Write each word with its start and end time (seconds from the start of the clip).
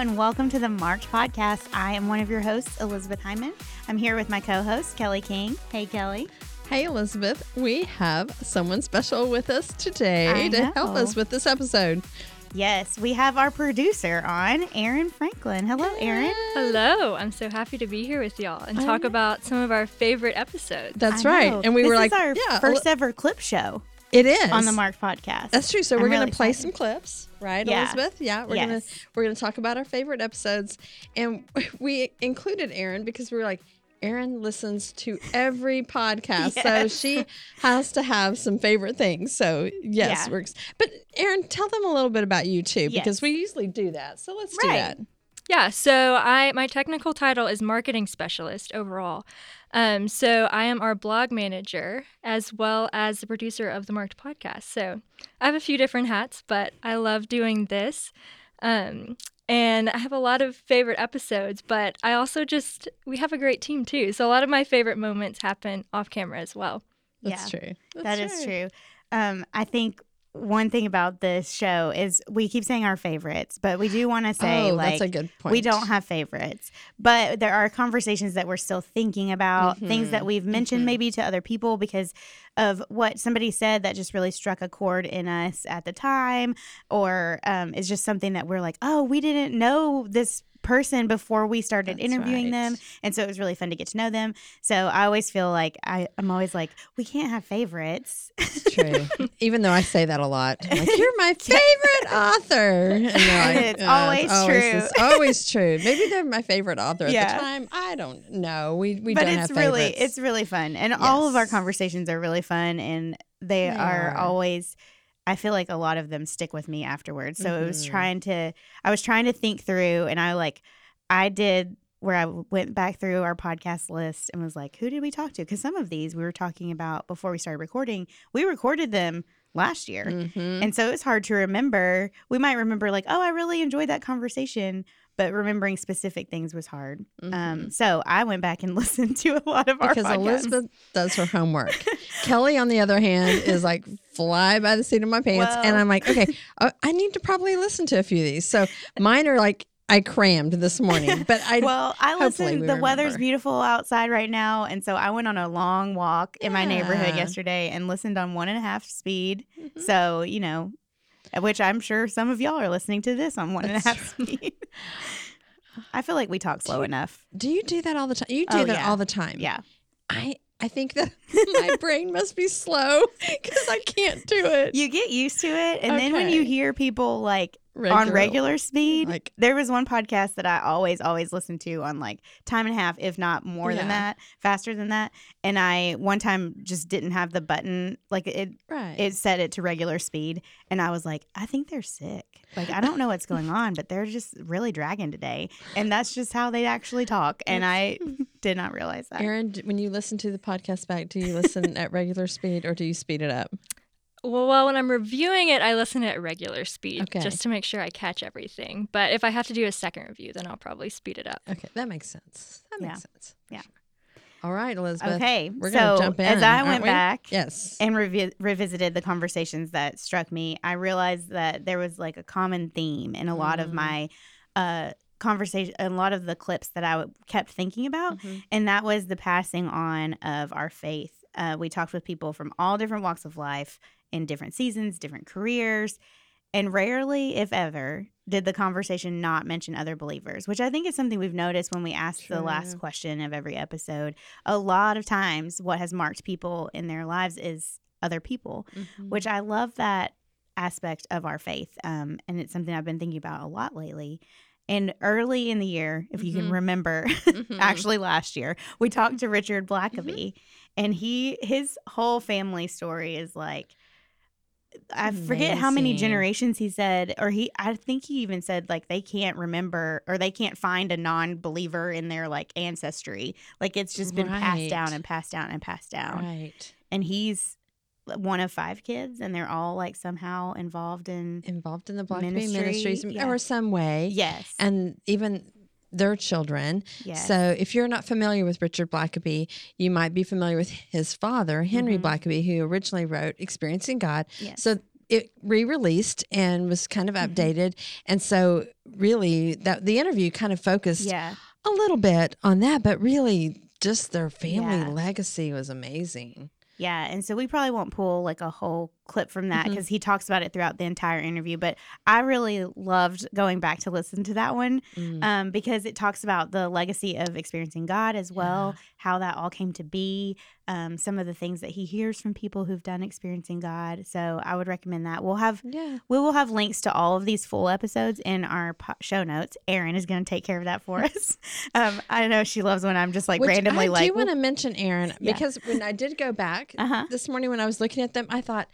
And 0.00 0.16
welcome 0.16 0.48
to 0.48 0.58
the 0.58 0.70
Marked 0.70 1.12
podcast. 1.12 1.68
I 1.74 1.92
am 1.92 2.08
one 2.08 2.20
of 2.20 2.30
your 2.30 2.40
hosts, 2.40 2.80
Elizabeth 2.80 3.20
Hyndman. 3.20 3.52
I'm 3.86 3.98
here 3.98 4.16
with 4.16 4.30
my 4.30 4.40
co 4.40 4.62
host, 4.62 4.96
Kelly 4.96 5.20
King. 5.20 5.58
Hey, 5.70 5.84
Kelly. 5.84 6.26
Hey, 6.70 6.84
Elizabeth. 6.84 7.46
We 7.54 7.84
have 7.84 8.30
someone 8.42 8.80
special 8.80 9.28
with 9.28 9.50
us 9.50 9.66
today 9.74 10.46
I 10.46 10.48
to 10.48 10.58
know. 10.62 10.72
help 10.74 10.96
us 10.96 11.14
with 11.14 11.28
this 11.28 11.46
episode. 11.46 12.02
Yes, 12.54 12.98
we 12.98 13.12
have 13.12 13.36
our 13.36 13.50
producer 13.50 14.24
on, 14.26 14.64
Erin 14.74 15.10
Franklin. 15.10 15.66
Hello, 15.66 15.94
Erin. 15.98 16.32
Hello, 16.54 17.14
I'm 17.14 17.30
so 17.30 17.50
happy 17.50 17.76
to 17.76 17.86
be 17.86 18.06
here 18.06 18.22
with 18.22 18.40
y'all 18.40 18.64
and 18.64 18.80
talk 18.80 19.04
about 19.04 19.44
some 19.44 19.58
of 19.58 19.70
our 19.70 19.86
favorite 19.86 20.34
episodes. 20.34 20.94
That's 20.96 21.26
I 21.26 21.28
right. 21.28 21.50
know. 21.50 21.60
And 21.62 21.74
we 21.74 21.82
This 21.82 21.88
were 21.90 21.94
is 21.96 22.00
like, 22.00 22.12
our 22.14 22.34
yeah, 22.48 22.58
first 22.58 22.86
ever 22.86 23.12
clip 23.12 23.38
show 23.38 23.82
it 24.12 24.26
is 24.26 24.50
on 24.50 24.64
the 24.64 24.72
Marked 24.72 25.00
podcast. 25.00 25.50
That's 25.50 25.70
true. 25.70 25.82
So 25.82 25.96
I'm 25.96 26.02
we're 26.02 26.08
really 26.08 26.18
going 26.18 26.30
to 26.30 26.36
play 26.36 26.50
excited. 26.50 26.62
some 26.62 26.72
clips, 26.72 27.28
right, 27.40 27.66
Yeah. 27.66 27.82
Elizabeth? 27.82 28.20
Yeah, 28.20 28.44
we're 28.46 28.56
Yes. 28.56 28.68
going 28.68 28.80
to 28.80 28.86
we're 29.14 29.22
going 29.24 29.34
to 29.34 29.40
talk 29.40 29.58
about 29.58 29.76
our 29.76 29.84
favorite 29.84 30.20
episodes, 30.20 30.78
and 31.16 31.44
we 31.78 32.12
included 32.20 32.70
Erin 32.72 33.04
because 33.04 33.30
we 33.30 33.38
were 33.38 33.44
like. 33.44 33.60
Erin 34.02 34.40
listens 34.40 34.92
to 34.94 35.18
every 35.34 35.82
podcast, 35.82 36.62
so 36.62 36.88
she 36.88 37.26
has 37.60 37.92
to 37.92 38.02
have 38.02 38.38
some 38.38 38.58
favorite 38.58 38.96
things. 38.96 39.36
So 39.36 39.68
yes, 39.82 40.24
Yeah. 40.26 40.32
we're. 40.32 40.44
But 40.78 40.88
Erin, 41.18 41.42
tell 41.48 41.68
them 41.68 41.84
a 41.84 41.92
little 41.92 42.08
bit 42.08 42.24
about 42.24 42.46
you 42.46 42.62
too, 42.62 42.84
Yes. 42.84 42.92
because 42.92 43.20
we 43.20 43.32
usually 43.32 43.66
do 43.66 43.90
that. 43.90 44.18
So 44.18 44.34
let's 44.34 44.56
do 44.56 44.68
that. 44.68 44.96
Yeah, 45.50 45.68
so 45.68 46.14
I 46.18 46.50
my 46.54 46.66
technical 46.66 47.12
title 47.12 47.46
is 47.46 47.60
marketing 47.60 48.06
specialist 48.06 48.72
overall. 48.74 49.26
Um, 49.72 50.08
so 50.08 50.46
I 50.50 50.64
am 50.64 50.80
our 50.82 50.94
blog 50.94 51.30
manager 51.30 52.04
as 52.24 52.52
well 52.52 52.88
as 52.92 53.20
the 53.20 53.26
producer 53.26 53.68
of 53.68 53.86
the 53.86 53.92
Marked 53.92 54.16
podcast. 54.16 54.64
So 54.64 55.00
I 55.40 55.46
have 55.46 55.54
a 55.54 55.60
few 55.60 55.78
different 55.78 56.08
hats, 56.08 56.42
but 56.46 56.72
I 56.82 56.96
love 56.96 57.28
doing 57.28 57.66
this. 57.66 58.12
Um, 58.62 59.16
and 59.48 59.88
I 59.90 59.98
have 59.98 60.12
a 60.12 60.18
lot 60.18 60.42
of 60.42 60.54
favorite 60.56 60.98
episodes, 60.98 61.62
but 61.62 61.96
I 62.02 62.12
also 62.12 62.44
just 62.44 62.88
we 63.06 63.16
have 63.18 63.32
a 63.32 63.38
great 63.38 63.60
team 63.60 63.84
too. 63.84 64.12
So 64.12 64.26
a 64.26 64.28
lot 64.28 64.42
of 64.42 64.48
my 64.48 64.64
favorite 64.64 64.98
moments 64.98 65.42
happen 65.42 65.84
off 65.92 66.10
camera 66.10 66.40
as 66.40 66.54
well. 66.54 66.82
That's 67.22 67.52
Yeah. 67.52 67.60
true. 67.60 67.72
That 67.94 68.16
That's 68.16 68.38
is 68.38 68.44
true. 68.44 68.68
Um, 69.12 69.44
I 69.54 69.64
think 69.64 70.02
one 70.32 70.70
thing 70.70 70.86
about 70.86 71.20
this 71.20 71.50
show 71.50 71.90
is 71.94 72.22
we 72.30 72.48
keep 72.48 72.64
saying 72.64 72.84
our 72.84 72.96
favorites, 72.96 73.58
but 73.58 73.78
we 73.80 73.88
do 73.88 74.08
want 74.08 74.26
to 74.26 74.34
say 74.34 74.70
oh, 74.70 74.74
like 74.74 74.98
that's 74.98 75.00
a 75.00 75.08
good 75.08 75.28
point. 75.40 75.50
we 75.52 75.60
don't 75.60 75.88
have 75.88 76.04
favorites, 76.04 76.70
but 77.00 77.40
there 77.40 77.52
are 77.52 77.68
conversations 77.68 78.34
that 78.34 78.46
we're 78.46 78.56
still 78.56 78.80
thinking 78.80 79.32
about, 79.32 79.78
things 79.78 80.10
that 80.10 80.22
Mhm, 80.22 80.26
we've 80.26 80.44
mentioned 80.46 80.82
mhm. 80.82 80.86
maybe 80.86 81.10
to 81.12 81.22
other 81.22 81.40
people 81.40 81.76
because 81.76 82.14
of 82.56 82.80
what 82.88 83.18
somebody 83.18 83.50
said 83.50 83.82
that 83.82 83.96
just 83.96 84.14
really 84.14 84.30
struck 84.30 84.62
a 84.62 84.68
chord 84.68 85.04
in 85.04 85.26
us 85.26 85.66
at 85.68 85.84
the 85.84 85.92
time, 85.92 86.54
or 86.90 87.40
um, 87.44 87.74
is 87.74 87.88
just 87.88 88.04
something 88.04 88.34
that 88.34 88.46
we're 88.46 88.60
like, 88.60 88.76
oh, 88.82 89.02
we 89.02 89.20
didn't 89.20 89.58
know 89.58 90.06
this 90.08 90.42
person 90.62 91.06
before 91.06 91.46
we 91.46 91.60
started 91.62 91.96
That's 91.98 92.04
interviewing 92.04 92.50
them 92.50 92.76
and 93.02 93.14
so 93.14 93.22
it 93.22 93.26
was 93.28 93.38
really 93.38 93.54
fun 93.54 93.70
to 93.70 93.76
get 93.76 93.88
to 93.88 93.96
know 93.96 94.10
them 94.10 94.34
so 94.60 94.74
i 94.74 95.04
always 95.06 95.30
feel 95.30 95.50
like 95.50 95.76
I, 95.84 96.08
i'm 96.18 96.30
always 96.30 96.54
like 96.54 96.70
we 96.96 97.04
can't 97.04 97.30
have 97.30 97.44
favorites 97.44 98.30
It's 98.38 98.70
true. 98.74 99.06
Even 99.40 99.62
though 99.62 99.70
I 99.72 99.80
say 99.82 100.04
that 100.04 100.20
a 100.20 100.26
lot, 100.26 100.58
I'm 100.70 100.78
like 100.78 100.98
you're 100.98 101.16
my 101.16 101.34
favorite 101.38 102.12
author. 102.12 102.90
And 102.92 103.06
they're 103.08 103.46
like, 103.46 103.74
It's 103.74 103.82
always 103.82 104.30
true. 104.46 104.78
It's 104.78 104.92
always 105.00 105.50
true. 105.50 105.78
Maybe 105.82 106.08
they're 106.10 106.24
my 106.24 106.42
favorite 106.42 106.78
author 106.78 107.04
at 107.06 107.12
Yeah. 107.12 107.34
the 107.34 107.40
time. 107.40 107.68
I 107.72 107.94
don't 107.96 108.30
know. 108.30 108.76
We 108.76 108.96
we 108.96 109.14
but 109.14 109.22
don't 109.24 109.30
it's 109.38 109.48
have 109.48 109.56
really 109.56 109.80
favorites. 109.92 110.02
it's 110.02 110.18
really 110.18 110.44
fun 110.44 110.76
and 110.76 110.92
all 110.94 111.26
of 111.28 111.36
our 111.36 111.46
conversations 111.46 112.08
are 112.08 112.20
really 112.20 112.42
fun 112.42 112.80
and 112.80 113.16
they, 113.40 113.46
They 113.48 113.68
are, 113.70 114.10
are. 114.10 114.16
always 114.18 114.76
i 115.30 115.36
feel 115.36 115.52
like 115.52 115.68
a 115.70 115.76
lot 115.76 115.96
of 115.96 116.08
them 116.10 116.26
stick 116.26 116.52
with 116.52 116.68
me 116.68 116.84
afterwards 116.84 117.38
so 117.42 117.60
it 117.60 117.66
was 117.66 117.84
Mhm. 117.86 117.90
trying 117.90 118.20
to 118.20 118.52
i 118.84 118.90
was 118.90 119.00
trying 119.02 119.24
to 119.26 119.32
think 119.32 119.62
through 119.62 120.06
and 120.08 120.18
i 120.20 120.34
like 120.34 120.60
i 121.08 121.28
did 121.28 121.76
where 122.00 122.16
i 122.16 122.24
went 122.24 122.74
back 122.74 122.98
through 122.98 123.22
our 123.22 123.34
podcast 123.34 123.90
list 123.90 124.30
and 124.32 124.42
was 124.42 124.56
like 124.56 124.76
who 124.76 124.90
did 124.90 125.02
we 125.02 125.10
talk 125.10 125.32
to 125.34 125.42
because 125.42 125.60
some 125.60 125.76
of 125.76 125.90
these 125.90 126.14
we 126.16 126.22
were 126.22 126.32
talking 126.32 126.70
about 126.70 127.06
before 127.06 127.30
we 127.30 127.38
started 127.38 127.58
recording 127.58 128.06
we 128.32 128.44
recorded 128.44 128.90
them 128.92 129.24
last 129.54 129.88
year 129.88 130.04
Mhm. 130.06 130.62
and 130.62 130.74
so 130.74 130.90
it's 130.90 131.02
hard 131.02 131.24
to 131.24 131.34
remember 131.34 132.10
we 132.28 132.38
might 132.38 132.54
remember 132.54 132.90
like 132.90 133.04
oh 133.08 133.20
i 133.22 133.28
really 133.30 133.60
enjoyed 133.62 133.88
that 133.88 134.00
conversation 134.02 134.84
but 135.16 135.32
remembering 135.34 135.76
specific 135.76 136.30
things 136.30 136.54
was 136.54 136.66
hard 136.66 137.04
um, 137.22 137.32
Mhm. 137.32 137.72
so 137.72 138.02
I 138.06 138.24
went 138.24 138.40
back 138.40 138.62
and 138.62 138.74
listened 138.82 139.18
to 139.18 139.30
a 139.36 139.42
lot 139.44 139.68
of 139.68 139.82
our 139.82 139.88
because 139.90 140.06
podcasts. 140.06 140.14
Elizabeth 140.14 140.66
does 140.94 141.14
her 141.16 141.26
homework. 141.26 141.84
Kelly, 142.22 142.56
on 142.56 142.68
the 142.68 142.80
other 142.80 143.00
hand, 143.00 143.42
is 143.42 143.62
like 143.62 143.84
fly 144.26 144.58
by 144.60 144.76
the 144.76 144.84
seat 144.84 145.02
of 145.02 145.08
my 145.08 145.20
pants, 145.22 145.54
and 145.64 145.76
I'm 145.76 145.88
like, 145.88 146.08
okay, 146.08 146.26
uh, 146.60 146.70
I 146.82 146.92
need 146.92 147.12
to 147.14 147.20
probably 147.20 147.56
listen 147.56 147.86
to 147.86 147.98
a 147.98 148.02
few 148.02 148.18
of 148.18 148.24
these. 148.24 148.44
So 148.46 148.66
mine 148.98 149.26
are 149.26 149.38
like 149.38 149.66
I 149.88 150.00
crammed 150.02 150.52
this 150.52 150.78
morning, 150.80 151.24
but 151.26 151.40
I 151.46 151.60
well, 151.64 151.94
I 151.98 152.16
listened. 152.16 152.60
we 152.60 152.66
The 152.66 152.76
weather's 152.76 153.16
beautiful 153.16 153.60
outside 153.60 154.10
right 154.10 154.30
now, 154.30 154.64
and 154.64 154.84
so 154.84 154.94
I 154.94 155.10
went 155.10 155.26
on 155.26 155.36
a 155.36 155.48
long 155.48 155.94
walk 155.94 156.36
in 156.40 156.52
my 156.52 156.64
neighborhood 156.64 157.16
yesterday 157.16 157.70
and 157.70 157.88
listened 157.88 158.18
on 158.18 158.34
one 158.34 158.48
and 158.48 158.56
a 158.58 158.60
half 158.60 158.84
speed. 158.84 159.46
Mhm. 159.60 159.80
So 159.82 160.22
you 160.22 160.38
know, 160.40 160.72
which 161.40 161.60
I'm 161.60 161.80
sure 161.80 162.06
some 162.08 162.28
of 162.30 162.40
y'all 162.40 162.60
are 162.60 162.68
listening 162.68 163.02
to 163.02 163.14
this 163.16 163.36
on 163.38 163.52
one 163.54 163.64
and 163.64 163.76
a 163.78 163.80
That's 163.82 163.86
half 163.86 164.08
speed. 164.20 164.52
I 165.92 166.02
feel 166.02 166.14
like 166.14 166.28
we 166.28 166.38
talk 166.38 166.62
slow 166.62 166.78
you- 166.78 166.82
enough. 166.84 167.26
Do 167.36 167.48
you 167.48 167.62
do 167.62 167.80
that 167.82 167.96
all 167.96 168.06
the 168.06 168.14
time? 168.14 168.26
You 168.28 168.46
do 168.46 168.58
Oh, 168.58 168.64
that 168.64 168.76
yeah. 168.76 168.88
all 168.90 168.96
the 168.96 169.06
time. 169.06 169.36
Yeah. 169.40 169.58
I 170.08 170.36
I 170.60 170.68
think 170.68 170.94
that 170.94 171.12
my 171.52 171.76
brain 171.80 172.12
must 172.12 172.36
be 172.36 172.48
slow 172.48 173.02
because 173.20 173.68
I 173.68 173.80
can't 173.86 174.24
do 174.26 174.44
it. 174.44 174.74
You 174.74 174.88
get 174.88 175.10
used 175.10 175.40
to 175.40 175.48
it, 175.48 175.80
and 175.82 175.98
then 175.98 176.12
when 176.12 176.28
you 176.28 176.42
hear 176.44 176.72
people 176.72 177.20
like 177.20 177.56
on 177.88 178.10
Regular- 178.10 178.12
regular 178.12 178.58
speed, 178.58 179.08
like 179.08 179.32
there 179.36 179.54
was 179.54 179.70
one 179.70 179.86
podcast 179.86 180.34
that 180.34 180.46
I 180.46 180.60
always, 180.60 181.00
always 181.00 181.32
listened 181.32 181.60
to 181.62 181.82
on 181.82 182.00
like 182.00 182.20
time 182.44 182.66
and 182.66 182.74
a 182.74 182.78
half, 182.78 182.96
if 182.98 183.18
not 183.18 183.44
more 183.44 183.74
than 183.74 183.88
that, 183.88 184.16
faster 184.40 184.74
than 184.74 184.88
that. 184.88 185.12
And 185.42 185.58
I 185.58 185.92
one 185.92 186.18
time 186.18 186.54
just 186.62 186.88
didn't 186.88 187.12
have 187.12 187.32
the 187.32 187.40
button, 187.40 187.98
like 188.10 188.26
it, 188.26 188.50
right. 188.68 188.96
it 188.98 189.14
set 189.14 189.40
it 189.40 189.52
to 189.52 189.62
regular 189.62 189.98
speed, 189.98 190.42
and 190.70 190.80
I 190.80 190.90
was 190.90 191.04
like, 191.04 191.26
I 191.34 191.46
think 191.46 191.70
they're 191.70 191.82
sick. 191.82 192.26
Like 192.56 192.70
I 192.70 192.80
don't 192.80 192.98
know 192.98 193.08
what's 193.08 193.26
going 193.26 193.48
on, 193.48 193.74
but 193.74 193.88
they're 193.88 194.06
just 194.06 194.34
really 194.38 194.72
dragging 194.72 195.10
today, 195.10 195.48
and 195.76 195.90
that's 195.90 196.14
just 196.14 196.32
how 196.32 196.50
they 196.50 196.66
actually 196.66 197.06
talk. 197.06 197.42
And 197.46 197.64
I 197.64 197.98
did 198.40 198.56
not 198.56 198.72
realize 198.72 199.08
that. 199.08 199.20
Erin, 199.20 199.54
when 199.64 199.78
you 199.78 199.90
listen 199.90 200.18
to 200.18 200.30
the 200.30 200.38
podcast 200.38 200.86
back, 200.86 201.08
do 201.08 201.18
you 201.18 201.34
listen 201.34 201.76
at 201.76 201.92
regular 201.92 202.26
speed 202.26 202.64
or 202.64 202.74
do 202.74 202.84
you 202.84 202.94
speed 202.94 203.22
it 203.22 203.30
up? 203.30 203.54
Well, 204.22 204.46
well, 204.48 204.66
when 204.66 204.76
I'm 204.76 204.90
reviewing 204.90 205.48
it, 205.48 205.62
I 205.62 205.74
listen 205.74 206.02
at 206.04 206.20
regular 206.20 206.64
speed 206.66 207.02
Okay. 207.02 207.20
just 207.20 207.40
to 207.42 207.48
make 207.48 207.64
sure 207.64 207.80
I 207.80 207.88
catch 207.88 208.22
everything. 208.22 208.88
But 208.92 209.12
if 209.12 209.24
I 209.24 209.30
have 209.30 209.46
to 209.46 209.54
do 209.54 209.64
a 209.64 209.72
second 209.72 210.08
review, 210.08 210.32
then 210.34 210.46
I'll 210.46 210.56
probably 210.58 210.90
speed 210.90 211.16
it 211.18 211.26
up. 211.26 211.40
Okay, 211.48 211.68
that 211.74 211.88
makes 211.88 212.10
sense. 212.10 212.62
That 212.70 212.80
makes 212.82 212.90
Yeah. 212.92 212.96
sense. 212.98 213.34
Yeah. 213.50 213.62
sure. 213.62 213.72
All 214.42 214.52
right, 214.52 214.76
Elizabeth. 214.76 215.16
Okay, 215.16 215.50
we're 215.50 215.70
so 215.70 215.78
gonna 215.78 215.98
jump 216.00 216.20
in. 216.20 216.26
as 216.26 216.42
I 216.42 216.62
went 216.62 216.82
we? 216.82 216.86
back, 216.88 217.30
yes, 217.30 217.76
and 217.78 217.94
revi- 217.94 218.32
revisited 218.40 218.94
the 218.94 219.02
conversations 219.02 219.72
that 219.72 219.98
struck 219.98 220.32
me, 220.32 220.56
I 220.64 220.72
realized 220.72 221.28
that 221.30 221.66
there 221.66 221.76
was 221.78 221.98
like 221.98 222.16
a 222.16 222.22
common 222.22 222.70
theme 222.70 223.14
in 223.14 223.28
a 223.28 223.36
lot 223.36 223.60
of 223.60 223.70
Mm. 223.70 223.74
my 223.74 224.08
uh, 224.56 224.92
conversation, 225.18 225.74
a 225.78 225.88
lot 225.90 226.12
of 226.14 226.24
the 226.24 226.34
clips 226.34 226.68
that 226.70 226.82
I 226.84 226.92
w- 226.92 227.12
kept 227.26 227.50
thinking 227.50 227.84
about, 227.86 228.18
Mhm. 228.18 228.42
and 228.50 228.66
that 228.68 228.82
was 228.82 229.06
the 229.06 229.16
passing 229.16 229.68
on 229.68 230.14
of 230.14 230.52
our 230.54 230.70
faith. 230.70 231.12
Uh, 231.34 231.56
we 231.58 231.68
talked 231.68 231.92
with 231.92 232.04
people 232.04 232.32
from 232.32 232.52
all 232.58 232.76
different 232.78 233.04
walks 233.04 233.24
of 233.26 233.36
life 233.36 233.78
in 234.12 234.26
different 234.26 234.54
seasons, 234.54 234.98
different 234.98 235.26
careers, 235.26 235.98
and 236.52 236.72
rarely, 236.72 237.36
if 237.36 237.52
ever, 237.52 238.08
did 238.28 238.44
the 238.44 238.52
conversation 238.52 239.20
not 239.20 239.46
mention 239.46 239.74
other 239.76 239.94
believers, 239.94 240.48
which 240.48 240.60
I 240.60 240.68
think 240.70 240.86
is 240.86 240.96
something 240.96 241.18
we've 241.18 241.34
noticed 241.34 241.72
when 241.72 241.82
we 241.84 241.92
ask 241.92 242.26
the 242.26 242.42
last 242.42 242.78
question 242.78 243.20
of 243.20 243.32
every 243.32 243.54
episode. 243.56 244.14
A 244.44 244.58
lot 244.58 244.96
of 244.96 245.04
times, 245.04 245.60
what 245.62 245.78
has 245.78 245.92
marked 245.92 246.24
people 246.24 246.68
in 246.74 246.88
their 246.88 247.04
lives 247.04 247.36
is 247.36 247.78
other 248.02 248.20
people, 248.20 248.66
Mhm. 248.74 249.08
which 249.10 249.26
I 249.26 249.40
love 249.40 249.74
that 249.76 250.12
aspect 250.56 251.06
of 251.10 251.24
our 251.24 251.38
faith. 251.38 251.76
Um, 251.84 252.18
and 252.26 252.40
it's 252.40 252.52
something 252.52 252.74
I've 252.74 252.84
been 252.84 252.98
thinking 252.98 253.18
about 253.18 253.42
a 253.42 253.46
lot 253.46 253.74
lately. 253.76 254.20
And 254.68 254.94
early 255.00 255.50
in 255.50 255.58
the 255.58 255.66
year, 255.66 256.06
if 256.10 256.22
you 256.22 256.32
can 256.32 256.48
Mhm. 256.48 256.52
remember, 256.52 257.04
Mhm. 257.26 257.58
actually 257.60 257.98
last 257.98 258.36
year, 258.36 258.56
we 258.78 258.88
talked 258.88 259.18
to 259.18 259.28
Richard 259.28 259.66
Mm-hmm. 259.66 259.74
Blackaby, 260.00 260.32
and 260.76 260.94
he 260.94 261.38
his 261.42 261.78
whole 261.88 262.20
family 262.20 262.66
story 262.66 263.16
is 263.16 263.34
like 263.36 263.74
I 264.92 265.10
forget 265.12 265.58
how 265.58 265.70
many 265.70 265.94
generations 265.94 266.58
he 266.58 266.68
said, 266.68 267.14
or 267.18 267.30
he, 267.30 267.50
I 267.58 267.74
think 267.74 268.04
he 268.04 268.20
even 268.22 268.42
said 268.42 268.68
like 268.68 268.88
they 268.88 269.00
can't 269.00 269.36
remember 269.36 270.02
or 270.06 270.18
they 270.18 270.30
can't 270.30 270.56
find 270.56 270.92
a 270.92 270.96
non 270.96 271.36
believer 271.36 271.90
in 271.90 272.08
their 272.08 272.28
like 272.28 272.52
ancestry. 272.56 273.34
Like 273.60 273.76
it's 273.76 273.94
just 273.94 274.14
been 274.14 274.28
passed 274.28 274.70
down 274.70 274.92
and 274.92 275.02
passed 275.02 275.32
down 275.32 275.50
and 275.50 275.60
passed 275.60 275.90
down. 275.90 276.24
Right. 276.24 276.74
And 276.90 277.04
he's 277.04 277.56
one 278.06 278.40
of 278.40 278.50
five 278.50 278.82
kids 278.82 279.20
and 279.20 279.34
they're 279.34 279.48
all 279.48 279.76
like 279.76 279.96
somehow 279.96 280.52
involved 280.54 281.08
in, 281.08 281.42
Involved 281.46 281.90
in 281.90 281.96
the 281.96 282.04
Black 282.04 282.22
Ministry, 282.22 282.60
Ministries 282.60 283.04
yeah. 283.04 283.26
or 283.26 283.38
some 283.38 283.70
way. 283.70 284.08
yes. 284.12 284.54
And 284.58 285.00
even 285.06 285.44
their 285.92 286.16
children. 286.16 286.82
yes. 287.04 287.26
So 287.26 287.54
if 287.58 287.74
you're 287.74 287.88
not 287.88 288.04
familiar 288.04 288.44
with 288.44 288.60
Richard 288.62 288.90
Blackaby, 288.90 289.48
you 289.78 289.90
might 289.90 290.14
be 290.14 290.22
familiar 290.22 290.56
with 290.56 290.70
his 290.70 291.14
father, 291.14 291.64
Henry 291.64 291.98
Mhm. 291.98 292.02
Blackaby, 292.02 292.44
who 292.46 292.62
originally 292.62 293.06
wrote 293.06 293.34
Experiencing 293.38 293.98
God. 293.98 294.26
yes. 294.38 294.62
So 294.62 294.78
it 295.08 295.30
re-released 295.42 296.24
and 296.30 296.68
was 296.68 296.86
kind 296.86 297.08
of 297.08 297.16
Mhm. 297.16 297.34
updated. 297.34 297.74
And 298.06 298.22
so 298.22 298.66
really 298.96 299.54
that 299.56 299.84
the 299.84 299.98
interview 299.98 300.30
kind 300.30 300.52
of 300.52 300.60
focused 300.60 301.02
yeah. 301.06 301.34
a 301.64 301.70
little 301.70 301.96
bit 301.96 302.36
on 302.44 302.60
that, 302.60 302.82
but 302.84 303.00
really 303.00 303.60
just 303.80 304.12
their 304.12 304.30
family 304.30 304.78
Yeah. 304.78 304.88
legacy 304.88 305.52
was 305.52 305.68
amazing. 305.68 306.50
Yeah, 306.78 307.06
and 307.10 307.24
so 307.24 307.34
we 307.34 307.46
probably 307.46 307.72
won't 307.72 307.90
pull 307.90 308.22
like 308.22 308.40
a 308.40 308.50
whole 308.50 308.92
clip 309.10 309.30
from 309.30 309.48
that 309.48 309.68
because 309.68 309.88
he 309.88 309.98
talks 309.98 310.28
about 310.28 310.42
it 310.42 310.52
throughout 310.52 310.78
the 310.78 310.84
entire 310.84 311.18
interview. 311.18 311.56
But 311.56 311.76
I 312.06 312.20
really 312.20 312.64
loved 312.76 313.26
going 313.34 313.58
back 313.60 313.80
to 313.80 313.90
listen 313.90 314.22
to 314.24 314.34
that 314.34 314.54
one 314.54 314.80
Mm. 314.96 315.22
um, 315.24 315.50
because 315.50 315.84
it 315.84 315.94
talks 315.96 316.22
about 316.24 316.52
the 316.52 316.68
legacy 316.68 317.16
of 317.16 317.36
experiencing 317.36 317.86
God 317.86 318.14
as 318.16 318.30
well, 318.32 318.74
how 318.96 319.18
that 319.18 319.36
all 319.36 319.50
came 319.50 319.72
to 319.74 319.84
be, 319.84 320.36
um, 320.68 320.96
some 320.96 321.18
of 321.18 321.26
the 321.26 321.34
things 321.34 321.60
that 321.62 321.70
he 321.70 321.84
hears 321.84 322.20
from 322.20 322.32
people 322.34 322.64
who've 322.64 322.82
done 322.82 323.02
experiencing 323.02 323.58
God. 323.58 324.06
So 324.06 324.40
I 324.44 324.54
would 324.56 324.68
recommend 324.68 325.04
that. 325.06 325.24
We'll 325.24 325.36
have 325.36 325.60
Yeah. 325.64 325.98
we 326.08 326.18
will 326.18 326.32
have 326.32 326.50
links 326.50 326.80
to 326.82 326.92
all 326.92 327.16
of 327.16 327.24
these 327.24 327.44
full 327.44 327.68
episodes 327.68 328.20
in 328.24 328.44
our 328.44 328.74
po- 328.74 328.94
show 329.00 329.24
notes. 329.24 329.56
Erin 329.66 329.96
is 329.96 330.06
going 330.06 330.24
to 330.24 330.28
take 330.28 330.44
care 330.44 330.58
of 330.58 330.64
that 330.66 330.82
for 330.82 331.02
us. 331.04 331.36
Um, 331.74 332.00
I 332.08 332.28
know 332.28 332.44
she 332.44 332.62
loves 332.62 332.84
when 332.84 332.96
I'm 332.96 333.12
just 333.12 333.26
like 333.28 333.40
Which 333.40 333.48
randomly 333.48 333.86
I 333.86 333.88
like, 333.88 334.02
I 334.04 334.06
do 334.08 334.14
want 334.14 334.28
to 334.30 334.36
mention 334.36 334.76
Erin 334.76 335.12
Yeah. 335.18 335.32
because 335.32 335.58
when 335.66 335.82
I 335.82 335.90
did 335.92 336.16
go 336.16 336.30
back 336.32 336.74
uh 336.78 336.86
huh. 336.86 337.06
this 337.10 337.28
morning 337.28 337.50
when 337.50 337.58
I 337.60 337.66
was 337.66 337.80
looking 337.80 338.04
at 338.04 338.14
them, 338.14 338.26
I 338.28 338.40
thought, 338.40 338.68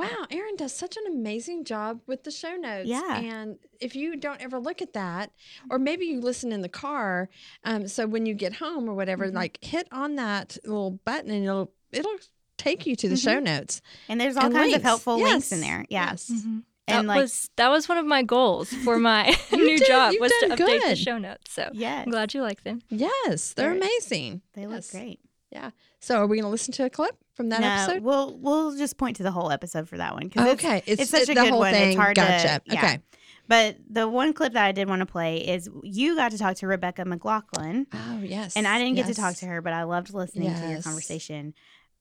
wow, 0.00 0.26
Erin 0.30 0.56
does 0.56 0.72
such 0.74 0.96
an 0.96 1.04
amazing 1.06 1.64
job 1.64 2.00
with 2.06 2.24
the 2.24 2.30
show 2.30 2.54
notes. 2.56 2.88
Yeah. 2.88 3.18
And 3.20 3.58
if 3.80 3.94
you 3.96 4.16
don't 4.16 4.40
ever 4.40 4.58
look 4.58 4.80
at 4.82 4.92
that, 4.94 5.30
or 5.70 5.78
maybe 5.78 6.06
you 6.06 6.20
listen 6.20 6.52
in 6.52 6.60
the 6.62 6.68
car, 6.68 7.28
um, 7.64 7.86
so 7.88 8.06
when 8.06 8.26
you 8.26 8.34
get 8.34 8.54
home 8.54 8.88
or 8.88 8.94
whatever, 8.94 9.26
Mhm. 9.30 9.34
like 9.34 9.58
hit 9.62 9.88
on 9.92 10.16
that 10.16 10.58
little 10.64 10.92
button 11.04 11.30
and 11.30 11.44
it'll 11.44 11.72
it'll 11.92 12.18
take 12.56 12.86
you 12.86 12.94
to 12.94 13.08
the 13.08 13.16
show 13.16 13.40
notes. 13.40 13.80
And 14.08 14.20
there's 14.20 14.36
all 14.36 14.46
And 14.46 14.54
kinds 14.54 14.66
of 14.68 14.72
links. 14.74 14.84
helpful 14.84 15.18
links 15.20 15.50
in 15.50 15.60
there. 15.60 15.84
Yeah. 15.88 16.10
Yes. 16.10 16.30
Mhm. 16.30 16.62
And 16.86 17.08
that 17.08 17.12
like 17.14 17.20
was 17.22 17.50
that 17.56 17.68
was 17.68 17.88
one 17.88 17.98
of 17.98 18.06
my 18.06 18.22
goals 18.22 18.72
for 18.84 18.98
my 19.10 19.36
new 19.52 19.78
did- 19.78 19.86
job 19.86 20.14
was 20.20 20.30
to 20.40 20.48
done 20.48 20.58
update 20.58 20.82
the 20.88 20.96
show 20.96 21.18
notes. 21.18 21.52
So 21.52 21.70
yes, 21.72 22.04
I'm 22.06 22.10
glad 22.10 22.34
you 22.34 22.42
like 22.42 22.62
them. 22.64 22.82
Yes, 22.88 23.54
they're 23.54 23.70
They're- 23.70 23.76
amazing. 23.80 24.42
they 24.54 24.66
look 24.66 24.76
Yes. 24.76 24.90
great. 24.90 25.20
So 26.00 26.16
are 26.16 26.26
we 26.26 26.36
going 26.36 26.44
to 26.44 26.50
listen 26.50 26.72
to 26.74 26.84
a 26.84 26.90
clip 26.90 27.14
from 27.34 27.50
that 27.50 27.60
no, 27.60 27.66
episode? 27.68 28.02
we'll 28.02 28.38
we'll 28.38 28.76
just 28.76 28.96
point 28.96 29.16
to 29.16 29.22
the 29.22 29.30
whole 29.30 29.50
episode 29.50 29.88
for 29.88 29.98
that 29.98 30.14
one 30.14 30.28
because 30.28 30.46
it's 30.52 30.64
Okay, 30.64 30.82
it's 30.86 31.10
such 31.10 31.24
a 31.24 31.26
the 31.26 31.34
good 31.34 31.50
whole 31.50 31.58
one. 31.60 31.74
It's 31.74 31.78
thing. 31.78 31.96
hard 31.98 32.14
to- 32.16 32.20
gotcha. 32.22 32.60
yeah. 32.66 32.74
Okay. 32.74 32.98
But 33.48 33.76
the 33.90 34.08
one 34.08 34.32
clip 34.32 34.52
that 34.52 34.64
I 34.64 34.70
did 34.72 34.88
want 34.88 35.00
to 35.00 35.06
play 35.06 35.38
is 35.38 35.68
you 35.82 36.14
got 36.14 36.30
to 36.30 36.38
talk 36.38 36.54
to 36.58 36.68
Rebecca 36.68 37.04
McLaughlin, 37.04 37.86
Oh 37.92 38.20
yes. 38.22 38.56
and 38.56 38.66
I 38.66 38.78
didn't 38.78 38.94
get 38.94 39.06
to 39.06 39.14
talk 39.14 39.34
to 39.36 39.46
her, 39.46 39.60
but 39.60 39.72
I 39.72 39.82
loved 39.82 40.14
listening 40.14 40.54
to 40.54 40.68
your 40.70 40.80
conversation. 40.82 41.52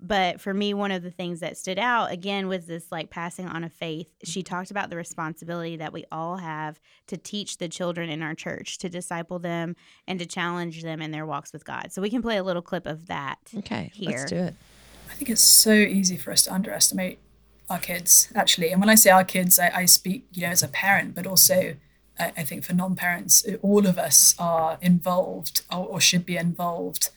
But 0.01 0.39
for 0.39 0.53
me, 0.53 0.73
one 0.73 0.91
of 0.91 1.03
the 1.03 1.11
things 1.11 1.41
that 1.41 1.57
stood 1.57 1.77
out 1.77 2.11
again 2.11 2.47
was 2.47 2.65
this 2.65 2.91
like 2.91 3.09
passing 3.09 3.47
on 3.47 3.63
of 3.63 3.73
faith. 3.73 4.07
Mm-hmm. 4.07 4.31
She 4.31 4.43
talked 4.43 4.71
about 4.71 4.89
the 4.89 4.95
responsibility 4.95 5.75
that 5.77 5.91
we 5.91 6.05
all 6.11 6.37
have 6.37 6.79
to 7.07 7.17
teach 7.17 7.57
the 7.57 7.67
children 7.67 8.09
in 8.09 8.21
our 8.21 8.33
church, 8.33 8.77
to 8.79 8.89
disciple 8.89 9.39
them, 9.39 9.75
and 10.07 10.17
to 10.19 10.25
challenge 10.25 10.83
them 10.83 11.01
in 11.01 11.11
their 11.11 11.25
walks 11.25 11.51
with 11.51 11.65
God. 11.65 11.91
So 11.91 12.01
we 12.01 12.09
can 12.09 12.21
play 12.21 12.37
a 12.37 12.43
little 12.43 12.61
clip 12.61 12.85
of 12.85 13.07
that. 13.07 13.39
Okay, 13.57 13.91
here. 13.93 14.11
let's 14.11 14.29
do 14.29 14.37
it. 14.37 14.53
I 15.09 15.15
think 15.15 15.29
it's 15.29 15.41
so 15.41 15.73
easy 15.73 16.15
for 16.15 16.31
us 16.31 16.43
to 16.43 16.53
underestimate 16.53 17.19
our 17.69 17.79
kids, 17.79 18.31
actually. 18.35 18.71
And 18.71 18.79
when 18.79 18.89
I 18.89 18.95
say 18.95 19.09
our 19.09 19.23
kids, 19.23 19.59
I, 19.59 19.71
I 19.75 19.85
speak, 19.85 20.27
you 20.31 20.43
know, 20.43 20.49
as 20.49 20.63
a 20.63 20.67
parent, 20.67 21.13
but 21.13 21.27
also 21.27 21.75
I, 22.17 22.31
I 22.37 22.43
think 22.43 22.63
for 22.63 22.73
non-parents, 22.73 23.45
all 23.61 23.85
of 23.85 23.97
us 23.97 24.35
are 24.39 24.77
involved 24.81 25.63
or, 25.71 25.85
or 25.85 25.99
should 25.99 26.25
be 26.25 26.37
involved 26.37 27.09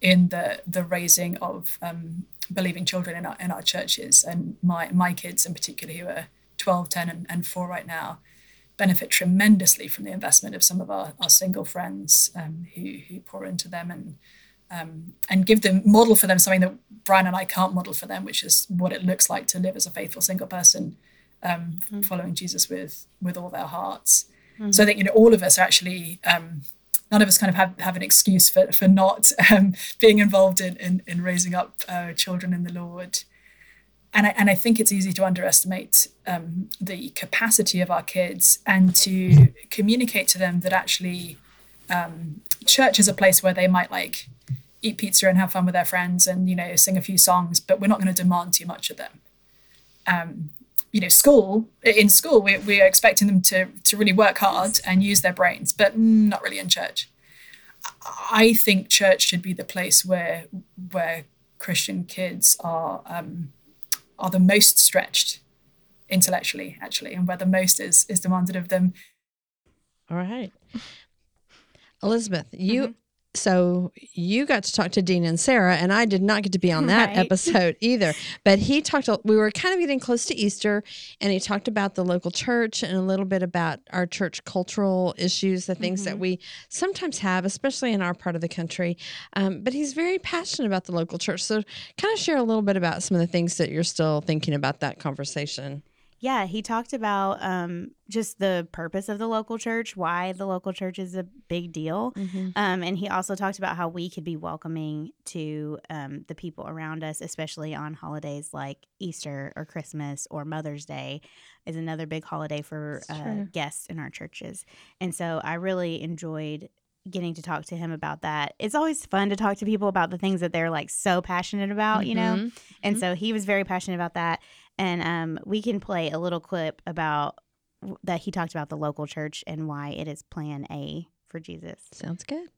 in 0.00 0.28
the 0.28 0.60
the 0.66 0.84
raising 0.84 1.36
of 1.38 1.78
um, 1.82 2.24
believing 2.52 2.84
children 2.84 3.16
in 3.16 3.26
our 3.26 3.36
in 3.40 3.50
our 3.50 3.62
churches. 3.62 4.24
And 4.24 4.56
my 4.62 4.90
my 4.92 5.12
kids 5.12 5.46
in 5.46 5.54
particular, 5.54 5.94
who 5.94 6.06
are 6.06 6.26
12, 6.58 6.88
10, 6.88 7.08
and, 7.08 7.26
and 7.28 7.46
4 7.46 7.68
right 7.68 7.86
now, 7.86 8.18
benefit 8.76 9.10
tremendously 9.10 9.88
from 9.88 10.04
the 10.04 10.10
investment 10.10 10.54
of 10.54 10.62
some 10.62 10.80
of 10.80 10.90
our, 10.90 11.12
our 11.20 11.28
single 11.28 11.64
friends 11.64 12.30
um, 12.34 12.66
who 12.74 12.98
who 13.08 13.20
pour 13.20 13.44
into 13.44 13.68
them 13.68 13.90
and 13.90 14.16
um, 14.70 15.14
and 15.28 15.46
give 15.46 15.62
them 15.62 15.82
model 15.84 16.14
for 16.14 16.26
them 16.26 16.38
something 16.38 16.60
that 16.60 16.74
Brian 17.04 17.26
and 17.26 17.34
I 17.34 17.44
can't 17.46 17.72
model 17.72 17.94
for 17.94 18.06
them, 18.06 18.24
which 18.24 18.42
is 18.42 18.66
what 18.68 18.92
it 18.92 19.02
looks 19.04 19.30
like 19.30 19.46
to 19.48 19.58
live 19.58 19.76
as 19.76 19.86
a 19.86 19.90
faithful 19.90 20.20
single 20.20 20.46
person, 20.46 20.96
um, 21.42 21.80
following 22.02 22.34
Jesus 22.34 22.68
with 22.68 23.06
with 23.20 23.36
all 23.36 23.50
their 23.50 23.66
hearts. 23.66 24.26
So 24.72 24.82
I 24.82 24.86
think 24.86 24.98
you 24.98 25.04
know 25.04 25.12
all 25.12 25.32
of 25.34 25.42
us 25.42 25.58
are 25.58 25.62
actually 25.62 26.18
um, 26.24 26.62
none 27.10 27.22
of 27.22 27.28
us 27.28 27.38
kind 27.38 27.48
of 27.50 27.56
have, 27.56 27.78
have 27.78 27.96
an 27.96 28.02
excuse 28.02 28.48
for 28.48 28.70
for 28.72 28.88
not 28.88 29.32
um, 29.50 29.74
being 30.00 30.18
involved 30.18 30.60
in, 30.60 30.76
in 30.76 31.02
in 31.06 31.22
raising 31.22 31.54
up 31.54 31.82
uh, 31.88 32.12
children 32.12 32.52
in 32.52 32.64
the 32.64 32.72
Lord. 32.72 33.24
And 34.14 34.26
I, 34.26 34.30
and 34.38 34.48
I 34.48 34.54
think 34.54 34.80
it's 34.80 34.90
easy 34.90 35.12
to 35.12 35.24
underestimate 35.26 36.08
um, 36.26 36.70
the 36.80 37.10
capacity 37.10 37.82
of 37.82 37.90
our 37.90 38.02
kids 38.02 38.58
and 38.64 38.96
to 38.96 39.52
communicate 39.70 40.28
to 40.28 40.38
them 40.38 40.60
that 40.60 40.72
actually 40.72 41.36
um, 41.90 42.40
church 42.64 42.98
is 42.98 43.06
a 43.06 43.12
place 43.12 43.42
where 43.42 43.52
they 43.52 43.68
might 43.68 43.90
like 43.90 44.28
eat 44.80 44.96
pizza 44.96 45.28
and 45.28 45.36
have 45.36 45.52
fun 45.52 45.66
with 45.66 45.74
their 45.74 45.84
friends 45.84 46.26
and 46.26 46.48
you 46.48 46.56
know 46.56 46.76
sing 46.76 46.96
a 46.96 47.00
few 47.00 47.18
songs 47.18 47.60
but 47.60 47.80
we're 47.80 47.88
not 47.88 48.00
going 48.00 48.12
to 48.12 48.22
demand 48.22 48.52
too 48.52 48.66
much 48.66 48.90
of 48.90 48.96
them 48.96 49.20
um, 50.06 50.50
you 50.92 51.00
know 51.00 51.08
school 51.08 51.68
in 51.82 52.08
school 52.08 52.40
we, 52.40 52.58
we're 52.58 52.86
expecting 52.86 53.28
them 53.28 53.40
to 53.42 53.66
to 53.84 53.96
really 53.96 54.12
work 54.12 54.38
hard 54.38 54.80
and 54.86 55.02
use 55.02 55.20
their 55.20 55.32
brains 55.32 55.72
but 55.72 55.98
not 55.98 56.42
really 56.42 56.58
in 56.58 56.68
church 56.68 57.10
i 58.30 58.52
think 58.54 58.88
church 58.88 59.22
should 59.22 59.42
be 59.42 59.52
the 59.52 59.64
place 59.64 60.04
where 60.04 60.46
where 60.92 61.24
christian 61.58 62.04
kids 62.04 62.56
are 62.60 63.02
um, 63.06 63.52
are 64.18 64.30
the 64.30 64.40
most 64.40 64.78
stretched 64.78 65.40
intellectually 66.08 66.78
actually 66.80 67.12
and 67.14 67.28
where 67.28 67.36
the 67.36 67.46
most 67.46 67.78
is 67.80 68.06
is 68.08 68.20
demanded 68.20 68.56
of 68.56 68.68
them 68.68 68.92
All 70.10 70.16
right. 70.16 70.52
Elizabeth, 72.02 72.46
you 72.52 72.82
Mm-hmm. 72.82 72.92
So 73.38 73.92
you 74.12 74.44
got 74.46 74.64
to 74.64 74.72
talk 74.72 74.90
to 74.92 75.02
Dean 75.02 75.24
Inserra, 75.24 75.74
and 75.76 75.92
I 75.92 76.04
did 76.04 76.22
not 76.22 76.42
get 76.42 76.52
to 76.52 76.58
be 76.58 76.72
on 76.72 76.86
that 76.86 77.08
Right. 77.10 77.18
episode 77.26 77.76
either. 77.80 78.12
But 78.44 78.58
he 78.58 78.82
talked. 78.82 79.08
We 79.24 79.36
were 79.36 79.50
kind 79.50 79.72
of 79.74 79.80
getting 79.80 80.00
close 80.00 80.24
to 80.26 80.34
Easter, 80.34 80.82
and 81.20 81.32
he 81.32 81.40
talked 81.40 81.68
about 81.68 81.94
the 81.94 82.04
local 82.04 82.30
church 82.30 82.82
and 82.82 82.96
a 82.96 83.00
little 83.00 83.24
bit 83.24 83.42
about 83.42 83.80
our 83.92 84.06
church 84.06 84.44
cultural 84.44 85.14
issues, 85.16 85.66
the 85.66 85.74
things 85.74 86.00
Mm-hmm. 86.00 86.04
that 86.10 86.18
we 86.18 86.38
sometimes 86.68 87.18
have, 87.20 87.44
especially 87.44 87.92
in 87.92 88.02
our 88.02 88.14
part 88.14 88.34
of 88.34 88.40
the 88.40 88.48
country. 88.48 88.96
Um, 89.34 89.62
but 89.62 89.72
he's 89.72 89.92
very 89.94 90.18
passionate 90.18 90.66
about 90.66 90.84
the 90.84 90.92
local 90.92 91.18
church. 91.18 91.42
So, 91.42 91.62
kind 91.96 92.12
of 92.12 92.18
share 92.18 92.36
a 92.36 92.42
little 92.42 92.62
bit 92.62 92.76
about 92.76 93.02
some 93.02 93.14
of 93.14 93.20
the 93.20 93.26
things 93.26 93.56
that 93.58 93.70
you're 93.70 93.84
still 93.84 94.20
thinking 94.20 94.54
about 94.54 94.80
that 94.80 94.98
conversation. 94.98 95.82
Yeah, 96.20 96.46
he 96.46 96.62
talked 96.62 96.92
about 96.92 97.38
um, 97.40 97.92
just 98.08 98.38
the 98.40 98.66
purpose 98.72 99.08
of 99.08 99.18
the 99.18 99.28
local 99.28 99.56
church, 99.58 99.96
why 99.96 100.32
the 100.32 100.46
local 100.46 100.72
church 100.72 100.98
is 100.98 101.14
a 101.14 101.22
big 101.22 101.72
deal. 101.72 102.12
Um, 102.56 102.82
and 102.82 102.98
he 102.98 103.08
also 103.08 103.34
talked 103.36 103.58
about 103.58 103.76
how 103.76 103.88
we 103.88 104.10
could 104.10 104.24
be 104.24 104.36
welcoming 104.36 105.12
to 105.26 105.78
um, 105.90 106.24
the 106.26 106.34
people 106.34 106.66
around 106.66 107.04
us, 107.04 107.20
especially 107.20 107.74
on 107.74 107.94
holidays 107.94 108.50
like 108.52 108.86
Easter 108.98 109.52
or 109.54 109.64
Christmas 109.64 110.26
or 110.30 110.44
Mother's 110.44 110.84
Day 110.84 111.20
is 111.66 111.76
another 111.76 112.06
big 112.06 112.24
holiday 112.24 112.62
for 112.62 113.02
uh, 113.08 113.14
guests 113.52 113.86
in 113.86 113.98
our 113.98 114.10
churches. 114.10 114.64
And 115.00 115.14
so 115.14 115.40
I 115.44 115.54
really 115.54 116.02
enjoyed 116.02 116.68
getting 117.08 117.32
to 117.34 117.42
talk 117.42 117.64
to 117.66 117.76
him 117.76 117.90
about 117.90 118.22
that. 118.22 118.54
It's 118.58 118.74
always 118.74 119.06
fun 119.06 119.30
to 119.30 119.36
talk 119.36 119.56
to 119.58 119.64
people 119.64 119.88
about 119.88 120.10
the 120.10 120.18
things 120.18 120.40
that 120.40 120.52
they're 120.52 120.68
like 120.70 120.90
so 120.90 121.22
passionate 121.22 121.70
about, 121.70 122.06
you 122.06 122.14
know? 122.14 122.36
Mhm. 122.36 122.52
And 122.82 122.98
so 122.98 123.14
he 123.14 123.32
was 123.32 123.44
very 123.46 123.64
passionate 123.64 123.94
about 123.94 124.14
that. 124.14 124.40
And 124.78 125.02
um, 125.02 125.38
we 125.44 125.60
can 125.60 125.80
play 125.80 126.10
a 126.10 126.18
little 126.18 126.40
clip 126.40 126.80
about 126.86 127.38
that 128.02 128.20
he 128.20 128.30
talked 128.30 128.52
about 128.52 128.68
the 128.68 128.76
local 128.76 129.06
church 129.06 129.44
and 129.46 129.68
why 129.68 129.90
it 129.90 130.08
is 130.08 130.22
plan 130.22 130.66
A 130.70 131.08
for 131.28 131.40
Jesus. 131.40 131.80
Sounds 131.92 132.24
good. 132.24 132.48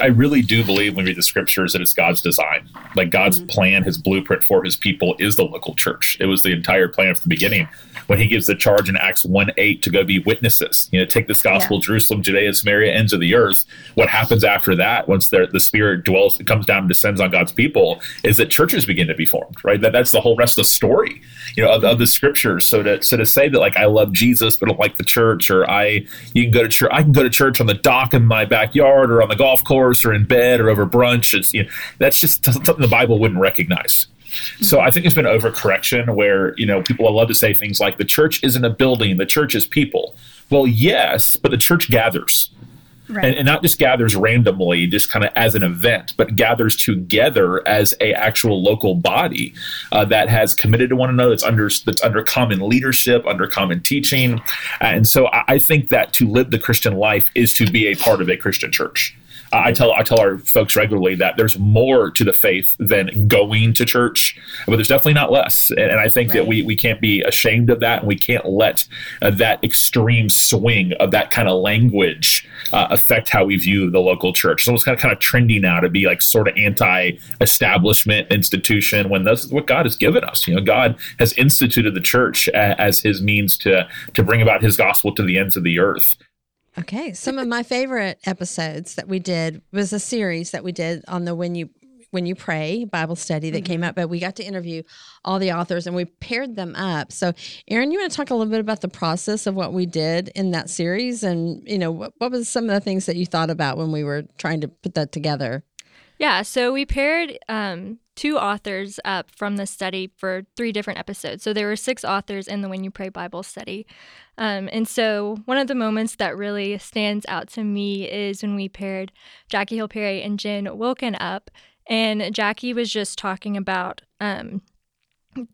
I 0.00 0.06
really 0.06 0.42
do 0.42 0.64
believe 0.64 0.96
when 0.96 1.04
we 1.04 1.10
read 1.10 1.18
the 1.18 1.22
scriptures 1.22 1.72
that 1.72 1.82
it's 1.82 1.92
God's 1.92 2.20
design. 2.20 2.68
Like 2.94 3.10
God's 3.10 3.38
mm-hmm. 3.38 3.48
plan, 3.48 3.82
his 3.84 3.98
blueprint 3.98 4.42
for 4.42 4.64
his 4.64 4.76
people 4.76 5.16
is 5.18 5.36
the 5.36 5.44
local 5.44 5.74
church. 5.74 6.16
It 6.20 6.26
was 6.26 6.42
the 6.42 6.52
entire 6.52 6.88
plan 6.88 7.14
from 7.14 7.22
the 7.24 7.28
beginning 7.28 7.68
when 8.06 8.18
he 8.18 8.26
gives 8.26 8.46
the 8.46 8.54
charge 8.54 8.88
in 8.88 8.96
Acts 8.96 9.24
1 9.24 9.50
8 9.56 9.82
to 9.82 9.90
go 9.90 10.04
be 10.04 10.18
witnesses, 10.20 10.88
you 10.92 11.00
know, 11.00 11.06
take 11.06 11.28
this 11.28 11.42
gospel, 11.42 11.76
yeah. 11.78 11.86
Jerusalem, 11.86 12.22
Judea, 12.22 12.54
Samaria, 12.54 12.92
ends 12.92 13.12
of 13.12 13.20
the 13.20 13.34
earth. 13.34 13.64
What 13.94 14.08
happens 14.08 14.44
after 14.44 14.74
that, 14.76 15.08
once 15.08 15.28
the, 15.28 15.48
the 15.52 15.60
Spirit 15.60 16.04
dwells, 16.04 16.38
comes 16.46 16.66
down 16.66 16.80
and 16.80 16.88
descends 16.88 17.20
on 17.20 17.30
God's 17.30 17.52
people, 17.52 18.00
is 18.22 18.36
that 18.36 18.46
churches 18.46 18.86
begin 18.86 19.08
to 19.08 19.14
be 19.14 19.26
formed, 19.26 19.56
right? 19.64 19.80
That, 19.80 19.92
that's 19.92 20.12
the 20.12 20.20
whole 20.20 20.36
rest 20.36 20.54
of 20.54 20.64
the 20.64 20.70
story, 20.70 21.20
you 21.56 21.64
know, 21.64 21.72
of, 21.72 21.84
of 21.84 21.98
the 21.98 22.06
scriptures. 22.06 22.66
So 22.66 22.82
to, 22.82 23.02
so 23.02 23.16
to 23.16 23.26
say 23.26 23.48
that, 23.48 23.58
like, 23.58 23.76
I 23.76 23.86
love 23.86 24.12
Jesus, 24.12 24.56
but 24.56 24.68
I 24.68 24.72
don't 24.72 24.80
like 24.80 24.96
the 24.96 25.04
church, 25.04 25.50
or 25.50 25.68
I, 25.68 26.06
you 26.32 26.44
can 26.44 26.52
go 26.52 26.62
to 26.62 26.68
church, 26.68 26.90
I 26.92 27.02
can 27.02 27.12
go 27.12 27.22
to 27.22 27.30
church 27.30 27.60
on 27.60 27.66
the 27.66 27.74
dock 27.74 28.14
in 28.14 28.24
my 28.24 28.44
backyard, 28.44 29.10
or 29.10 29.22
on 29.22 29.28
the 29.28 29.36
golf 29.36 29.45
course, 29.64 30.04
or 30.04 30.12
in 30.12 30.24
bed, 30.24 30.60
or 30.60 30.70
over 30.70 30.86
brunch. 30.86 31.34
It's, 31.34 31.52
you 31.54 31.64
know, 31.64 31.70
that's 31.98 32.20
just 32.20 32.44
something 32.44 32.80
the 32.80 32.88
Bible 32.88 33.18
wouldn't 33.18 33.40
recognize. 33.40 34.06
So 34.60 34.80
I 34.80 34.90
think 34.90 35.06
it's 35.06 35.14
been 35.14 35.24
overcorrection 35.24 36.14
where, 36.14 36.54
you 36.58 36.66
know, 36.66 36.82
people 36.82 37.10
love 37.14 37.28
to 37.28 37.34
say 37.34 37.54
things 37.54 37.80
like 37.80 37.98
the 37.98 38.04
church 38.04 38.42
isn't 38.42 38.64
a 38.64 38.70
building, 38.70 39.16
the 39.16 39.26
church 39.26 39.54
is 39.54 39.66
people. 39.66 40.14
Well, 40.50 40.66
yes, 40.66 41.36
but 41.36 41.50
the 41.50 41.56
church 41.56 41.90
gathers. 41.90 42.50
Right. 43.08 43.24
And, 43.24 43.34
and, 43.36 43.46
not 43.46 43.62
just 43.62 43.78
gathers 43.78 44.16
randomly, 44.16 44.84
just 44.88 45.10
kind 45.10 45.24
of 45.24 45.30
as 45.36 45.54
an 45.54 45.62
event, 45.62 46.14
but 46.16 46.34
gathers 46.34 46.74
together 46.74 47.66
as 47.66 47.94
a 48.00 48.12
actual 48.12 48.60
local 48.60 48.96
body 48.96 49.54
uh, 49.92 50.04
that 50.06 50.28
has 50.28 50.54
committed 50.54 50.90
to 50.90 50.96
one 50.96 51.08
another. 51.08 51.30
That's 51.30 51.44
under 51.44 51.68
that's 51.68 52.02
under 52.02 52.24
common 52.24 52.68
leadership, 52.68 53.24
under 53.24 53.46
common 53.46 53.80
teaching, 53.80 54.40
and 54.80 55.06
so 55.06 55.28
I, 55.28 55.44
I 55.46 55.58
think 55.60 55.90
that 55.90 56.14
to 56.14 56.26
live 56.26 56.50
the 56.50 56.58
Christian 56.58 56.96
life 56.96 57.30
is 57.36 57.52
to 57.54 57.70
be 57.70 57.86
a 57.86 57.94
part 57.94 58.20
of 58.20 58.28
a 58.28 58.36
Christian 58.36 58.72
church. 58.72 59.16
I 59.52 59.72
tell 59.72 59.92
I 59.92 60.02
tell 60.02 60.20
our 60.20 60.38
folks 60.38 60.76
regularly 60.76 61.14
that 61.16 61.36
there's 61.36 61.58
more 61.58 62.10
to 62.10 62.24
the 62.24 62.32
faith 62.32 62.76
than 62.78 63.28
going 63.28 63.72
to 63.74 63.84
church, 63.84 64.38
but 64.66 64.76
there's 64.76 64.88
definitely 64.88 65.14
not 65.14 65.30
less. 65.30 65.70
And, 65.70 65.80
and 65.80 66.00
I 66.00 66.08
think 66.08 66.30
right. 66.30 66.38
that 66.38 66.46
we 66.46 66.62
we 66.62 66.76
can't 66.76 67.00
be 67.00 67.22
ashamed 67.22 67.70
of 67.70 67.80
that, 67.80 68.00
and 68.00 68.08
we 68.08 68.16
can't 68.16 68.46
let 68.46 68.86
uh, 69.22 69.30
that 69.32 69.62
extreme 69.62 70.28
swing 70.28 70.92
of 70.94 71.10
that 71.12 71.30
kind 71.30 71.48
of 71.48 71.60
language 71.60 72.48
uh, 72.72 72.88
affect 72.90 73.28
how 73.28 73.44
we 73.44 73.56
view 73.56 73.90
the 73.90 74.00
local 74.00 74.32
church. 74.32 74.64
So 74.64 74.74
it's 74.74 74.84
kind 74.84 74.96
of 74.96 75.02
kind 75.02 75.12
of 75.12 75.18
trendy 75.18 75.60
now 75.60 75.80
to 75.80 75.88
be 75.88 76.06
like 76.06 76.22
sort 76.22 76.48
of 76.48 76.56
anti-establishment 76.56 78.32
institution 78.32 79.08
when 79.08 79.24
this 79.24 79.44
is 79.44 79.52
what 79.52 79.66
God 79.66 79.86
has 79.86 79.96
given 79.96 80.24
us. 80.24 80.46
You 80.46 80.56
know, 80.56 80.60
God 80.62 80.96
has 81.18 81.32
instituted 81.34 81.94
the 81.94 82.00
church 82.00 82.48
as 82.48 83.00
His 83.00 83.22
means 83.22 83.56
to 83.58 83.88
to 84.14 84.22
bring 84.22 84.42
about 84.42 84.62
His 84.62 84.76
gospel 84.76 85.14
to 85.14 85.22
the 85.22 85.38
ends 85.38 85.56
of 85.56 85.62
the 85.62 85.78
earth. 85.78 86.16
Okay. 86.78 87.12
Some 87.12 87.38
of 87.38 87.48
my 87.48 87.62
favorite 87.62 88.18
episodes 88.26 88.96
that 88.96 89.08
we 89.08 89.18
did 89.18 89.62
was 89.72 89.92
a 89.92 90.00
series 90.00 90.50
that 90.50 90.62
we 90.62 90.72
did 90.72 91.04
on 91.08 91.24
the 91.24 91.34
When 91.34 91.54
You 91.54 91.70
when 92.10 92.24
you 92.24 92.34
pray 92.34 92.84
Bible 92.84 93.16
study 93.16 93.50
that 93.50 93.58
mm-hmm. 93.58 93.66
came 93.66 93.84
out, 93.84 93.94
but 93.94 94.08
we 94.08 94.20
got 94.20 94.36
to 94.36 94.44
interview 94.44 94.82
all 95.24 95.38
the 95.38 95.52
authors 95.52 95.86
and 95.86 95.94
we 95.94 96.04
paired 96.04 96.56
them 96.56 96.74
up. 96.76 97.12
So, 97.12 97.32
Erin, 97.68 97.90
you 97.90 97.98
want 97.98 98.10
to 98.10 98.16
talk 98.16 98.30
a 98.30 98.34
little 98.34 98.50
bit 98.50 98.60
about 98.60 98.80
the 98.80 98.88
process 98.88 99.46
of 99.46 99.54
what 99.54 99.72
we 99.72 99.86
did 99.86 100.30
in 100.34 100.52
that 100.52 100.70
series, 100.70 101.22
and 101.22 101.62
you 101.68 101.78
know 101.78 101.90
what, 101.90 102.12
what 102.18 102.30
was 102.30 102.48
some 102.48 102.64
of 102.64 102.70
the 102.70 102.80
things 102.80 103.06
that 103.06 103.16
you 103.16 103.26
thought 103.26 103.50
about 103.50 103.76
when 103.76 103.92
we 103.92 104.04
were 104.04 104.22
trying 104.38 104.60
to 104.60 104.68
put 104.68 104.94
that 104.94 105.12
together? 105.12 105.64
Yeah, 106.18 106.42
so 106.42 106.72
we 106.72 106.86
paired 106.86 107.38
um, 107.48 107.98
two 108.16 108.38
authors 108.38 108.98
up 109.04 109.30
from 109.30 109.56
the 109.56 109.66
study 109.66 110.10
for 110.16 110.42
three 110.56 110.72
different 110.72 110.98
episodes. 110.98 111.42
So 111.42 111.52
there 111.52 111.68
were 111.68 111.76
six 111.76 112.04
authors 112.04 112.48
in 112.48 112.62
the 112.62 112.68
When 112.68 112.82
You 112.82 112.90
Pray 112.90 113.10
Bible 113.10 113.42
study. 113.42 113.86
Um, 114.38 114.68
and 114.72 114.88
so 114.88 115.36
one 115.44 115.58
of 115.58 115.68
the 115.68 115.74
moments 115.74 116.16
that 116.16 116.36
really 116.36 116.76
stands 116.78 117.24
out 117.28 117.48
to 117.50 117.62
me 117.62 118.10
is 118.10 118.42
when 118.42 118.56
we 118.56 118.68
paired 118.68 119.12
Jackie 119.48 119.76
Hill 119.76 119.88
Perry 119.88 120.22
and 120.22 120.38
Jen 120.38 120.76
Wilkin 120.76 121.14
up. 121.16 121.50
And 121.88 122.34
Jackie 122.34 122.72
was 122.72 122.90
just 122.90 123.16
talking 123.18 123.56
about 123.56 124.02
um, 124.18 124.62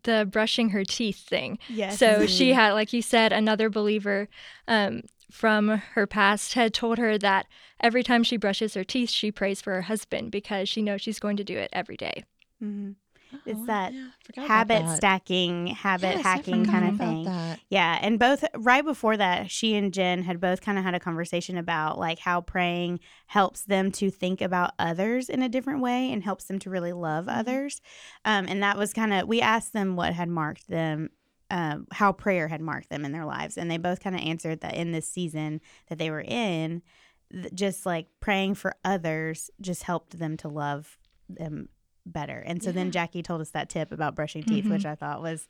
the 0.03 0.27
brushing 0.29 0.69
her 0.69 0.83
teeth 0.83 1.19
thing. 1.19 1.59
Yes. 1.69 1.99
So 1.99 2.25
she 2.25 2.53
had, 2.53 2.73
like 2.73 2.93
you 2.93 3.01
said, 3.01 3.31
another 3.31 3.69
believer 3.69 4.29
um, 4.67 5.01
from 5.29 5.67
her 5.93 6.07
past 6.07 6.53
had 6.53 6.73
told 6.73 6.97
her 6.97 7.17
that 7.17 7.45
every 7.79 8.03
time 8.03 8.23
she 8.23 8.37
brushes 8.37 8.73
her 8.73 8.83
teeth, 8.83 9.09
she 9.09 9.31
prays 9.31 9.61
for 9.61 9.73
her 9.73 9.81
husband 9.83 10.31
because 10.31 10.69
she 10.69 10.81
knows 10.81 11.01
she's 11.01 11.19
going 11.19 11.37
to 11.37 11.43
do 11.43 11.57
it 11.57 11.69
every 11.73 11.97
day. 11.97 12.23
Mm-hmm. 12.63 12.91
It's 13.47 13.59
oh, 13.61 13.65
that 13.65 13.93
yeah, 13.93 14.45
habit 14.45 14.83
that. 14.85 14.95
stacking, 14.95 15.65
habit 15.65 16.17
yes, 16.17 16.21
hacking 16.21 16.65
kind 16.65 16.87
of 16.87 16.97
thing. 16.97 17.23
That. 17.23 17.59
Yeah. 17.67 17.97
And 17.99 18.19
both 18.19 18.45
right 18.55 18.85
before 18.85 19.17
that, 19.17 19.49
she 19.49 19.73
and 19.73 19.91
Jen 19.91 20.21
had 20.21 20.39
both 20.39 20.61
kind 20.61 20.77
of 20.77 20.83
had 20.83 20.93
a 20.93 20.99
conversation 20.99 21.57
about 21.57 21.97
like 21.97 22.19
how 22.19 22.41
praying 22.41 22.99
helps 23.25 23.63
them 23.63 23.91
to 23.93 24.11
think 24.11 24.39
about 24.39 24.73
others 24.77 25.29
in 25.29 25.41
a 25.41 25.49
different 25.49 25.81
way 25.81 26.11
and 26.11 26.23
helps 26.23 26.45
them 26.45 26.59
to 26.59 26.69
really 26.69 26.93
love 26.93 27.25
mm-hmm. 27.25 27.39
others. 27.39 27.81
Um, 28.23 28.45
and 28.47 28.61
that 28.61 28.77
was 28.77 28.93
kind 28.93 29.11
of, 29.11 29.27
we 29.27 29.41
asked 29.41 29.73
them 29.73 29.95
what 29.95 30.13
had 30.13 30.29
marked 30.29 30.67
them 30.67 31.09
uh, 31.49 31.77
how 31.91 32.11
prayer 32.11 32.47
had 32.47 32.61
marked 32.61 32.89
them 32.89 33.05
in 33.05 33.11
their 33.11 33.25
lives. 33.25 33.57
And 33.57 33.69
they 33.69 33.77
both 33.77 33.99
kind 33.99 34.15
of 34.15 34.21
answered 34.21 34.61
that 34.61 34.75
in 34.75 34.91
this 34.91 35.07
season 35.07 35.61
that 35.87 35.97
they 35.97 36.09
were 36.09 36.23
in, 36.25 36.81
th- 37.31 37.53
just 37.53 37.85
like 37.85 38.07
praying 38.19 38.55
for 38.55 38.75
others 38.83 39.51
just 39.61 39.83
helped 39.83 40.17
them 40.17 40.37
to 40.37 40.47
love 40.47 40.97
them 41.29 41.69
better. 42.05 42.39
And 42.45 42.61
so 42.61 42.69
yeah. 42.69 42.75
then 42.75 42.91
Jackie 42.91 43.23
told 43.23 43.41
us 43.41 43.51
that 43.51 43.69
tip 43.69 43.91
about 43.91 44.15
brushing 44.15 44.43
teeth, 44.43 44.65
mm-hmm. 44.65 44.73
which 44.73 44.85
I 44.85 44.95
thought 44.95 45.21
was 45.21 45.47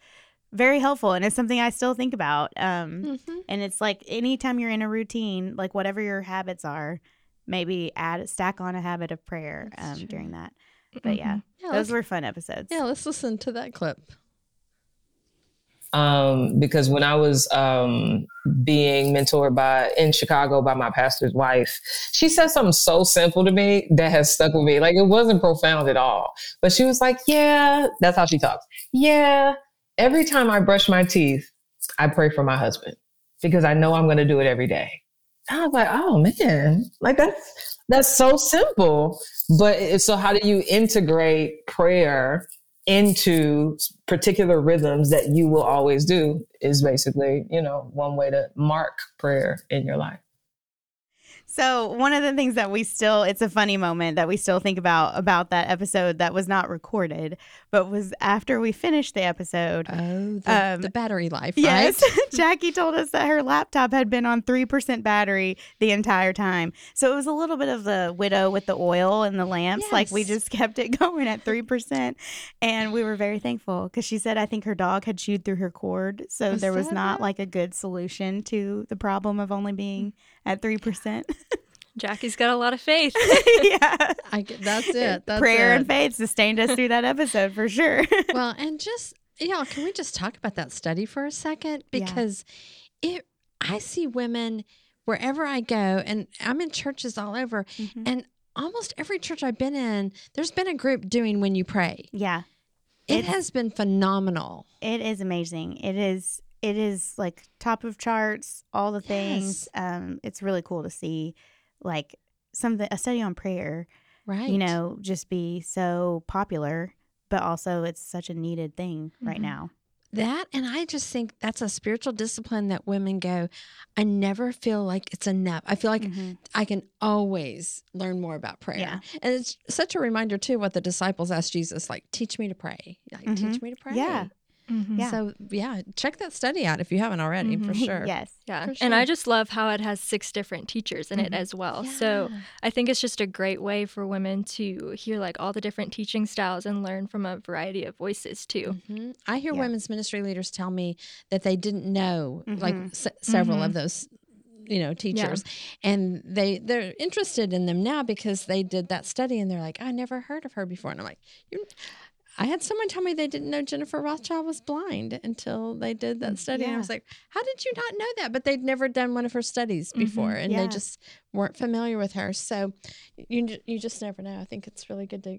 very 0.52 0.80
helpful 0.80 1.14
and 1.14 1.26
it's 1.26 1.36
something 1.36 1.60
I 1.60 1.72
still 1.72 1.94
think 1.96 2.14
about. 2.14 2.54
Um, 2.58 3.04
mm-hmm. 3.04 3.38
And 3.50 3.62
it's 3.62 3.82
like 3.82 4.04
anytime 4.08 4.60
you're 4.60 4.70
in 4.70 4.82
a 4.82 4.90
routine, 4.90 5.56
like 5.56 5.74
whatever 5.74 6.00
your 6.02 6.22
habits 6.22 6.64
are, 6.64 7.02
maybe 7.48 7.92
add 7.96 8.30
stack 8.30 8.62
on 8.62 8.76
a 8.76 8.82
habit 8.82 9.12
of 9.12 9.26
prayer 9.26 9.72
um, 9.78 9.98
during 10.06 10.32
that. 10.32 10.54
But 11.02 11.18
yeah, 11.18 11.40
yeah 11.60 11.72
those 11.72 11.90
were 11.90 12.04
fun 12.04 12.24
episodes. 12.24 12.68
Yeah, 12.70 12.84
let's 12.84 13.06
listen 13.06 13.40
to 13.40 13.52
that 13.54 13.74
clip 13.74 14.00
um, 15.94 16.60
because 16.60 16.90
when 16.90 17.04
I 17.04 17.16
was 17.16 17.48
um, 17.52 18.26
being 18.64 19.14
mentored 19.14 19.54
by 19.56 19.92
in 19.96 20.12
Chicago 20.12 20.62
by 20.62 20.74
my 20.74 20.90
pastor's 20.90 21.34
wife, 21.34 21.80
she 22.12 22.28
said 22.30 22.48
something 22.48 22.74
so 22.74 23.04
simple 23.04 23.46
to 23.46 23.52
me 23.52 23.88
that 23.92 24.12
has 24.12 24.34
stuck 24.34 24.54
with 24.54 24.64
me. 24.64 24.80
Like 24.80 24.96
it 24.96 25.06
wasn't 25.06 25.40
profound 25.40 25.88
at 25.88 25.96
all, 25.96 26.34
but 26.62 26.72
she 26.72 26.84
was 26.84 27.00
like, 27.00 27.20
"Yeah, 27.28 27.88
that's 28.02 28.18
how 28.18 28.26
she 28.26 28.40
talks. 28.40 28.66
Yeah, 28.92 29.54
every 30.00 30.26
time 30.26 30.50
I 30.50 30.60
brush 30.60 30.90
my 30.90 31.04
teeth, 31.04 31.50
I 32.00 32.08
pray 32.08 32.30
for 32.32 32.44
my 32.44 32.58
husband 32.58 32.96
because 33.42 33.64
I 33.64 33.76
know 33.76 33.94
I'm 33.94 34.06
going 34.06 34.18
to 34.18 34.26
do 34.26 34.40
it 34.40 34.48
every 34.48 34.68
day." 34.68 34.90
I 35.52 35.66
was 35.68 35.74
like, 35.74 35.90
"Oh 35.92 36.18
man, 36.18 36.86
like 37.02 37.18
that's 37.18 37.78
that's 37.88 38.18
so 38.18 38.36
simple." 38.36 39.20
But 39.60 40.02
so, 40.02 40.16
how 40.16 40.34
do 40.34 40.48
you 40.48 40.64
integrate 40.68 41.68
prayer? 41.68 42.48
Into 42.86 43.78
particular 44.08 44.60
rhythms 44.60 45.10
that 45.10 45.30
you 45.30 45.48
will 45.48 45.64
always 45.64 46.06
do 46.06 46.46
is 46.62 46.84
basically, 46.84 47.46
you 47.50 47.62
know, 47.62 47.90
one 47.94 48.16
way 48.16 48.30
to 48.30 48.50
mark 48.56 49.00
prayer 49.18 49.60
in 49.70 49.86
your 49.86 49.98
life. 49.98 50.20
So 51.46 51.92
one 51.92 52.14
of 52.14 52.24
the 52.24 52.34
things 52.34 52.56
that 52.56 52.72
we 52.72 52.84
still 52.84 53.22
it's 53.22 53.42
a 53.42 53.50
funny 53.50 53.78
moment 53.78 54.16
that 54.16 54.28
we 54.28 54.38
still 54.38 54.60
think 54.60 54.80
about 54.80 55.16
about 55.16 55.52
that 55.52 55.70
episode 55.70 56.18
that 56.18 56.34
was 56.34 56.48
not 56.48 56.68
recorded, 56.68 57.38
but 57.74 57.90
was 57.90 58.14
after 58.22 58.60
we 58.60 58.72
finished 58.72 59.16
the 59.16 59.24
episode. 59.24 59.88
Oh, 59.90 60.38
the, 60.38 60.74
um, 60.76 60.82
the 60.82 60.92
battery 60.92 61.30
life. 61.30 61.56
Yes. 61.58 62.04
Jackie 62.32 62.72
told 62.72 62.94
us 62.94 63.10
that 63.10 63.28
her 63.28 63.42
laptop 63.42 63.92
had 63.92 64.12
been 64.12 64.28
on 64.28 64.44
three 64.44 64.68
percent 64.68 65.04
battery 65.04 65.58
the 65.80 65.90
entire 65.90 66.34
time. 66.34 66.72
So 66.94 67.12
it 67.12 67.16
was 67.16 67.26
a 67.26 67.32
little 67.32 67.58
bit 67.58 67.70
of 67.70 67.84
the 67.84 68.14
widow 68.16 68.52
with 68.52 68.68
the 68.68 68.76
oil 68.78 69.24
and 69.24 69.40
the 69.40 69.46
lamps. 69.46 69.86
Yes. 69.86 69.92
Like 69.92 70.12
we 70.12 70.24
just 70.24 70.52
kept 70.52 70.78
it 70.78 70.90
going 71.00 71.28
at 71.28 71.42
three 71.42 71.64
percent, 71.64 72.18
and 72.62 72.94
we 72.94 73.04
were 73.04 73.16
very 73.16 73.40
thankful 73.40 73.86
because 73.86 74.06
she 74.06 74.20
said 74.20 74.38
I 74.38 74.46
think 74.46 74.66
her 74.66 74.76
dog 74.76 75.06
had 75.06 75.18
chewed 75.18 75.44
through 75.44 75.56
her 75.56 75.72
cord, 75.72 76.28
so 76.30 76.52
was 76.52 76.62
there 76.62 76.74
was 76.74 76.92
not 76.92 77.22
like 77.22 77.40
a 77.40 77.48
good 77.48 77.74
solution 77.74 78.44
to 78.44 78.86
the 78.90 78.96
problem 78.96 79.40
of 79.40 79.52
only 79.52 79.74
being 79.74 80.14
at 80.46 80.62
3%. 80.62 81.24
Jackie's 81.98 82.36
got 82.36 82.50
a 82.50 82.56
lot 82.56 82.74
of 82.74 82.82
faith. 82.82 83.16
yeah. 83.62 84.14
I, 84.32 84.46
that's 84.62 84.90
it. 84.90 85.26
That's 85.26 85.40
Prayer 85.40 85.74
it. 85.74 85.78
and 85.78 85.88
faith 85.88 86.16
sustained 86.16 86.60
us 86.60 86.74
through 86.74 86.88
that 86.88 87.06
episode 87.06 87.54
for 87.54 87.70
sure. 87.70 88.04
well, 88.34 88.56
and 88.58 88.80
just, 88.80 89.14
y'all, 89.40 89.66
can 89.66 89.84
we 89.84 89.92
just 89.92 90.16
talk 90.16 90.36
about 90.38 90.56
that 90.56 90.72
study 90.72 91.06
for 91.06 91.26
a 91.26 91.32
second? 91.32 91.84
Because 91.92 92.46
yeah. 93.02 93.18
it, 93.18 93.28
I 93.62 93.78
see 93.78 94.08
women 94.08 94.64
wherever 95.06 95.46
I 95.46 95.62
go, 95.62 95.76
and 95.76 96.28
I'm 96.42 96.62
in 96.62 96.72
churches 96.72 97.18
all 97.18 97.36
over, 97.36 97.66
mm-hmm. 97.78 98.04
and 98.06 98.26
almost 98.56 98.94
every 98.98 99.20
church 99.20 99.44
I've 99.44 99.58
been 99.58 99.76
in, 99.76 100.14
there's 100.34 100.52
been 100.52 100.68
a 100.68 100.76
group 100.76 101.10
doing 101.10 101.42
When 101.42 101.56
You 101.56 101.64
Pray. 101.64 102.06
Yeah. 102.12 102.44
It 103.08 103.20
it's, 103.20 103.28
has 103.28 103.52
been 103.52 103.70
phenomenal. 103.70 104.66
It 104.82 105.02
is 105.02 105.22
amazing. 105.22 105.78
It 105.78 105.98
is 105.98 106.42
it 106.62 106.78
is 106.78 107.16
like 107.18 107.44
top 107.60 107.84
of 107.84 107.98
charts, 107.98 108.64
all 108.74 108.94
the 108.94 109.02
things. 109.02 109.68
Yes. 109.76 109.84
Um, 109.84 110.20
it's 110.24 110.42
really 110.42 110.62
cool 110.62 110.84
to 110.84 110.90
see 110.90 111.36
like 111.84 112.16
something 112.54 112.88
a 112.92 112.98
study 112.98 113.22
on 113.22 113.36
prayer, 113.36 113.88
right? 114.26 114.50
You 114.50 114.58
know, 114.58 114.98
just 115.02 115.30
be 115.30 115.62
so 115.62 116.24
popular, 116.28 116.94
but 117.30 117.42
also 117.42 117.84
it's 117.84 118.02
such 118.02 118.30
a 118.30 118.34
needed 118.34 118.76
thing 118.76 119.12
mm-hmm. 119.16 119.28
right 119.28 119.42
now. 119.42 119.70
That 120.14 120.46
and 120.54 120.64
I 120.68 120.86
just 120.86 121.12
think 121.12 121.34
that's 121.40 121.64
a 121.64 121.68
spiritual 121.68 122.14
discipline 122.14 122.68
that 122.68 122.86
women 122.86 123.18
go, 123.18 123.50
I 123.98 124.04
never 124.04 124.52
feel 124.52 124.84
like 124.84 125.12
it's 125.12 125.26
enough. 125.26 125.64
I 125.66 125.74
feel 125.74 125.90
like 125.90 126.04
Mhm. 126.04 126.38
I 126.54 126.66
can 126.66 126.84
always 127.02 127.84
learn 127.96 128.22
more 128.22 128.36
about 128.36 128.60
prayer. 128.60 128.78
Yeah. 128.78 129.00
And 129.24 129.34
it's 129.34 129.58
such 129.70 129.96
a 129.96 130.00
reminder 130.00 130.38
too 130.38 130.60
what 130.60 130.74
the 130.74 130.82
disciples 130.82 131.32
asked 131.32 131.54
Jesus, 131.54 131.90
like, 131.90 132.04
teach 132.12 132.38
me 132.38 132.48
to 132.48 132.54
pray. 132.54 133.00
Like, 133.12 133.26
Mhm. 133.26 133.38
teach 133.38 133.62
me 133.64 133.72
to 133.72 133.76
pray. 133.76 133.96
Yeah. 133.96 134.28
Mhm. 134.70 134.98
Yeah. 135.00 135.12
So 135.12 135.34
yeah, 135.50 135.82
check 135.96 136.18
that 136.18 136.32
study 136.34 136.66
out 136.66 136.80
if 136.80 136.92
you 136.92 137.00
haven't 137.00 137.20
already 137.20 137.58
for 137.58 137.74
Mhm. 137.74 137.86
sure. 137.86 138.04
yes. 138.08 138.32
Yeah. 138.48 138.68
For 138.68 138.74
And 138.82 138.96
I 138.96 139.04
just 139.06 139.28
love 139.28 139.50
how 139.50 139.70
it 139.70 139.82
has 139.82 140.00
six 140.00 140.32
different 140.32 140.68
teachers 140.70 141.12
in 141.12 141.20
it 141.20 141.32
Mhm. 141.32 141.38
as 141.38 141.54
well. 141.54 141.84
So 141.84 142.30
I 142.62 142.70
think 142.70 142.88
it's 142.90 143.02
just 143.02 143.20
a 143.20 143.28
great 143.28 143.62
way 143.62 143.86
for 143.86 144.08
women 144.08 144.44
to 144.46 144.92
hear 144.98 145.20
like 145.20 145.38
all 145.40 145.52
the 145.54 145.62
different 145.62 145.92
teaching 145.92 146.26
styles 146.26 146.66
and 146.66 146.82
learn 146.82 147.08
from 147.08 147.26
a 147.26 147.38
variety 147.38 147.84
of 147.84 147.96
voices 147.98 148.46
too. 148.46 148.80
Mhm. 148.90 149.16
I 149.28 149.40
hear 149.40 149.54
Yeah. 149.54 149.60
women's 149.60 149.90
ministry 149.90 150.22
leaders 150.24 150.50
tell 150.50 150.72
me 150.72 150.96
that 151.30 151.44
they 151.44 151.56
didn't 151.58 151.86
know 151.86 152.44
like 152.48 152.76
Mhm. 152.76 152.96
se- 152.96 153.12
several 153.22 153.62
of 153.62 153.74
those 153.74 154.08
you 154.66 154.80
know 154.80 154.94
teachers 154.94 155.44
and 155.84 156.22
they 156.24 156.58
they're 156.58 156.94
interested 156.98 157.52
in 157.52 157.66
them 157.66 157.84
now 157.84 158.02
because 158.02 158.46
they 158.46 158.64
did 158.64 158.88
that 158.88 159.06
study 159.06 159.38
and 159.38 159.52
they're 159.52 159.60
like 159.60 159.78
I 159.82 159.92
never 159.92 160.22
heard 160.22 160.46
of 160.46 160.54
her 160.54 160.66
before 160.66 160.90
and 160.92 161.02
I'm 161.02 161.06
like 161.06 161.20
you 161.52 161.66
I 162.38 162.46
had 162.46 162.64
someone 162.64 162.88
tell 162.88 163.04
me 163.04 163.14
they 163.14 163.28
didn't 163.28 163.50
know 163.50 163.62
Jennifer 163.62 164.02
Rothschild 164.02 164.46
was 164.46 164.60
blind 164.62 165.20
until 165.24 165.76
they 165.76 165.94
did 165.94 166.20
that 166.22 166.40
study 166.40 166.64
and 166.64 166.74
I 166.76 166.78
was 166.78 166.90
like 166.90 167.06
how 167.30 167.44
did 167.44 167.64
you 167.66 167.72
not 167.76 167.94
know 167.98 168.06
that 168.18 168.32
but 168.34 168.44
they'd 168.44 168.64
never 168.64 168.88
done 168.88 169.14
one 169.14 169.26
of 169.26 169.34
her 169.34 169.42
studies 169.42 169.92
before 169.94 170.32
and 170.32 170.52
Yeah. 170.52 170.62
they 170.62 170.68
just 170.68 171.00
weren't 171.32 171.58
familiar 171.58 171.98
with 171.98 172.14
her 172.14 172.34
so 172.34 172.74
you 173.30 173.58
you 173.66 173.80
just 173.80 174.02
never 174.02 174.22
know 174.22 174.40
I 174.40 174.46
think 174.46 174.68
it's 174.68 174.90
really 174.90 175.06
good 175.06 175.24
to 175.24 175.38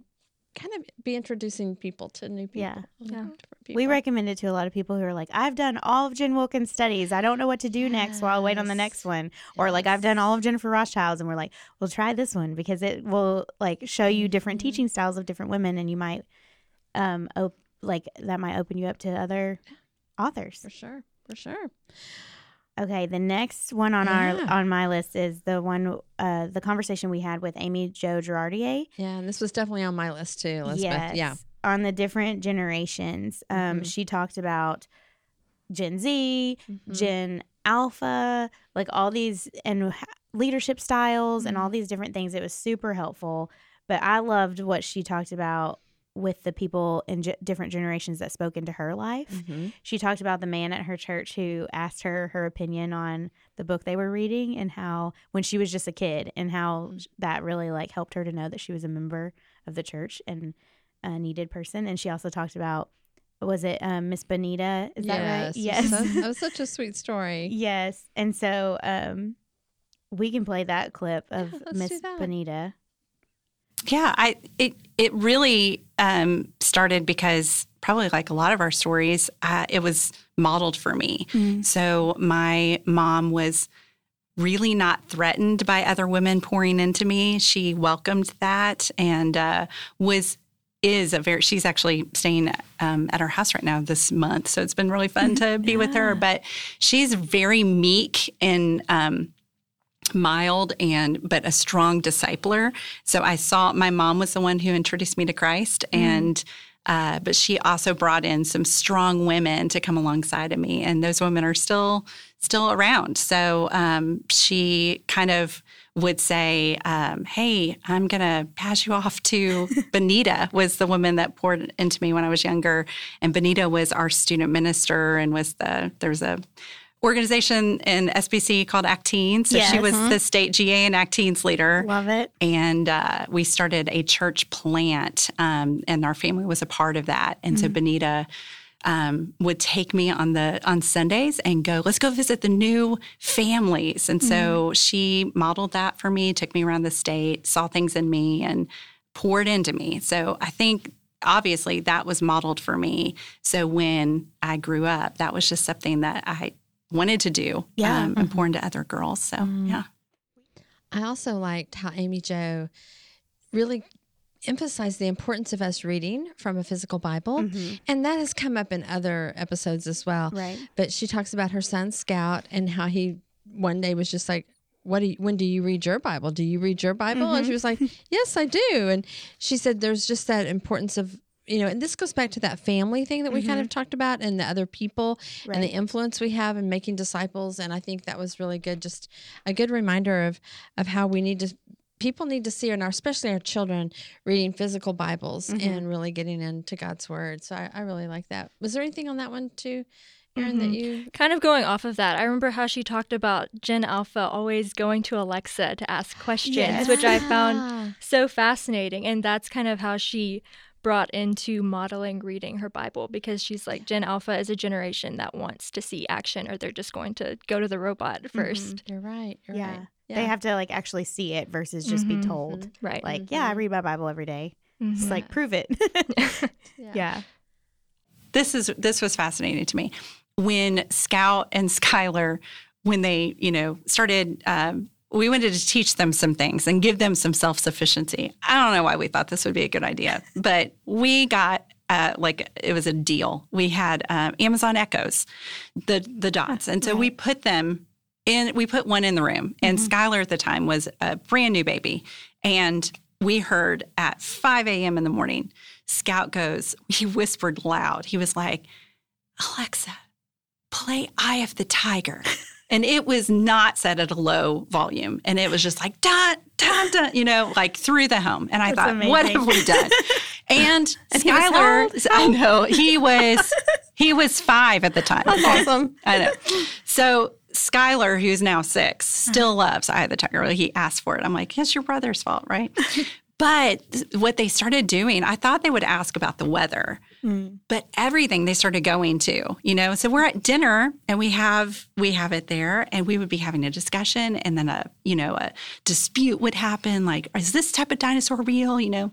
kind 0.54 0.72
of 0.76 0.84
be 1.02 1.16
introducing 1.16 1.74
people 1.74 2.08
to 2.10 2.28
new 2.28 2.46
people 2.46 2.60
Yeah. 2.60 2.82
Yeah. 3.00 3.08
different 3.08 3.76
We 3.76 3.88
recommend 3.88 4.28
it 4.28 4.38
to 4.38 4.46
a 4.46 4.52
lot 4.52 4.68
of 4.68 4.72
people 4.72 4.96
who 4.96 5.02
are 5.02 5.12
like, 5.12 5.28
I've 5.32 5.56
done 5.56 5.78
all 5.82 6.06
of 6.06 6.14
Jen 6.14 6.36
Wilkin's 6.36 6.70
studies. 6.70 7.10
I 7.10 7.22
don't 7.22 7.38
know 7.40 7.48
what 7.48 7.58
to 7.60 7.68
do 7.68 7.88
next 7.88 8.20
so 8.20 8.26
I'll 8.28 8.42
wait 8.44 8.56
on 8.56 8.66
the 8.68 8.74
next 8.76 9.04
one. 9.04 9.32
Or 9.58 9.72
like, 9.72 9.88
I've 9.88 10.00
done 10.02 10.16
all 10.16 10.32
of 10.34 10.42
Jennifer 10.42 10.70
Rothschild's, 10.70 11.20
and 11.20 11.26
we're 11.28 11.34
like, 11.34 11.50
we'll 11.80 11.88
try 11.90 12.12
this 12.12 12.36
one 12.36 12.54
because 12.54 12.82
it 12.82 13.02
will 13.02 13.46
like 13.58 13.80
show 13.86 14.06
you 14.06 14.28
different 14.28 14.60
Mhm. 14.60 14.62
teaching 14.62 14.86
styles 14.88 15.16
of 15.16 15.26
different 15.26 15.50
women, 15.50 15.76
and 15.76 15.90
you 15.90 15.96
might, 15.96 16.22
um, 16.94 17.28
op- 17.36 17.56
like 17.82 18.08
that 18.18 18.40
might 18.40 18.58
open 18.58 18.78
you 18.78 18.86
up 18.86 18.98
to 18.98 19.10
other 19.10 19.60
authors. 20.18 20.58
For 20.62 20.70
sure. 20.70 21.04
For 21.28 21.36
sure. 21.36 21.70
Okay, 22.80 23.06
the 23.06 23.20
next 23.20 23.72
one 23.72 23.94
on 23.94 24.06
Yeah. 24.06 24.46
our 24.48 24.58
on 24.58 24.68
my 24.68 24.88
list 24.88 25.14
is 25.14 25.42
the 25.42 25.62
one, 25.62 25.98
uh, 26.18 26.48
the 26.48 26.60
conversation 26.60 27.08
we 27.08 27.20
had 27.20 27.40
with 27.40 27.54
Amy 27.56 27.88
Jo 27.88 28.20
Girardier. 28.20 28.86
Yeah, 28.96 29.18
and 29.18 29.28
this 29.28 29.40
was 29.40 29.52
definitely 29.52 29.84
on 29.84 29.94
my 29.94 30.10
list 30.12 30.40
too, 30.40 30.48
Elizabeth. 30.48 31.14
Yeah. 31.14 31.34
on 31.62 31.80
the 31.80 31.92
different 31.92 32.42
generations. 32.42 33.42
Um, 33.48 33.80
Mhm. 33.80 33.86
she 33.86 34.04
talked 34.04 34.36
about 34.36 34.86
Gen 35.72 35.98
Z, 35.98 36.58
Mhm. 36.68 36.92
Gen 36.94 37.42
Alpha, 37.64 38.50
like 38.74 38.86
all 38.92 39.10
these 39.10 39.48
and 39.64 39.94
leadership 40.34 40.78
styles 40.78 41.46
and 41.46 41.56
all 41.56 41.70
Mhm. 41.70 41.72
these 41.72 41.88
different 41.88 42.12
things. 42.12 42.34
It 42.34 42.42
was 42.42 42.52
super 42.52 42.92
helpful. 42.92 43.50
But 43.88 44.02
I 44.02 44.18
loved 44.18 44.60
what 44.60 44.84
she 44.84 45.02
talked 45.02 45.32
about 45.32 45.80
with 46.14 46.44
the 46.44 46.52
people 46.52 47.02
in 47.08 47.22
ge- 47.22 47.34
different 47.42 47.72
generations 47.72 48.20
that 48.20 48.30
spoke 48.30 48.56
into 48.56 48.70
her 48.72 48.94
life. 48.94 49.28
Mhm. 49.44 49.72
She 49.82 49.98
talked 49.98 50.20
about 50.20 50.40
the 50.40 50.46
man 50.46 50.72
at 50.72 50.82
her 50.82 50.96
church 50.96 51.34
who 51.34 51.66
asked 51.72 52.02
her 52.04 52.28
her 52.28 52.46
opinion 52.46 52.92
on 52.92 53.32
the 53.56 53.64
book 53.64 53.82
they 53.84 53.96
were 53.96 54.10
reading 54.10 54.56
and 54.56 54.70
how 54.70 55.12
when 55.32 55.42
she 55.42 55.58
was 55.58 55.72
just 55.72 55.88
a 55.88 55.92
kid 55.92 56.30
and 56.36 56.52
how 56.52 56.90
Mm. 56.92 57.06
that 57.18 57.42
really 57.42 57.70
like 57.72 57.90
helped 57.90 58.14
her 58.14 58.22
to 58.24 58.30
know 58.32 58.48
that 58.48 58.60
she 58.60 58.72
was 58.72 58.84
a 58.84 58.88
member 58.88 59.32
of 59.66 59.74
the 59.74 59.82
church 59.82 60.22
and 60.26 60.54
a 61.02 61.18
needed 61.18 61.50
person. 61.50 61.86
And 61.88 61.98
she 61.98 62.08
also 62.08 62.28
talked 62.30 62.54
about 62.56 62.90
was 63.42 63.64
it 63.64 63.78
um, 63.82 64.08
Miss 64.08 64.22
Bonita? 64.24 64.90
Is 64.96 65.04
that 65.06 65.18
right? 65.46 65.56
Yes. 65.56 65.90
That 65.90 66.28
was 66.28 66.38
such 66.46 66.60
a 66.60 66.66
sweet 66.66 66.96
story. 66.96 67.48
yes. 67.52 68.04
And 68.16 68.34
so 68.34 68.78
um, 68.82 69.34
we 70.10 70.30
can 70.30 70.44
play 70.44 70.62
that 70.64 70.92
clip 70.92 71.26
of 71.30 71.52
Yeah, 71.66 71.72
Miss. 71.74 72.00
Bonita. 72.00 72.74
Yeah, 73.86 74.14
I 74.16 74.36
it 74.58 74.74
it 74.98 75.12
really 75.12 75.82
um, 75.98 76.52
started 76.60 77.04
because 77.06 77.66
probably 77.80 78.08
like 78.08 78.30
a 78.30 78.34
lot 78.34 78.52
of 78.52 78.60
our 78.60 78.70
stories, 78.70 79.28
uh, 79.42 79.66
it 79.68 79.80
was 79.80 80.12
modeled 80.38 80.76
for 80.76 80.94
me. 80.94 81.26
So 81.62 82.14
my 82.18 82.80
mom 82.86 83.30
was 83.30 83.68
really 84.36 84.74
not 84.74 85.04
threatened 85.08 85.66
by 85.66 85.84
other 85.84 86.08
women 86.08 86.40
pouring 86.40 86.80
into 86.80 87.04
me. 87.04 87.38
She 87.38 87.74
welcomed 87.74 88.32
that 88.40 88.90
and 88.96 89.36
uh, 89.36 89.66
was 89.98 90.38
is 90.82 91.14
a 91.14 91.18
very 91.20 91.40
she's 91.40 91.64
actually 91.64 92.04
staying 92.14 92.52
um, 92.80 93.08
at 93.10 93.20
our 93.22 93.28
house 93.28 93.54
right 93.54 93.64
now 93.64 93.80
this 93.80 94.12
month 94.12 94.46
so 94.46 94.60
it's 94.60 94.74
been 94.74 94.90
really 94.90 95.08
fun 95.08 95.34
to 95.34 95.58
be 95.58 95.78
with 95.78 95.94
her 95.94 96.14
but 96.14 96.42
she's 96.78 97.14
very 97.14 97.64
meek 97.64 98.34
and 98.42 98.82
um, 98.90 99.32
mild 100.12 100.72
and 100.80 101.18
but 101.26 101.46
a 101.46 101.52
strong 101.52 102.02
discipler. 102.02 102.72
So 103.04 103.22
i 103.22 103.36
saw 103.36 103.72
my 103.72 103.90
mom 103.90 104.18
was 104.18 104.34
the 104.34 104.40
one 104.40 104.58
who 104.58 104.72
introduced 104.72 105.16
me 105.16 105.24
to 105.26 105.32
christ 105.32 105.84
and 105.92 106.44
uh, 106.86 107.18
but 107.20 107.34
she 107.34 107.58
also 107.60 107.94
brought 107.94 108.24
in 108.26 108.44
some 108.44 108.64
strong 108.64 109.24
women 109.24 109.70
to 109.70 109.80
come 109.80 109.96
alongside 109.96 110.52
of 110.52 110.58
me 110.58 110.82
and 110.82 111.02
those 111.02 111.20
women 111.20 111.42
are 111.42 111.54
still 111.54 112.04
still 112.38 112.70
around. 112.70 113.16
So 113.16 113.70
um, 113.72 114.22
she 114.28 115.02
kind 115.08 115.30
of 115.30 115.62
would 115.96 116.20
say 116.20 116.76
um, 116.84 117.24
hey 117.24 117.78
i'm 117.86 118.08
going 118.08 118.20
to 118.20 118.48
pass 118.56 118.84
you 118.84 118.92
off 118.92 119.22
to 119.22 119.68
benita 119.92 120.48
was 120.52 120.78
the 120.78 120.88
woman 120.88 121.14
that 121.14 121.36
poured 121.36 121.72
into 121.78 122.02
me 122.02 122.12
when 122.12 122.24
i 122.24 122.28
was 122.28 122.44
younger. 122.44 122.84
And 123.22 123.32
benita 123.32 123.68
was 123.68 123.92
our 123.92 124.10
student 124.10 124.50
minister 124.50 125.16
and 125.18 125.32
was 125.32 125.54
the 125.54 125.92
there's 126.00 126.20
a 126.20 126.40
organization 127.04 127.78
in 127.80 128.08
SBC 128.08 128.66
called 128.66 128.84
Acteen. 128.86 129.46
So 129.46 129.58
she 129.58 129.74
Yes. 129.76 129.82
was 129.82 129.92
the 130.08 130.18
state 130.18 130.52
GA 130.52 130.86
and 130.86 130.94
Acteen's 130.94 131.44
leader. 131.44 131.84
Love 131.86 132.08
it. 132.08 132.32
And 132.40 132.88
uh, 132.88 133.26
we 133.28 133.44
started 133.44 133.88
a 133.92 134.02
church 134.02 134.48
plant, 134.50 135.30
um, 135.38 135.82
and 135.86 136.04
our 136.04 136.14
family 136.14 136.44
was 136.44 136.62
a 136.62 136.66
part 136.66 136.96
of 136.96 137.06
that. 137.06 137.38
And 137.42 137.58
so 137.60 137.68
Benita 137.68 138.26
um, 138.86 139.32
would 139.40 139.60
take 139.60 139.94
me 139.94 140.10
on 140.10 140.32
the 140.34 140.60
on 140.64 140.82
Sundays 140.82 141.38
and 141.40 141.64
go, 141.64 141.80
let's 141.84 141.98
go 141.98 142.10
visit 142.10 142.40
the 142.42 142.48
new 142.48 142.98
families. 143.18 144.08
And 144.08 144.22
so 144.22 144.72
she 144.74 145.32
modeled 145.34 145.72
that 145.72 145.98
for 145.98 146.10
me, 146.10 146.32
took 146.34 146.54
me 146.54 146.64
around 146.64 146.82
the 146.82 146.90
state, 146.90 147.46
saw 147.46 147.66
things 147.66 147.96
in 147.96 148.10
me, 148.10 148.42
and 148.42 148.66
poured 149.14 149.48
into 149.48 149.72
me. 149.72 150.00
So 150.00 150.36
I 150.40 150.50
think 150.50 150.92
obviously 151.22 151.80
that 151.80 152.04
was 152.04 152.20
modeled 152.20 152.60
for 152.60 152.76
me. 152.76 153.14
So 153.42 153.66
when 153.66 154.26
I 154.42 154.58
grew 154.58 154.84
up, 154.84 155.16
that 155.18 155.32
was 155.32 155.48
just 155.48 155.64
something 155.64 156.00
that 156.00 156.24
I 156.26 156.52
wanted 156.90 157.20
to 157.20 157.30
do 157.30 157.64
Yeah. 157.76 158.04
um, 158.04 158.14
and 158.16 158.30
pour 158.30 158.46
into 158.46 158.64
other 158.64 158.84
girls. 158.84 159.20
So 159.20 159.36
yeah. 159.64 159.84
I 160.92 161.02
also 161.02 161.34
liked 161.38 161.74
how 161.76 161.90
Amy 161.94 162.20
Jo 162.20 162.68
really 163.52 163.82
emphasized 164.46 164.98
the 164.98 165.06
importance 165.06 165.52
of 165.52 165.62
us 165.62 165.84
reading 165.84 166.28
from 166.36 166.56
a 166.58 166.64
physical 166.64 166.98
Bible. 166.98 167.38
Mhm. 167.42 167.80
And 167.88 168.04
that 168.04 168.18
has 168.18 168.34
come 168.34 168.56
up 168.56 168.72
in 168.72 168.84
other 168.84 169.32
episodes 169.36 169.86
as 169.86 170.04
well. 170.04 170.30
Right. 170.32 170.58
But 170.76 170.92
she 170.92 171.06
talks 171.06 171.32
about 171.32 171.50
her 171.52 171.62
son 171.62 171.90
Scout 171.92 172.44
and 172.50 172.70
how 172.70 172.86
he 172.86 173.16
one 173.50 173.80
day 173.80 173.94
was 173.94 174.10
just 174.10 174.28
like, 174.28 174.46
"What 174.82 174.98
do 175.00 175.06
you, 175.06 175.16
when 175.18 175.36
do 175.36 175.44
you 175.46 175.62
read 175.62 175.86
your 175.86 175.98
Bible? 175.98 176.30
Do 176.30 176.44
you 176.44 176.58
read 176.58 176.82
your 176.82 176.92
Bible?" 176.94 177.32
And 177.34 177.46
she 177.46 177.52
was 177.52 177.64
like, 177.64 177.78
"Yes, 178.10 178.36
I 178.36 178.44
do." 178.46 178.60
And 178.90 179.06
she 179.38 179.56
said 179.56 179.80
there's 179.80 180.06
just 180.06 180.26
that 180.26 180.46
importance 180.46 180.96
of 180.98 181.18
you 181.46 181.58
know, 181.58 181.66
and 181.66 181.80
this 181.80 181.94
goes 181.94 182.12
back 182.12 182.30
to 182.32 182.40
that 182.40 182.58
family 182.58 183.04
thing 183.04 183.24
that 183.24 183.32
we 183.32 183.42
kind 183.42 183.58
mm-hmm. 183.58 183.62
of 183.62 183.68
talked 183.68 183.92
about 183.92 184.22
and 184.22 184.40
the 184.40 184.44
other 184.44 184.66
people 184.66 185.18
and 185.50 185.62
the 185.62 185.68
influence 185.68 186.20
we 186.20 186.30
have 186.30 186.56
in 186.56 186.68
making 186.68 186.96
disciples. 186.96 187.58
And 187.58 187.72
I 187.72 187.80
think 187.80 188.04
that 188.04 188.18
was 188.18 188.40
really 188.40 188.58
good, 188.58 188.80
just 188.80 189.10
a 189.44 189.52
good 189.52 189.70
reminder 189.70 190.24
of 190.24 190.40
of 190.78 190.86
how 190.86 191.06
we 191.06 191.20
need 191.20 191.40
to 191.40 191.56
people 191.98 192.26
need 192.26 192.44
to 192.44 192.50
see 192.50 192.70
and 192.70 192.82
our 192.82 192.88
especially 192.88 193.30
our 193.30 193.38
children 193.38 193.92
reading 194.24 194.52
physical 194.52 194.92
Bibles 194.92 195.48
mm-hmm. 195.48 195.68
and 195.68 195.88
really 195.88 196.10
getting 196.10 196.40
into 196.40 196.76
God's 196.76 197.08
word. 197.08 197.44
So 197.44 197.54
I, 197.56 197.70
I 197.72 197.80
really 197.80 198.06
like 198.06 198.28
that. 198.28 198.50
Was 198.60 198.72
there 198.72 198.82
anything 198.82 199.08
on 199.08 199.18
that 199.18 199.30
one 199.30 199.50
too, 199.56 199.84
Erin, 200.36 200.58
that 200.58 200.64
mm-hmm. 200.64 200.74
you 200.74 201.10
Kind 201.12 201.32
of 201.32 201.40
going 201.40 201.64
off 201.64 201.84
of 201.84 201.96
that, 201.96 202.18
I 202.18 202.24
remember 202.24 202.50
how 202.50 202.66
she 202.66 202.82
talked 202.82 203.12
about 203.12 203.48
Gen 203.60 203.84
Alpha 203.84 204.20
always 204.20 204.72
going 204.72 205.02
to 205.04 205.18
Alexa 205.18 205.76
to 205.76 205.90
ask 205.90 206.18
questions, 206.18 206.56
Yes. 206.56 206.88
which 206.88 207.04
I 207.04 207.18
found 207.20 207.94
so 208.00 208.28
fascinating. 208.28 209.06
And 209.06 209.22
that's 209.22 209.48
kind 209.48 209.68
of 209.68 209.80
how 209.80 209.96
she 209.96 210.42
brought 210.84 211.10
into 211.10 211.64
modeling 211.64 212.20
reading 212.20 212.58
her 212.58 212.70
Bible 212.70 213.08
because 213.08 213.42
she's 213.42 213.66
like, 213.66 213.84
Gen 213.86 214.04
Alpha 214.04 214.38
is 214.38 214.48
a 214.48 214.54
generation 214.54 215.16
that 215.16 215.34
wants 215.34 215.72
to 215.72 215.82
see 215.82 216.06
action 216.08 216.48
or 216.48 216.56
they're 216.56 216.70
just 216.70 216.92
going 216.92 217.14
to 217.14 217.36
go 217.48 217.58
to 217.58 217.66
the 217.66 217.80
robot 217.80 218.22
1st 218.22 218.84
You're 218.86 219.00
right. 219.00 219.36
You're 219.48 219.56
Yeah. 219.56 219.70
right. 219.78 219.86
They 220.08 220.26
have 220.26 220.40
to 220.40 220.54
like 220.54 220.70
actually 220.70 221.04
see 221.04 221.32
it 221.32 221.48
versus 221.48 221.86
just 221.86 222.04
Mhm. 222.04 222.08
be 222.08 222.16
told. 222.18 222.68
Right. 222.80 223.02
Like, 223.02 223.30
yeah, 223.32 223.48
I 223.48 223.52
read 223.52 223.72
my 223.72 223.80
Bible 223.80 224.06
every 224.06 224.26
day. 224.26 224.54
It's 224.78 225.06
Mhm. 225.06 225.10
like, 225.10 225.28
prove 225.30 225.52
it. 225.54 225.66
yeah. 226.78 227.22
this 228.32 228.54
is 228.54 228.70
this 228.78 229.00
was 229.00 229.16
fascinating 229.16 229.64
to 229.64 229.76
me 229.76 229.92
when 230.36 230.84
Scout 230.90 231.48
and 231.52 231.68
Skylar 231.68 232.38
when 232.82 233.00
they 233.00 233.34
you 233.38 233.50
know 233.52 233.78
started. 233.86 234.42
Um, 234.46 234.90
we 235.12 235.28
wanted 235.28 235.52
to 235.52 235.66
teach 235.66 235.96
them 235.96 236.12
some 236.12 236.34
things 236.34 236.66
and 236.66 236.82
give 236.82 236.98
them 236.98 237.14
some 237.14 237.32
self 237.32 237.58
sufficiency. 237.58 238.32
I 238.42 238.62
don't 238.62 238.74
know 238.74 238.82
why 238.82 238.96
we 238.96 239.08
thought 239.08 239.28
this 239.28 239.44
would 239.44 239.54
be 239.54 239.62
a 239.62 239.68
good 239.68 239.84
idea, 239.84 240.22
but 240.36 240.74
we 240.86 241.26
got 241.26 241.66
uh, 241.88 242.14
like 242.18 242.50
it 242.62 242.72
was 242.72 242.86
a 242.86 242.92
deal. 242.92 243.46
We 243.50 243.68
had 243.68 244.04
uh, 244.08 244.32
Amazon 244.40 244.76
Echoes, 244.76 245.26
the 245.86 246.00
the 246.18 246.30
dots, 246.30 246.68
and 246.68 246.82
so 246.82 246.92
right. 246.92 247.00
we 247.00 247.10
put 247.10 247.42
them 247.42 247.86
in. 248.26 248.54
We 248.54 248.66
put 248.66 248.86
one 248.86 249.04
in 249.04 249.14
the 249.14 249.22
room, 249.22 249.54
and 249.62 249.78
mm-hmm. 249.78 249.88
Skylar 249.88 250.22
at 250.22 250.28
the 250.28 250.36
time 250.36 250.66
was 250.66 250.88
a 251.00 251.16
brand 251.16 251.52
new 251.52 251.64
baby, 251.64 252.04
and 252.42 252.90
we 253.20 253.38
heard 253.38 253.84
at 253.96 254.20
5 254.20 254.68
a.m. 254.68 254.98
in 254.98 255.04
the 255.04 255.10
morning, 255.10 255.52
Scout 255.86 256.30
goes. 256.30 256.74
He 256.88 257.06
whispered 257.06 257.64
loud. 257.64 258.06
He 258.06 258.16
was 258.16 258.34
like, 258.34 258.66
"Alexa, 259.40 259.92
play 260.70 261.10
Eye 261.18 261.36
of 261.36 261.54
the 261.54 261.64
Tiger." 261.64 262.22
And 262.70 262.84
it 262.84 263.06
was 263.06 263.28
not 263.28 263.76
set 263.78 264.00
at 264.00 264.10
a 264.10 264.14
low 264.14 264.66
volume. 264.70 265.20
And 265.24 265.38
it 265.38 265.50
was 265.50 265.62
just 265.62 265.80
like, 265.80 266.00
dun, 266.00 266.36
dun, 266.56 266.90
dun, 266.90 267.10
you 267.14 267.24
know, 267.24 267.52
like 267.56 267.76
through 267.76 268.08
the 268.08 268.20
home. 268.20 268.48
And 268.50 268.62
I 268.62 268.68
That's 268.72 268.78
thought, 268.78 268.90
amazing. 268.90 269.10
what 269.10 269.28
have 269.28 269.46
we 269.46 269.64
done? 269.64 269.90
And, 270.46 270.94
and 271.10 271.22
Skylar, 271.22 272.06
I 272.10 272.26
know, 272.26 272.64
he 272.64 272.98
was 272.98 273.50
he 273.94 274.12
was 274.12 274.42
five 274.42 274.84
at 274.84 274.92
the 274.92 275.00
time. 275.00 275.22
That's 275.24 275.42
awesome. 275.42 275.96
I 276.04 276.18
know. 276.18 276.32
So 276.84 277.32
Skylar, 277.54 278.20
who's 278.20 278.42
now 278.42 278.60
six, 278.60 279.06
still 279.06 279.54
loves 279.54 279.88
Eye 279.88 280.04
of 280.04 280.10
the 280.10 280.16
Tiger. 280.16 280.44
He 280.50 280.74
asked 280.74 281.02
for 281.02 281.16
it. 281.16 281.24
I'm 281.24 281.32
like, 281.32 281.56
it's 281.56 281.74
your 281.74 281.82
brother's 281.82 282.22
fault, 282.22 282.44
right? 282.48 282.70
but 283.38 283.80
what 284.16 284.36
they 284.36 284.48
started 284.48 284.86
doing, 284.86 285.24
I 285.24 285.36
thought 285.36 285.62
they 285.62 285.70
would 285.70 285.84
ask 285.84 286.16
about 286.16 286.38
the 286.38 286.44
weather. 286.44 287.00
Mm. 287.24 287.60
But 287.68 287.88
everything 287.96 288.44
they 288.44 288.52
started 288.52 288.82
going 288.82 289.18
to, 289.20 289.56
you 289.62 289.74
know. 289.74 289.94
So 289.94 290.10
we're 290.10 290.26
at 290.26 290.42
dinner 290.42 290.92
and 291.08 291.18
we 291.18 291.30
have 291.30 291.86
we 291.96 292.12
have 292.12 292.32
it 292.32 292.48
there, 292.48 292.86
and 292.92 293.06
we 293.06 293.16
would 293.16 293.30
be 293.30 293.38
having 293.38 293.64
a 293.64 293.70
discussion, 293.70 294.36
and 294.36 294.58
then 294.58 294.68
a 294.68 294.90
you 295.04 295.16
know 295.16 295.34
a 295.34 295.52
dispute 295.84 296.40
would 296.40 296.54
happen, 296.54 297.06
like 297.06 297.28
is 297.34 297.52
this 297.52 297.72
type 297.72 297.90
of 297.90 297.98
dinosaur 297.98 298.42
real, 298.42 298.78
you 298.78 298.90
know? 298.90 299.10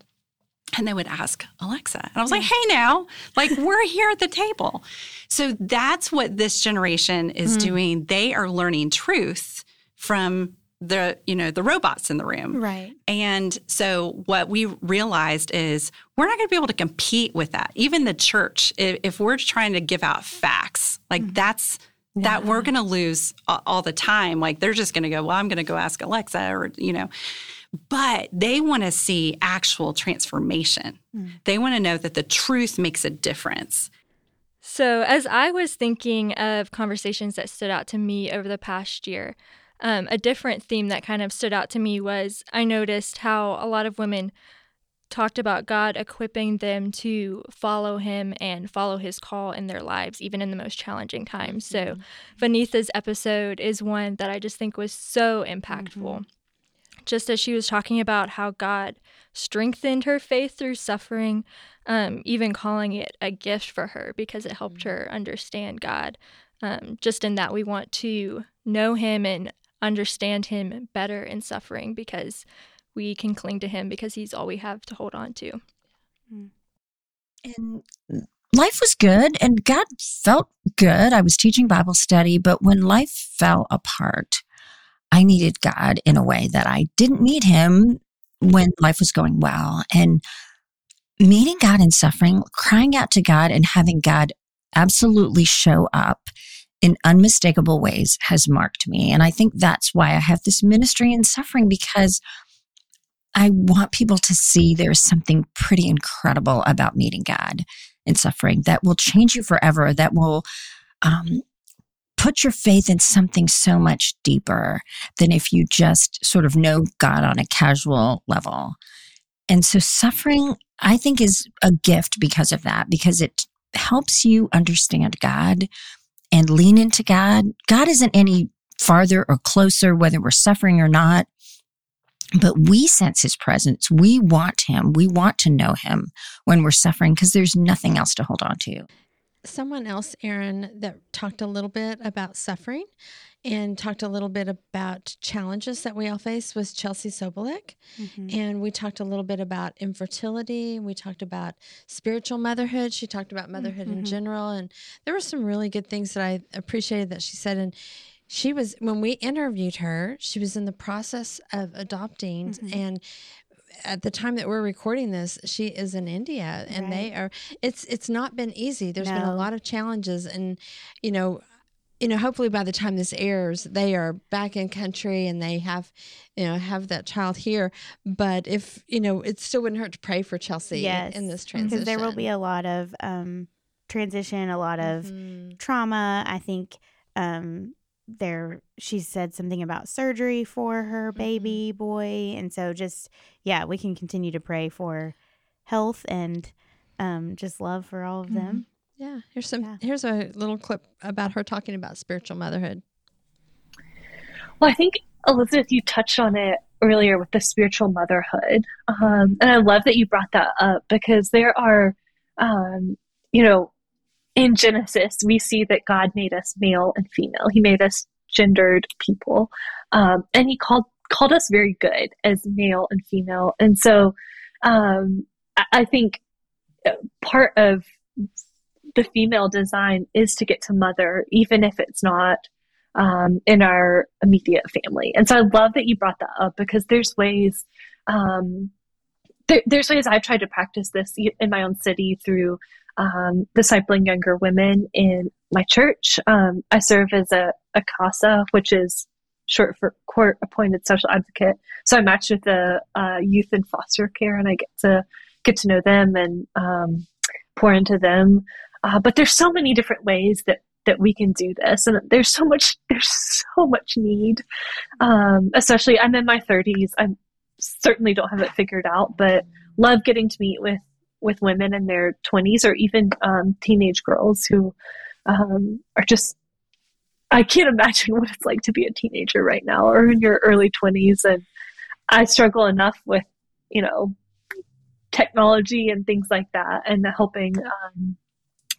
And 0.78 0.88
they 0.88 0.94
would 0.94 1.08
ask 1.08 1.46
Alexa, 1.60 2.00
and 2.02 2.12
I 2.16 2.22
was 2.22 2.32
like, 2.32 2.44
"Hey, 2.44 2.66
now, 2.68 3.08
like 3.36 3.52
we're 3.58 3.86
here 3.88 4.10
at 4.10 4.20
the 4.20 4.28
table." 4.28 4.84
So 5.30 5.56
that's 5.60 6.12
what 6.12 6.38
this 6.38 6.62
generation 6.62 7.30
is 7.30 7.58
mm. 7.58 7.62
doing. 7.62 8.06
They 8.06 8.34
are 8.34 8.50
learning 8.50 8.90
truth 8.90 9.64
from 9.96 10.58
the 10.82 11.18
you 11.28 11.36
know 11.36 11.52
the 11.52 11.62
robots 11.62 12.10
in 12.10 12.18
the 12.18 12.26
room. 12.26 12.62
Right. 12.62 12.94
And 13.08 13.58
so 13.68 14.24
what 14.26 14.50
we 14.50 14.66
realized 14.66 15.52
is 15.52 15.92
we're 16.18 16.26
not 16.26 16.38
going 16.38 16.48
to 16.48 16.50
be 16.50 16.56
able 16.56 16.68
to 16.68 16.74
compete 16.74 17.36
with 17.36 17.52
that. 17.52 17.72
Even 17.76 18.04
the 18.04 18.16
church 18.16 18.74
if, 18.78 19.00
if 19.04 19.20
we're 19.20 19.38
trying 19.38 19.74
to 19.74 19.82
give 19.82 20.04
out 20.04 20.26
facts 20.26 21.00
like 21.10 21.22
mm-hmm. 21.22 21.34
that's 21.34 21.78
yeah. 22.16 22.24
that 22.24 22.46
we're 22.46 22.64
going 22.64 22.76
to 22.76 22.82
lose 22.82 23.34
all, 23.48 23.82
the 23.84 23.94
time. 23.94 24.40
Like 24.40 24.60
they're 24.60 24.74
just 24.74 24.94
going 24.94 25.04
to 25.04 25.10
go 25.10 25.24
well 25.24 25.38
i'm 25.38 25.48
going 25.48 25.58
to 25.58 25.64
go 25.64 25.78
ask 25.78 26.02
alexa 26.02 26.50
or 26.52 26.72
you 26.78 26.94
know. 26.94 27.10
But 27.88 28.28
they 28.34 28.60
want 28.60 28.84
to 28.84 28.92
see 28.92 29.38
actual 29.42 29.94
transformation. 29.94 31.00
Mm. 31.16 31.30
they 31.46 31.58
want 31.58 31.76
to 31.76 31.80
know 31.80 31.98
that 31.98 32.16
the 32.16 32.24
truth 32.24 32.78
makes 32.78 33.06
a 33.06 33.10
difference. 33.12 33.92
So 34.62 35.04
as 35.04 35.28
i 35.28 35.52
was 35.52 35.76
thinking 35.76 36.34
of 36.34 36.72
conversations 36.72 37.36
that 37.36 37.50
stood 37.50 37.70
out 37.70 37.86
to 37.88 38.00
me 38.00 38.32
over 38.32 38.50
the 38.50 38.58
past 38.58 39.06
year 39.06 39.36
um, 39.82 40.08
a 40.12 40.18
different 40.18 40.64
theme 40.64 40.90
that 40.90 41.04
kind 41.04 41.22
of 41.22 41.34
stood 41.34 41.54
out 41.54 41.70
to 41.72 41.80
me 41.80 42.00
was 42.00 42.44
I 42.54 42.64
noticed 42.64 43.20
how 43.20 43.58
a 43.60 43.68
lot 43.68 43.86
of 43.86 44.00
women 44.00 44.32
talked 45.12 45.38
about 45.38 45.66
God 45.66 45.98
equipping 45.98 46.58
them 46.58 46.92
to 46.92 47.44
follow 47.52 47.98
Him 47.98 48.34
and 48.40 48.72
follow 48.72 48.98
His 48.98 49.20
call 49.20 49.52
in 49.52 49.68
their 49.68 49.84
lives, 49.84 50.22
even 50.22 50.42
in 50.42 50.50
the 50.50 50.58
most 50.58 50.80
challenging 50.80 51.26
times. 51.26 51.66
So, 51.66 51.86
mm-hmm. 51.86 52.44
Vaneetha's 52.44 52.90
episode 52.96 53.60
is 53.60 53.84
one 53.84 54.16
that 54.16 54.32
I 54.32 54.40
just 54.40 54.58
think 54.58 54.78
was 54.78 54.92
so 54.94 55.44
impactful. 55.44 55.96
Mm-hmm. 55.96 56.22
Just 57.06 57.30
as 57.30 57.40
she 57.40 57.54
was 57.54 57.68
talking 57.68 58.00
about 58.00 58.30
how 58.30 58.52
God 58.52 58.96
strengthened 59.34 60.04
her 60.04 60.20
faith 60.20 60.56
through 60.56 60.76
suffering, 60.76 61.44
um, 61.88 62.22
even 62.26 62.54
calling 62.54 62.94
it 62.94 63.18
a 63.22 63.32
gift 63.32 63.72
for 63.72 63.88
her 63.88 64.14
because 64.16 64.46
it 64.46 64.54
helped 64.54 64.80
mm-hmm. 64.80 64.90
her 64.90 65.12
understand 65.12 65.82
God. 65.82 66.18
Um, 66.64 66.98
just 67.02 67.24
in 67.24 67.36
that 67.36 67.54
we 67.54 67.64
want 67.64 67.92
to 67.94 68.46
know 68.66 68.94
Him 68.94 69.26
and 69.26 69.52
understand 69.82 70.48
him 70.48 70.90
better 70.94 71.24
in 71.24 71.42
suffering 71.42 71.94
because 71.94 72.46
we 72.96 73.16
can 73.16 73.36
cling 73.36 73.60
to 73.62 73.68
him 73.68 73.90
because 73.90 74.16
he's 74.16 74.34
all 74.34 74.48
we 74.48 74.58
have 74.58 74.82
to 74.82 74.96
hold 74.96 75.16
on 75.16 75.34
to. 75.34 75.62
Hmm. 76.30 76.46
And 77.44 77.84
life 78.54 78.80
was 78.82 78.96
good 78.96 79.38
and 79.42 79.64
God 79.64 79.86
felt 80.00 80.50
good. 80.76 81.14
I 81.14 81.22
was 81.22 81.38
teaching 81.38 81.68
Bible 81.68 81.94
study, 81.94 82.38
but 82.38 82.62
when 82.62 82.82
life 82.82 83.10
fell 83.10 83.66
apart, 83.72 84.44
I 85.12 85.24
needed 85.24 85.62
God 85.62 86.00
in 86.06 86.18
a 86.18 86.24
way 86.24 86.48
that 86.52 86.68
I 86.68 86.88
didn't 86.96 87.22
need 87.22 87.44
him 87.44 88.00
when 88.40 88.70
life 88.80 89.00
was 89.00 89.12
going 89.12 89.40
well. 89.40 89.84
And 89.94 90.24
meeting 91.20 91.58
God 91.60 91.82
in 91.82 91.92
suffering, 91.92 92.44
crying 92.54 92.96
out 92.96 93.12
to 93.12 93.22
God 93.22 93.52
and 93.52 93.66
having 93.66 94.00
God 94.00 94.34
absolutely 94.76 95.46
show 95.46 95.88
up 95.94 96.30
in 96.82 96.98
unmistakable 97.04 97.80
ways 97.80 98.18
has 98.22 98.50
marked 98.50 98.88
me. 98.88 99.12
And 99.12 99.22
I 99.22 99.30
think 99.30 99.54
that's 99.56 99.94
why 99.94 100.10
I 100.10 100.20
have 100.20 100.44
this 100.44 100.64
ministry 100.64 101.14
in 101.14 101.24
suffering 101.24 101.70
because 101.70 102.20
I 103.36 103.52
want 103.54 103.92
people 103.92 104.18
to 104.18 104.36
see 104.36 104.74
there's 104.74 105.00
something 105.00 105.46
pretty 105.56 105.88
incredible 105.88 106.64
about 106.66 106.96
meeting 106.96 107.24
God 107.24 107.64
in 108.06 108.16
suffering 108.16 108.64
that 108.66 108.84
will 108.84 108.96
change 108.96 109.36
you 109.36 109.44
forever, 109.44 109.94
that 109.94 110.14
will 110.14 110.44
um, 111.02 111.44
put 112.18 112.44
your 112.44 112.52
faith 112.52 112.90
in 112.90 113.00
something 113.00 113.48
so 113.48 113.80
much 113.80 114.16
deeper 114.24 114.82
than 115.18 115.32
if 115.32 115.54
you 115.54 115.66
just 115.70 116.24
sort 116.26 116.46
of 116.46 116.56
know 116.56 116.86
God 116.98 117.24
on 117.24 117.40
a 117.40 117.46
casual 117.46 118.24
level. 118.28 118.74
And 119.48 119.64
so 119.64 119.80
suffering, 119.80 120.56
I 120.80 120.98
think, 120.98 121.22
is 121.22 121.48
a 121.64 121.72
gift 121.72 122.20
because 122.20 122.52
of 122.52 122.64
that, 122.64 122.90
because 122.90 123.22
it 123.22 123.46
helps 123.74 124.26
you 124.26 124.50
understand 124.52 125.20
God 125.20 125.68
and 126.32 126.50
lean 126.50 126.78
into 126.78 127.04
God. 127.04 127.46
God 127.68 127.88
isn't 127.88 128.16
any 128.16 128.50
farther 128.80 129.26
or 129.28 129.38
closer, 129.38 129.96
whether 129.96 130.20
we're 130.20 130.32
suffering 130.32 130.82
or 130.82 130.88
not. 130.88 131.28
But 132.40 132.58
we 132.58 132.88
sense 132.88 133.22
his 133.22 133.36
presence. 133.36 133.92
We 133.92 134.18
want 134.18 134.62
him. 134.68 134.94
We 134.94 135.08
want 135.08 135.38
to 135.40 135.50
know 135.50 135.74
him 135.74 136.12
when 136.46 136.64
we're 136.64 136.72
suffering 136.72 137.14
because 137.14 137.34
there's 137.34 137.58
nothing 137.58 137.98
else 137.98 138.16
to 138.16 138.24
hold 138.24 138.42
on 138.42 138.56
to. 138.62 138.86
Someone 139.44 139.88
else, 139.88 140.16
Erin, 140.22 140.72
that 140.76 141.00
talked 141.12 141.42
a 141.42 141.48
little 141.48 141.70
bit 141.70 142.00
about 142.04 142.36
suffering 142.38 142.86
and 143.44 143.76
talked 143.76 144.04
a 144.04 144.08
little 144.08 144.30
bit 144.30 144.48
about 144.48 145.16
challenges 145.20 145.82
that 145.82 145.96
we 145.96 146.08
all 146.08 146.20
face 146.20 146.54
was 146.54 146.74
Chelsea 146.74 147.10
Sobolik. 147.10 147.76
Mm-hmm. 148.00 148.28
And 148.40 148.62
we 148.62 148.70
talked 148.70 149.00
a 149.00 149.04
little 149.04 149.24
bit 149.24 149.40
about 149.40 149.74
infertility. 149.80 150.80
We 150.80 150.94
talked 150.94 151.24
about 151.24 151.56
spiritual 151.88 152.38
motherhood. 152.38 152.94
She 152.94 153.08
talked 153.08 153.32
about 153.32 153.50
motherhood 153.50 153.88
mm-hmm. 153.88 154.00
in 154.00 154.06
general. 154.06 154.50
And 154.50 154.72
there 155.06 155.14
were 155.16 155.20
some 155.20 155.44
really 155.44 155.70
good 155.70 155.88
things 155.88 156.14
that 156.14 156.24
I 156.24 156.42
appreciated 156.54 157.10
that 157.10 157.24
she 157.24 157.36
said. 157.36 157.58
And 157.58 157.76
she 158.28 158.54
was, 158.54 158.76
when 158.78 159.02
we 159.02 159.14
interviewed 159.14 159.78
her, 159.78 160.18
she 160.20 160.40
was 160.40 160.56
in 160.56 160.66
the 160.66 160.72
process 160.72 161.42
of 161.52 161.72
adopting. 161.74 162.52
Mm-hmm. 162.52 162.80
And 162.80 163.02
at 163.84 164.02
the 164.02 164.12
time 164.12 164.36
that 164.36 164.48
we're 164.48 164.62
recording 164.62 165.12
this, 165.12 165.38
she 165.46 165.68
is 165.68 165.96
in 165.96 166.08
India 166.08 166.66
and 166.70 166.86
right. 166.86 166.92
they 166.92 167.14
are 167.14 167.30
it's 167.62 167.84
it's 167.86 168.10
not 168.10 168.36
been 168.36 168.56
easy. 168.58 168.92
There's 168.92 169.10
no. 169.10 169.20
been 169.20 169.28
a 169.28 169.36
lot 169.36 169.54
of 169.54 169.64
challenges 169.64 170.26
and 170.26 170.60
you 171.02 171.12
know, 171.12 171.42
you 172.00 172.08
know, 172.08 172.18
hopefully 172.18 172.50
by 172.50 172.64
the 172.64 172.72
time 172.72 172.98
this 172.98 173.14
airs, 173.14 173.64
they 173.66 173.96
are 173.96 174.14
back 174.14 174.56
in 174.56 174.70
country 174.70 175.28
and 175.28 175.42
they 175.42 175.60
have, 175.60 175.92
you 176.36 176.46
know, 176.46 176.58
have 176.58 176.88
that 176.88 177.06
child 177.06 177.38
here. 177.38 177.72
But 178.06 178.48
if 178.48 178.84
you 178.88 179.00
know, 179.00 179.22
it 179.22 179.40
still 179.40 179.62
wouldn't 179.62 179.82
hurt 179.82 179.94
to 179.94 180.00
pray 180.00 180.22
for 180.22 180.38
Chelsea 180.38 180.80
yes, 180.80 181.16
in 181.16 181.28
this 181.28 181.46
transition 181.46 181.80
because 181.80 181.86
there 181.86 182.00
will 182.00 182.16
be 182.16 182.28
a 182.28 182.38
lot 182.38 182.66
of 182.66 182.96
um, 183.02 183.48
transition, 183.90 184.50
a 184.50 184.58
lot 184.58 184.80
of 184.80 185.06
mm-hmm. 185.06 185.58
trauma. 185.58 186.24
I 186.26 186.40
think 186.40 186.78
um, 187.16 187.76
there 188.08 188.62
she 188.78 189.00
said 189.00 189.34
something 189.34 189.62
about 189.62 189.88
surgery 189.88 190.44
for 190.44 190.84
her 190.84 191.12
baby 191.12 191.70
mm-hmm. 191.72 191.78
boy, 191.78 192.36
and 192.38 192.52
so 192.52 192.74
just 192.74 193.10
yeah, 193.44 193.66
we 193.66 193.78
can 193.78 193.96
continue 193.96 194.32
to 194.32 194.40
pray 194.40 194.70
for 194.70 195.16
health 195.64 196.06
and 196.08 196.52
um, 197.00 197.36
just 197.36 197.62
love 197.62 197.86
for 197.86 198.04
all 198.04 198.22
of 198.22 198.28
mm-hmm. 198.28 198.36
them. 198.36 198.66
Yeah, 198.98 199.20
here's 199.34 199.48
some. 199.48 199.64
Yeah. 199.64 199.78
Here's 199.82 200.04
a 200.04 200.32
little 200.36 200.58
clip 200.58 200.86
about 201.02 201.34
her 201.34 201.44
talking 201.44 201.76
about 201.76 201.98
spiritual 201.98 202.38
motherhood. 202.38 202.84
Well, 204.60 204.70
I 204.70 204.74
think 204.74 205.00
Elizabeth, 205.28 205.72
you 205.72 205.82
touched 205.82 206.20
on 206.20 206.36
it 206.36 206.60
earlier 206.84 207.18
with 207.18 207.32
the 207.32 207.42
spiritual 207.42 207.92
motherhood, 207.92 208.66
um, 208.88 209.38
and 209.42 209.52
I 209.52 209.58
love 209.58 209.84
that 209.86 209.96
you 209.96 210.06
brought 210.06 210.32
that 210.34 210.50
up 210.60 210.84
because 210.88 211.30
there 211.30 211.58
are, 211.58 211.96
um, 212.38 212.98
you 213.32 213.44
know, 213.44 213.72
in 214.36 214.56
Genesis 214.56 215.18
we 215.26 215.40
see 215.40 215.64
that 215.66 215.82
God 215.86 216.12
made 216.16 216.34
us 216.34 216.54
male 216.58 216.94
and 216.96 217.08
female. 217.12 217.48
He 217.52 217.60
made 217.60 217.82
us 217.82 218.06
gendered 218.30 218.88
people, 219.00 219.50
um, 219.92 220.24
and 220.34 220.48
He 220.48 220.58
called 220.58 220.86
called 221.10 221.34
us 221.34 221.50
very 221.52 221.76
good 221.80 222.10
as 222.24 222.42
male 222.46 222.88
and 222.90 223.06
female. 223.06 223.54
And 223.60 223.78
so, 223.78 224.16
um, 224.64 225.26
I 225.72 225.86
think 225.86 226.22
part 227.22 227.54
of 227.58 227.84
the 228.96 229.04
female 229.04 229.50
design 229.50 230.08
is 230.14 230.36
to 230.36 230.46
get 230.46 230.62
to 230.64 230.74
mother, 230.74 231.26
even 231.32 231.64
if 231.64 231.80
it's 231.80 232.04
not 232.04 232.40
um, 232.96 233.40
in 233.46 233.62
our 233.62 234.08
immediate 234.24 234.66
family. 234.70 235.14
And 235.16 235.28
so 235.28 235.38
I 235.38 235.42
love 235.42 235.74
that 235.76 235.86
you 235.86 235.96
brought 235.96 236.20
that 236.20 236.30
up 236.40 236.56
because 236.58 236.86
there's 236.86 237.16
ways 237.18 237.66
um, 238.08 238.72
there, 239.48 239.62
there's 239.66 239.90
ways 239.90 240.08
I've 240.08 240.22
tried 240.22 240.40
to 240.40 240.48
practice 240.48 240.92
this 240.92 241.14
in 241.18 241.50
my 241.50 241.64
own 241.64 241.76
city 241.76 242.20
through 242.24 242.58
um, 242.98 243.48
discipling 243.58 244.06
younger 244.06 244.38
women 244.38 244.88
in 244.94 245.32
my 245.52 245.64
church. 245.70 246.20
Um, 246.28 246.64
I 246.72 246.80
serve 246.80 247.10
as 247.14 247.32
a, 247.32 247.54
a 247.76 247.82
CASA, 248.00 248.46
which 248.52 248.72
is 248.72 249.08
short 249.48 249.76
for 249.80 249.96
court 250.08 250.38
appointed 250.44 250.88
social 250.88 251.10
advocate. 251.10 251.58
So 251.86 251.98
I 251.98 252.02
match 252.02 252.30
with 252.30 252.44
the 252.44 252.82
uh, 252.96 253.18
youth 253.22 253.50
in 253.52 253.64
foster 253.64 254.08
care, 254.08 254.38
and 254.38 254.48
I 254.48 254.56
get 254.56 254.70
to 254.80 255.04
get 255.44 255.58
to 255.58 255.68
know 255.68 255.82
them 255.84 256.16
and 256.16 256.48
um, 256.56 257.08
pour 257.56 257.74
into 257.74 257.98
them. 257.98 258.46
Uh, 258.84 259.00
but 259.00 259.16
there's 259.16 259.32
so 259.32 259.52
many 259.52 259.74
different 259.74 260.04
ways 260.04 260.44
that 260.48 260.60
that 260.86 261.00
we 261.00 261.14
can 261.14 261.32
do 261.34 261.54
this, 261.64 261.86
and 261.86 262.00
there's 262.10 262.30
so 262.30 262.46
much 262.46 262.78
there's 262.90 263.12
so 263.56 263.68
much 263.68 263.94
need. 263.98 264.44
Um, 265.00 265.52
especially, 265.54 266.00
I'm 266.00 266.16
in 266.16 266.26
my 266.26 266.40
30s. 266.40 266.92
I 266.98 267.08
certainly 267.60 268.14
don't 268.14 268.30
have 268.30 268.42
it 268.42 268.52
figured 268.54 268.86
out, 268.86 269.18
but 269.18 269.46
love 269.78 270.04
getting 270.04 270.30
to 270.30 270.38
meet 270.40 270.62
with 270.62 270.80
with 271.22 271.42
women 271.42 271.74
in 271.74 271.86
their 271.86 272.18
20s 272.32 272.66
or 272.66 272.76
even 272.76 273.12
um, 273.22 273.56
teenage 273.62 274.04
girls 274.04 274.46
who 274.46 274.74
um, 275.26 275.80
are 275.96 276.04
just 276.04 276.36
I 277.34 277.44
can't 277.44 277.70
imagine 277.70 278.16
what 278.20 278.30
it's 278.30 278.46
like 278.46 278.62
to 278.64 278.72
be 278.72 278.86
a 278.86 278.92
teenager 278.92 279.44
right 279.44 279.64
now 279.66 279.88
or 279.88 280.10
in 280.10 280.20
your 280.20 280.42
early 280.44 280.70
20s. 280.70 281.24
And 281.24 281.44
I 282.10 282.26
struggle 282.26 282.66
enough 282.66 283.00
with, 283.06 283.24
you 283.70 283.82
know, 283.82 284.14
technology 285.12 285.90
and 285.90 286.06
things 286.06 286.28
like 286.30 286.48
that 286.54 286.84
and 286.86 287.06
helping 287.16 287.56
um, 287.58 288.18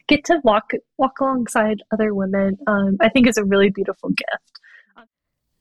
get 0.08 0.24
to 0.24 0.40
walk 0.44 0.72
walk 0.98 1.20
alongside 1.20 1.82
other 1.92 2.14
women 2.14 2.56
um, 2.66 2.96
i 3.00 3.08
think 3.08 3.28
is 3.28 3.36
a 3.36 3.44
really 3.44 3.70
beautiful 3.70 4.08
gift 4.08 4.51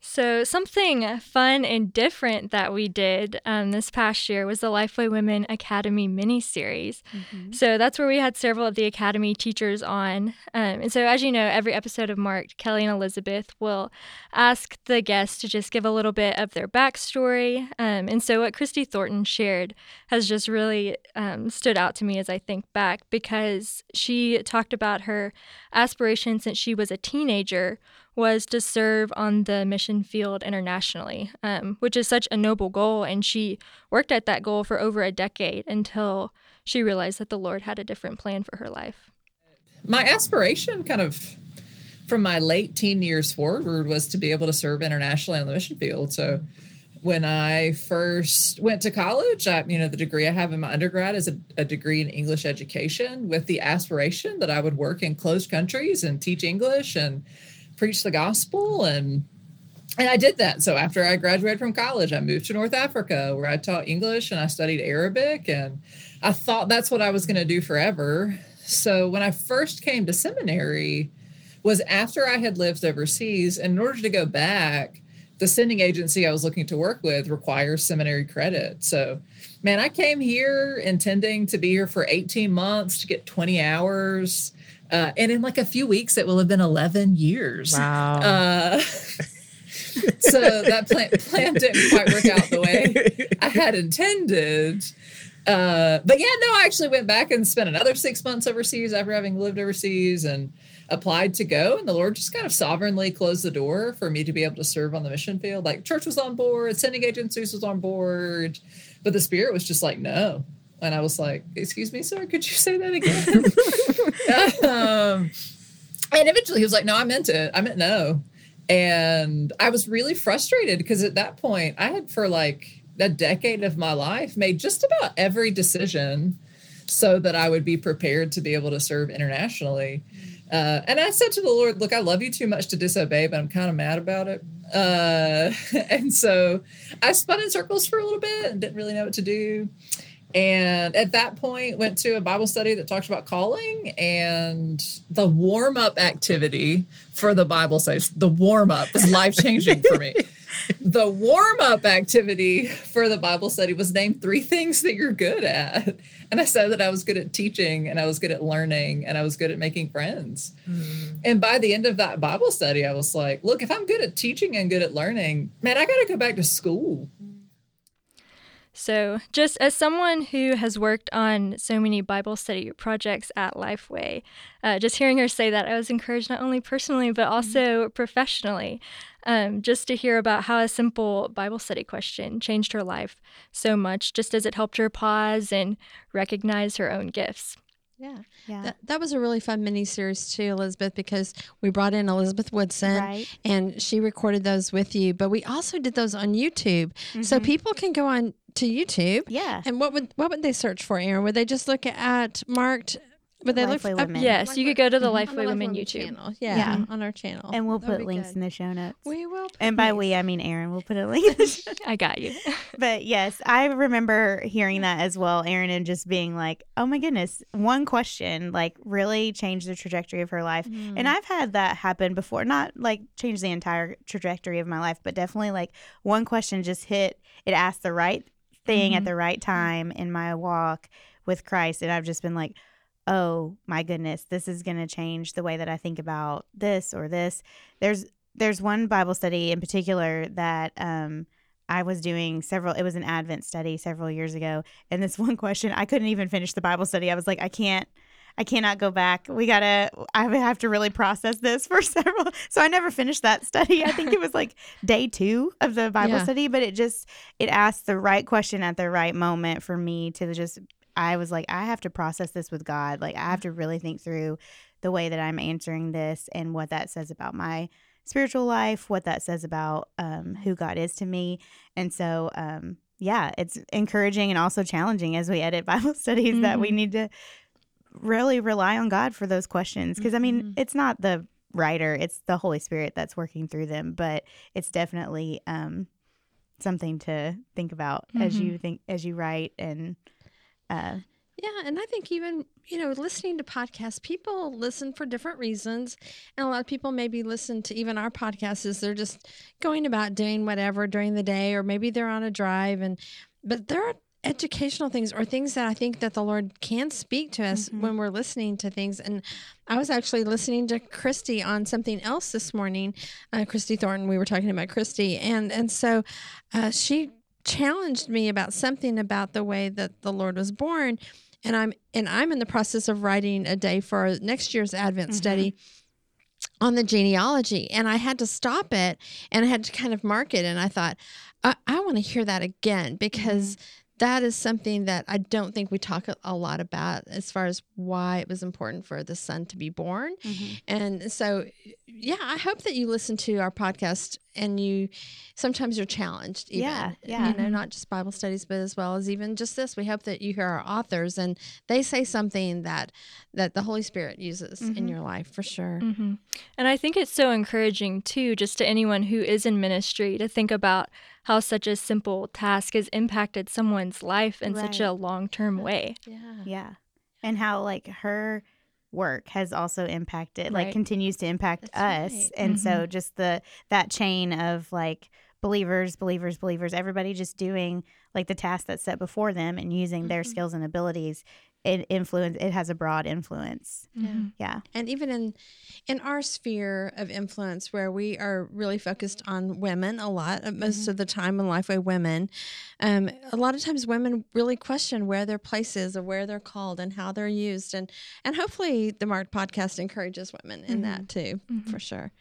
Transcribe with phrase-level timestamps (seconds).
[0.03, 5.11] so, something fun and different that we did um, this past year was the Lifeway
[5.11, 7.03] Women Academy mini series.
[7.13, 7.51] Mm-hmm.
[7.51, 10.29] So, that's where we had several of the Academy teachers on.
[10.55, 13.91] Um, and so, as you know, every episode of Marked, Kelly and Elizabeth will
[14.33, 17.67] ask the guests to just give a little bit of their backstory.
[17.77, 19.75] Um, and so, what Christy Thornton shared
[20.07, 24.73] has just really um, stood out to me as I think back because she talked
[24.73, 25.31] about her
[25.71, 27.77] aspiration since she was a teenager
[28.15, 33.03] was to serve on the mission field internationally, um, which is such a noble goal.
[33.03, 33.57] And she
[33.89, 37.79] worked at that goal for over a decade until she realized that the Lord had
[37.79, 39.11] a different plan for her life.
[39.85, 41.35] My aspiration, kind of
[42.07, 45.53] from my late teen years forward, was to be able to serve internationally on the
[45.53, 46.13] mission field.
[46.13, 46.41] So
[47.01, 50.71] when I first went to college, I, you know, the degree I have in my
[50.71, 55.01] undergrad is a, a, degree in English education with the aspiration that I would work
[55.01, 57.23] in closed countries and teach English and
[57.81, 59.25] preach the gospel and
[59.97, 60.61] and I did that.
[60.61, 64.29] So after I graduated from college, I moved to North Africa where I taught English
[64.29, 65.81] and I studied Arabic and
[66.21, 68.39] I thought that's what I was going to do forever.
[68.59, 71.09] So when I first came to seminary
[71.63, 75.01] was after I had lived overseas and in order to go back,
[75.39, 78.83] the sending agency I was looking to work with requires seminary credit.
[78.83, 79.19] So,
[79.63, 84.53] man, I came here intending to be here for 18 months to get 20 hours
[84.91, 87.73] uh, and in like a few weeks, it will have been 11 years.
[87.73, 88.15] Wow.
[88.15, 88.79] Uh,
[90.19, 94.83] so that plan, plan didn't quite work out the way I had intended.
[95.47, 99.11] Uh, but yeah, no, I actually went back and spent another six months overseas after
[99.11, 100.53] having lived overseas and
[100.89, 101.77] applied to go.
[101.77, 104.57] And the Lord just kind of sovereignly closed the door for me to be able
[104.57, 105.65] to serve on the mission field.
[105.65, 108.59] Like church was on board, sending agencies was on board,
[109.03, 110.43] but the Spirit was just like, no,
[110.81, 113.45] and I was like, "Excuse me, sir, could you say that again?"
[114.69, 115.31] um,
[116.11, 117.51] and eventually he was like, "No, I meant it.
[117.53, 118.23] I meant no."
[118.69, 123.63] And I was really frustrated because at that point, I had for like a decade
[123.63, 126.37] of my life made just about every decision
[126.87, 130.03] so that I would be prepared to be able to serve internationally.
[130.51, 133.27] Uh, and I said to the Lord, Look, I love you too much to disobey,
[133.27, 134.43] but I'm kind of mad about it.
[134.73, 135.51] Uh,
[135.89, 136.61] and so
[137.01, 139.69] I spun in circles for a little bit and didn't really know what to do
[140.35, 145.27] and at that point went to a bible study that talked about calling and the
[145.27, 150.13] warm-up activity for the bible study the warm-up was life-changing for me.
[150.79, 155.95] The warm-up activity for the bible study was name three things that you're good at.
[156.29, 159.05] And i said that i was good at teaching and i was good at learning
[159.05, 160.53] and i was good at making friends.
[160.69, 161.19] Mm.
[161.23, 164.01] and by the end of that bible study i was like look if i'm good
[164.01, 167.09] at teaching and good at learning man i got to go back to school
[168.73, 174.23] so, just as someone who has worked on so many Bible study projects at Lifeway,
[174.63, 177.33] uh, just hearing her say that, I was encouraged not only personally, but mm-hmm.
[177.33, 177.89] also mm-hmm.
[177.89, 178.79] professionally.
[179.23, 183.75] Um, just to hear about how a simple Bible study question changed her life so
[183.75, 185.77] much, just as it helped her pause and
[186.13, 187.57] recognize her own gifts.
[188.01, 188.17] Yeah.
[188.47, 188.61] Yeah.
[188.63, 192.51] That, that was a really fun mini series too, Elizabeth, because we brought in Elizabeth
[192.51, 193.39] Woodson right.
[193.45, 195.13] and she recorded those with you.
[195.13, 196.93] But we also did those on YouTube.
[196.93, 197.21] Mm-hmm.
[197.21, 199.23] So people can go on to YouTube.
[199.27, 199.61] Yeah.
[199.65, 201.23] And what would what would they search for, Erin?
[201.23, 202.97] Would they just look at marked
[203.45, 204.21] would they Lifeway look Women.
[204.21, 205.37] Yes, you could go to the mm-hmm.
[205.37, 206.05] Lifeway Women YouTube.
[206.05, 206.33] Channel.
[206.39, 207.51] Yeah, yeah, on our channel.
[207.53, 208.35] And we'll put links good.
[208.35, 208.97] in the show notes.
[209.05, 209.47] We will.
[209.59, 210.71] And by we, I mean Erin.
[210.71, 211.37] We'll put a link.
[211.85, 212.35] I got you.
[212.77, 216.99] but yes, I remember hearing that as well, Erin, and just being like, "Oh my
[216.99, 220.93] goodness, one question like really changed the trajectory of her life." Mm.
[220.97, 224.99] And I've had that happen before, not like change the entire trajectory of my life,
[225.03, 225.71] but definitely like
[226.03, 227.19] one question just hit.
[227.45, 228.27] It asked the right
[228.65, 228.97] thing mm-hmm.
[228.97, 230.89] at the right time in my walk
[231.25, 232.55] with Christ, and I've just been like
[233.07, 236.93] oh my goodness, this is going to change the way that I think about this
[236.93, 237.41] or this.
[237.79, 241.25] There's there's one Bible study in particular that um,
[241.67, 244.63] I was doing several, it was an Advent study several years ago.
[244.89, 247.11] And this one question, I couldn't even finish the Bible study.
[247.11, 247.87] I was like, I can't,
[248.37, 249.25] I cannot go back.
[249.29, 252.27] We gotta, I have to really process this for several.
[252.49, 253.83] So I never finished that study.
[253.83, 256.23] I think it was like day two of the Bible Yeah.
[256.23, 257.07] study, but it just,
[257.39, 260.59] it asked the right question at the right moment for me to just,
[260.95, 263.01] I was like, I have to process this with God.
[263.01, 264.37] Like, I have to really think through
[264.81, 267.69] the way that I'm answering this and what that says about my
[268.03, 271.39] spiritual life, what that says about um, who God is to me.
[271.75, 276.59] And so, um, yeah, it's encouraging and also challenging as we edit Bible studies that
[276.59, 276.75] we Mhm.
[276.75, 277.09] need to
[277.93, 279.97] really rely on God for those questions.
[279.97, 283.93] Because, I mean, it's not the writer, it's the Holy Spirit that's working through them,
[283.93, 284.23] but
[284.55, 285.87] it's definitely um,
[286.59, 288.39] something to think about as Mhm.
[288.45, 289.95] you think, as you write and,
[290.71, 290.97] uh,
[291.41, 295.97] Yeah, and I think even you know listening to podcasts, people listen for different reasons,
[296.37, 299.27] and a lot of people maybe listen to even our podcasts is they're just
[299.61, 302.99] going about doing whatever during the day, or maybe they're on a drive, and
[303.43, 307.31] but there are educational things or things that I think that the Lord can speak
[307.33, 308.99] to us when we're listening to things.
[308.99, 309.23] And
[309.67, 312.93] I was actually listening to Christy on something else this morning,
[313.33, 314.07] uh, Christy Thornton.
[314.07, 316.03] We were talking about Christy, and and so
[316.53, 317.09] uh, she
[317.43, 320.99] challenged me about something about the way that the Lord was born.
[321.43, 325.09] And I'm and I'm in the process of writing a day for next year's Advent
[325.09, 325.17] mm-hmm.
[325.17, 325.55] study
[326.59, 327.69] on the genealogy.
[327.71, 328.97] And I had to stop it
[329.31, 330.45] and I had to kind of mark it.
[330.45, 330.97] And I thought
[331.43, 333.63] I, I want to hear that again because mm-hmm.
[333.99, 337.45] that is something that I don't think we talk a, a lot about as far
[337.45, 340.15] as why it was important for the son to be born.
[340.23, 340.53] Mm-hmm.
[340.67, 341.45] And so,
[341.87, 344.89] yeah, I hope that you listen to our podcast and you
[345.35, 346.49] sometimes you're challenged.
[346.51, 347.27] Even, Yeah, yeah.
[347.29, 349.75] You know, not just Bible studies, but as well as even just this.
[349.75, 352.91] We hope that you hear our authors and they say something that
[353.33, 354.89] that the Holy Spirit uses in Mhm.
[354.89, 355.79] your life for sure.
[355.79, 356.13] hmm
[356.57, 360.27] And I think it's so encouraging too, just to anyone who is in ministry, to
[360.27, 360.89] think about
[361.23, 365.95] how such a simple task has impacted someone's life in such a long term way.
[366.05, 366.43] Yeah.
[366.45, 366.73] Yeah.
[367.21, 368.43] And how like her
[368.91, 372.19] work has also impacted like continues to impact That's us.
[372.19, 372.31] right.
[372.37, 375.09] And so just the that chain of like
[375.41, 380.07] believers, believers, believers, everybody just doing like the task that's set before them and using
[380.07, 380.27] their Mhm.
[380.27, 381.23] skills and abilities,
[381.63, 383.87] it influence it has a broad influence.
[383.93, 384.13] Yeah.
[384.39, 384.59] Yeah.
[384.73, 385.33] and even in
[385.87, 390.51] in our sphere of influence where we are really focused on women a lot uh,
[390.51, 392.29] most of the time in lifeway women
[392.79, 396.39] um, a lot of times women really question where their place is or where they're
[396.39, 397.91] called and how they're used and
[398.25, 402.11] and hopefully the marked podcast encourages women in that too for sure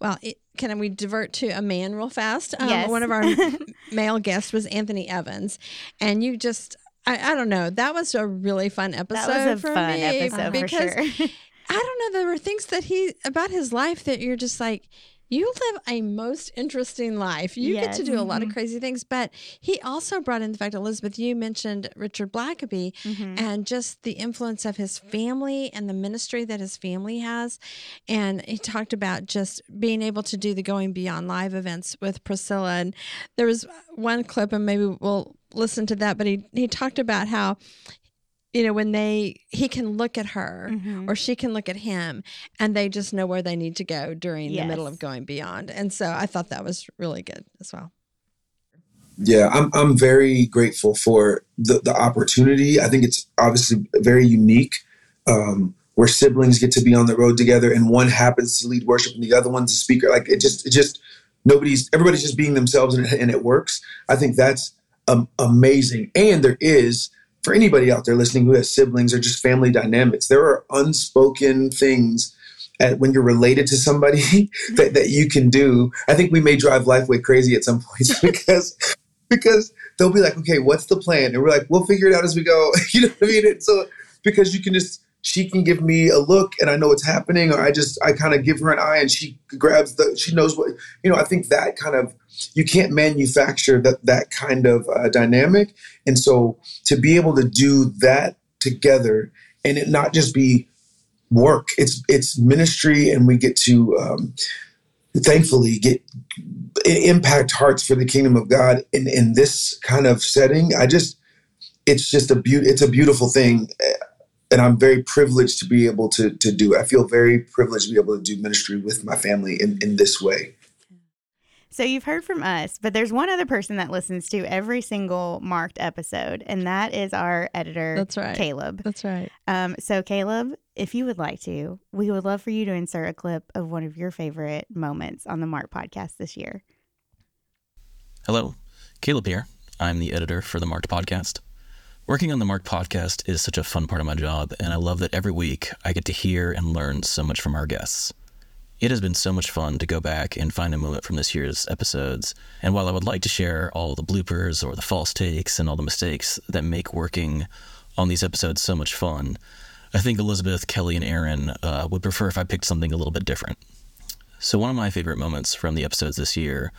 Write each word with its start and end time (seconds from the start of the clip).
well 0.00 0.18
it, 0.20 0.38
can 0.58 0.78
we 0.78 0.88
divert 0.88 1.32
to 1.32 1.48
a 1.48 1.62
man 1.62 1.94
real 1.94 2.10
fast 2.10 2.54
um, 2.58 2.68
Yes. 2.68 2.88
one 2.90 3.02
of 3.04 3.10
our 3.12 3.24
male 3.92 4.18
guests 4.18 4.52
was 4.52 4.66
anthony 4.66 5.08
evans 5.08 5.58
and 6.00 6.22
you 6.24 6.36
just 6.36 6.76
I, 7.06 7.32
I 7.32 7.34
don't 7.34 7.48
know. 7.48 7.70
That 7.70 7.94
was 7.94 8.14
a 8.14 8.26
really 8.26 8.68
fun 8.68 8.94
episode. 8.94 9.26
That 9.28 9.50
was 9.50 9.58
a 9.58 9.60
for 9.60 9.74
fun 9.74 9.92
me 9.94 10.02
episode 10.02 10.44
for 10.46 10.50
because 10.62 10.92
sure. 11.16 11.26
I 11.68 11.74
don't 11.74 12.12
know. 12.12 12.18
There 12.18 12.26
were 12.28 12.38
things 12.38 12.66
that 12.66 12.84
he 12.84 13.14
about 13.24 13.50
his 13.50 13.72
life 13.72 14.04
that 14.04 14.20
you're 14.20 14.36
just 14.36 14.60
like, 14.60 14.88
you 15.28 15.50
live 15.72 15.80
a 15.88 16.02
most 16.02 16.50
interesting 16.56 17.16
life. 17.18 17.56
You 17.56 17.72
get 17.76 17.94
to 17.94 18.04
do 18.04 18.18
a 18.18 18.20
lot 18.20 18.42
of 18.42 18.50
Mhm. 18.50 18.52
crazy 18.52 18.78
things. 18.78 19.02
But 19.02 19.30
he 19.62 19.80
also 19.80 20.20
brought 20.20 20.42
in 20.42 20.52
the 20.52 20.58
fact, 20.58 20.74
Elizabeth, 20.74 21.18
you 21.18 21.34
mentioned 21.34 21.88
Richard 21.96 22.30
Blackaby 22.32 22.92
Mhm. 23.02 23.40
and 23.40 23.66
just 23.66 24.02
the 24.02 24.12
influence 24.12 24.66
of 24.66 24.76
his 24.76 24.98
family 24.98 25.72
and 25.72 25.88
the 25.88 25.94
ministry 25.94 26.44
that 26.44 26.60
his 26.60 26.76
family 26.76 27.20
has. 27.20 27.58
And 28.06 28.44
he 28.46 28.58
talked 28.58 28.92
about 28.92 29.24
just 29.24 29.62
being 29.80 30.02
able 30.02 30.22
to 30.24 30.36
do 30.36 30.52
the 30.52 30.62
going 30.62 30.92
beyond 30.92 31.28
live 31.28 31.54
events 31.54 31.96
with 31.98 32.22
Priscilla. 32.24 32.74
And 32.74 32.94
there 33.38 33.46
was 33.46 33.64
one 33.94 34.24
clip, 34.24 34.52
and 34.52 34.66
maybe 34.66 34.84
we'll 34.84 35.34
listen 35.54 35.86
to 35.86 35.96
that. 35.96 36.18
But 36.18 36.26
he 36.26 36.44
he 36.52 36.68
talked 36.68 36.98
about 36.98 37.28
how 37.28 37.56
you 38.52 38.62
know 38.64 38.72
when 38.72 38.92
they 38.92 39.40
he 39.48 39.66
can 39.68 39.96
look 39.96 40.18
at 40.18 40.26
her 40.26 40.68
Mhm. 40.70 41.08
or 41.08 41.16
she 41.16 41.34
can 41.34 41.52
look 41.54 41.68
at 41.70 41.76
him 41.76 42.22
and 42.60 42.76
they 42.76 42.88
just 42.90 43.12
know 43.14 43.24
where 43.26 43.40
they 43.42 43.56
need 43.56 43.76
to 43.76 43.84
go 43.84 44.12
during 44.12 44.52
the 44.52 44.64
middle 44.66 44.86
of 44.86 44.98
going 44.98 45.24
beyond 45.24 45.70
and 45.70 45.90
so 45.90 46.10
i 46.12 46.26
thought 46.26 46.50
that 46.50 46.62
was 46.62 46.86
really 46.98 47.22
good 47.22 47.46
as 47.62 47.72
well 47.72 47.92
Yeah, 49.18 49.48
I'm 49.52 49.70
I'm 49.74 49.96
very 49.96 50.46
grateful 50.46 50.94
for 50.94 51.44
the 51.58 51.80
the 51.84 51.94
opportunity. 51.94 52.80
I 52.80 52.88
think 52.88 53.04
it's 53.04 53.26
obviously 53.38 53.86
very 53.96 54.26
unique, 54.26 54.76
um, 55.26 55.74
where 55.94 56.08
siblings 56.08 56.58
get 56.58 56.72
to 56.72 56.80
be 56.82 56.94
on 56.94 57.06
the 57.06 57.16
road 57.16 57.36
together, 57.36 57.70
and 57.72 57.88
one 57.90 58.08
happens 58.08 58.58
to 58.60 58.68
lead 58.68 58.84
worship, 58.84 59.14
and 59.14 59.22
the 59.22 59.34
other 59.34 59.50
one's 59.50 59.72
a 59.72 59.76
speaker. 59.76 60.08
Like 60.08 60.28
it 60.28 60.40
just 60.40 60.66
it 60.66 60.70
just 60.70 60.98
nobody's 61.44 61.88
everybody's 61.92 62.22
just 62.22 62.36
being 62.38 62.54
themselves, 62.54 62.94
and, 62.96 63.06
it- 63.06 63.20
and 63.20 63.30
it 63.30 63.44
works. 63.44 63.80
I 64.08 64.16
think 64.16 64.34
that's 64.36 64.72
um, 65.08 65.28
amazing. 65.38 66.10
And 66.14 66.44
there 66.44 66.58
is 66.60 67.10
for 67.42 67.54
anybody 67.54 67.90
out 67.90 68.04
there 68.04 68.14
listening 68.14 68.46
who 68.46 68.52
has 68.52 68.72
siblings 68.72 69.12
or 69.12 69.18
just 69.18 69.42
family 69.42 69.70
dynamics, 69.70 70.28
there 70.28 70.44
are 70.44 70.64
unspoken 70.70 71.70
things. 71.70 72.36
At, 72.80 72.98
when 72.98 73.12
you're 73.12 73.22
related 73.22 73.66
to 73.68 73.76
somebody 73.76 74.22
that, 74.74 74.94
that 74.94 75.10
you 75.10 75.28
can 75.28 75.50
do, 75.50 75.92
I 76.08 76.14
think 76.14 76.32
we 76.32 76.40
may 76.40 76.56
drive 76.56 76.82
Lifeway 76.82 77.22
crazy 77.22 77.54
at 77.54 77.64
some 77.64 77.80
points 77.80 78.18
because 78.22 78.76
because 79.28 79.72
they'll 79.98 80.12
be 80.12 80.20
like, 80.20 80.36
okay, 80.38 80.58
what's 80.58 80.86
the 80.86 80.96
plan? 80.96 81.34
And 81.34 81.42
we're 81.42 81.50
like, 81.50 81.66
we'll 81.68 81.86
figure 81.86 82.08
it 82.08 82.14
out 82.14 82.24
as 82.24 82.34
we 82.34 82.42
go. 82.42 82.72
you 82.92 83.02
know 83.02 83.08
what 83.08 83.28
I 83.28 83.32
mean? 83.32 83.46
And 83.46 83.62
so 83.62 83.86
because 84.22 84.54
you 84.54 84.62
can 84.62 84.74
just, 84.74 85.00
she 85.22 85.48
can 85.48 85.62
give 85.62 85.80
me 85.80 86.08
a 86.08 86.18
look 86.18 86.52
and 86.60 86.68
I 86.68 86.76
know 86.76 86.88
what's 86.88 87.06
happening, 87.06 87.52
or 87.52 87.60
I 87.60 87.70
just, 87.70 87.98
I 88.04 88.12
kind 88.12 88.34
of 88.34 88.44
give 88.44 88.58
her 88.60 88.72
an 88.72 88.78
eye 88.78 88.98
and 88.98 89.10
she 89.10 89.38
grabs 89.56 89.94
the, 89.94 90.16
she 90.16 90.34
knows 90.34 90.58
what, 90.58 90.72
you 91.02 91.10
know, 91.10 91.16
I 91.16 91.24
think 91.24 91.48
that 91.48 91.76
kind 91.76 91.94
of, 91.94 92.12
you 92.54 92.64
can't 92.64 92.92
manufacture 92.92 93.80
that, 93.82 94.04
that 94.04 94.30
kind 94.30 94.66
of 94.66 94.88
uh, 94.88 95.08
dynamic. 95.08 95.74
And 96.06 96.18
so 96.18 96.58
to 96.86 96.96
be 96.96 97.16
able 97.16 97.36
to 97.36 97.48
do 97.48 97.92
that 98.00 98.36
together 98.58 99.32
and 99.64 99.78
it 99.78 99.88
not 99.88 100.12
just 100.12 100.34
be 100.34 100.68
work, 101.30 101.68
it's, 101.78 102.02
it's 102.08 102.36
ministry 102.38 103.10
and 103.10 103.26
we 103.26 103.36
get 103.36 103.56
to, 103.56 103.96
um, 103.98 104.34
thankfully 105.14 105.78
get 105.78 106.02
impact 106.86 107.52
hearts 107.52 107.86
for 107.86 107.94
the 107.94 108.06
kingdom 108.06 108.34
of 108.34 108.48
God 108.48 108.84
in, 108.92 109.06
in 109.06 109.34
this 109.34 109.78
kind 109.84 110.06
of 110.06 110.22
setting. 110.22 110.74
I 110.74 110.86
just, 110.86 111.18
it's 111.86 112.10
just 112.10 112.30
a 112.30 112.34
beaut, 112.34 112.66
it's 112.66 112.82
a 112.82 112.88
beautiful 112.88 113.28
thing. 113.28 113.68
And 114.52 114.60
I'm 114.60 114.78
very 114.78 115.02
privileged 115.02 115.58
to 115.60 115.64
be 115.64 115.86
able 115.86 116.10
to, 116.10 116.30
to 116.30 116.52
do 116.52 116.74
it. 116.74 116.78
I 116.78 116.84
feel 116.84 117.08
very 117.08 117.40
privileged 117.40 117.86
to 117.86 117.94
be 117.94 117.98
able 117.98 118.16
to 118.16 118.22
do 118.22 118.40
ministry 118.40 118.76
with 118.76 119.02
my 119.02 119.16
family 119.16 119.60
in, 119.60 119.78
in 119.82 119.96
this 119.96 120.20
way. 120.20 120.54
So 121.70 121.82
you've 121.82 122.04
heard 122.04 122.22
from 122.22 122.42
us, 122.42 122.78
but 122.80 122.92
there's 122.92 123.14
one 123.14 123.30
other 123.30 123.46
person 123.46 123.76
that 123.78 123.90
listens 123.90 124.28
to 124.28 124.44
every 124.44 124.82
single 124.82 125.40
marked 125.42 125.78
episode, 125.80 126.44
and 126.46 126.66
that 126.66 126.92
is 126.92 127.14
our 127.14 127.48
editor, 127.54 127.94
That's 127.96 128.18
right. 128.18 128.36
Caleb. 128.36 128.82
that's 128.84 129.02
right 129.04 129.30
Um, 129.48 129.76
so 129.78 130.02
Caleb, 130.02 130.52
if 130.76 130.94
you 130.94 131.06
would 131.06 131.16
like 131.16 131.40
to, 131.42 131.80
we 131.90 132.10
would 132.10 132.26
love 132.26 132.42
for 132.42 132.50
you 132.50 132.66
to 132.66 132.72
insert 132.72 133.08
a 133.08 133.14
clip 133.14 133.50
of 133.54 133.70
one 133.70 133.84
of 133.84 133.96
your 133.96 134.10
favorite 134.10 134.66
moments 134.68 135.26
on 135.26 135.40
the 135.40 135.46
Marked 135.46 135.72
podcast 135.72 136.18
this 136.18 136.36
year. 136.36 136.62
Hello, 138.26 138.54
Caleb 139.00 139.26
here. 139.26 139.46
I'm 139.80 139.98
the 139.98 140.12
editor 140.12 140.42
for 140.42 140.60
the 140.60 140.66
Marked 140.66 140.90
Podcast. 140.90 141.40
Working 142.04 142.32
on 142.32 142.40
the 142.40 142.44
Marked 142.44 142.66
Podcast 142.66 143.28
is 143.28 143.40
such 143.40 143.56
a 143.56 143.62
fun 143.62 143.86
part 143.86 144.00
of 144.00 144.06
my 144.08 144.16
job, 144.16 144.52
and 144.58 144.72
I 144.72 144.76
love 144.76 144.98
that 144.98 145.14
every 145.14 145.30
week 145.30 145.70
I 145.84 145.92
get 145.92 146.04
to 146.06 146.12
hear 146.12 146.50
and 146.50 146.72
learn 146.72 147.04
so 147.04 147.22
much 147.22 147.40
from 147.40 147.54
our 147.54 147.64
guests. 147.64 148.12
It 148.80 148.90
has 148.90 149.00
been 149.00 149.14
so 149.14 149.32
much 149.32 149.52
fun 149.52 149.78
to 149.78 149.86
go 149.86 150.00
back 150.00 150.36
and 150.36 150.52
find 150.52 150.74
a 150.74 150.78
moment 150.78 151.04
from 151.04 151.14
this 151.14 151.32
year's 151.32 151.64
episodes, 151.68 152.34
and 152.60 152.74
while 152.74 152.88
I 152.88 152.90
would 152.90 153.04
like 153.04 153.22
to 153.22 153.28
share 153.28 153.70
all 153.72 153.94
the 153.94 154.02
bloopers 154.02 154.66
or 154.66 154.74
the 154.74 154.82
false 154.82 155.14
takes 155.14 155.60
and 155.60 155.68
all 155.68 155.76
the 155.76 155.84
mistakes 155.84 156.40
that 156.48 156.64
make 156.64 156.92
working 156.92 157.46
on 157.96 158.08
these 158.08 158.24
episodes 158.24 158.60
so 158.60 158.74
much 158.74 158.96
fun, 158.96 159.38
I 159.94 159.98
think 159.98 160.18
Elizabeth, 160.18 160.66
Kelly, 160.66 160.96
and 160.96 161.04
Erin 161.04 161.50
uh, 161.62 161.86
would 161.88 162.02
prefer 162.02 162.26
if 162.26 162.36
I 162.36 162.42
picked 162.42 162.64
something 162.64 162.92
a 162.92 162.96
little 162.96 163.12
bit 163.12 163.24
different. 163.24 163.58
So, 164.40 164.58
one 164.58 164.70
of 164.70 164.76
my 164.76 164.90
favorite 164.90 165.18
moments 165.18 165.54
from 165.54 165.76
the 165.76 165.84
episodes 165.84 166.16
this 166.16 166.36
year 166.36 166.72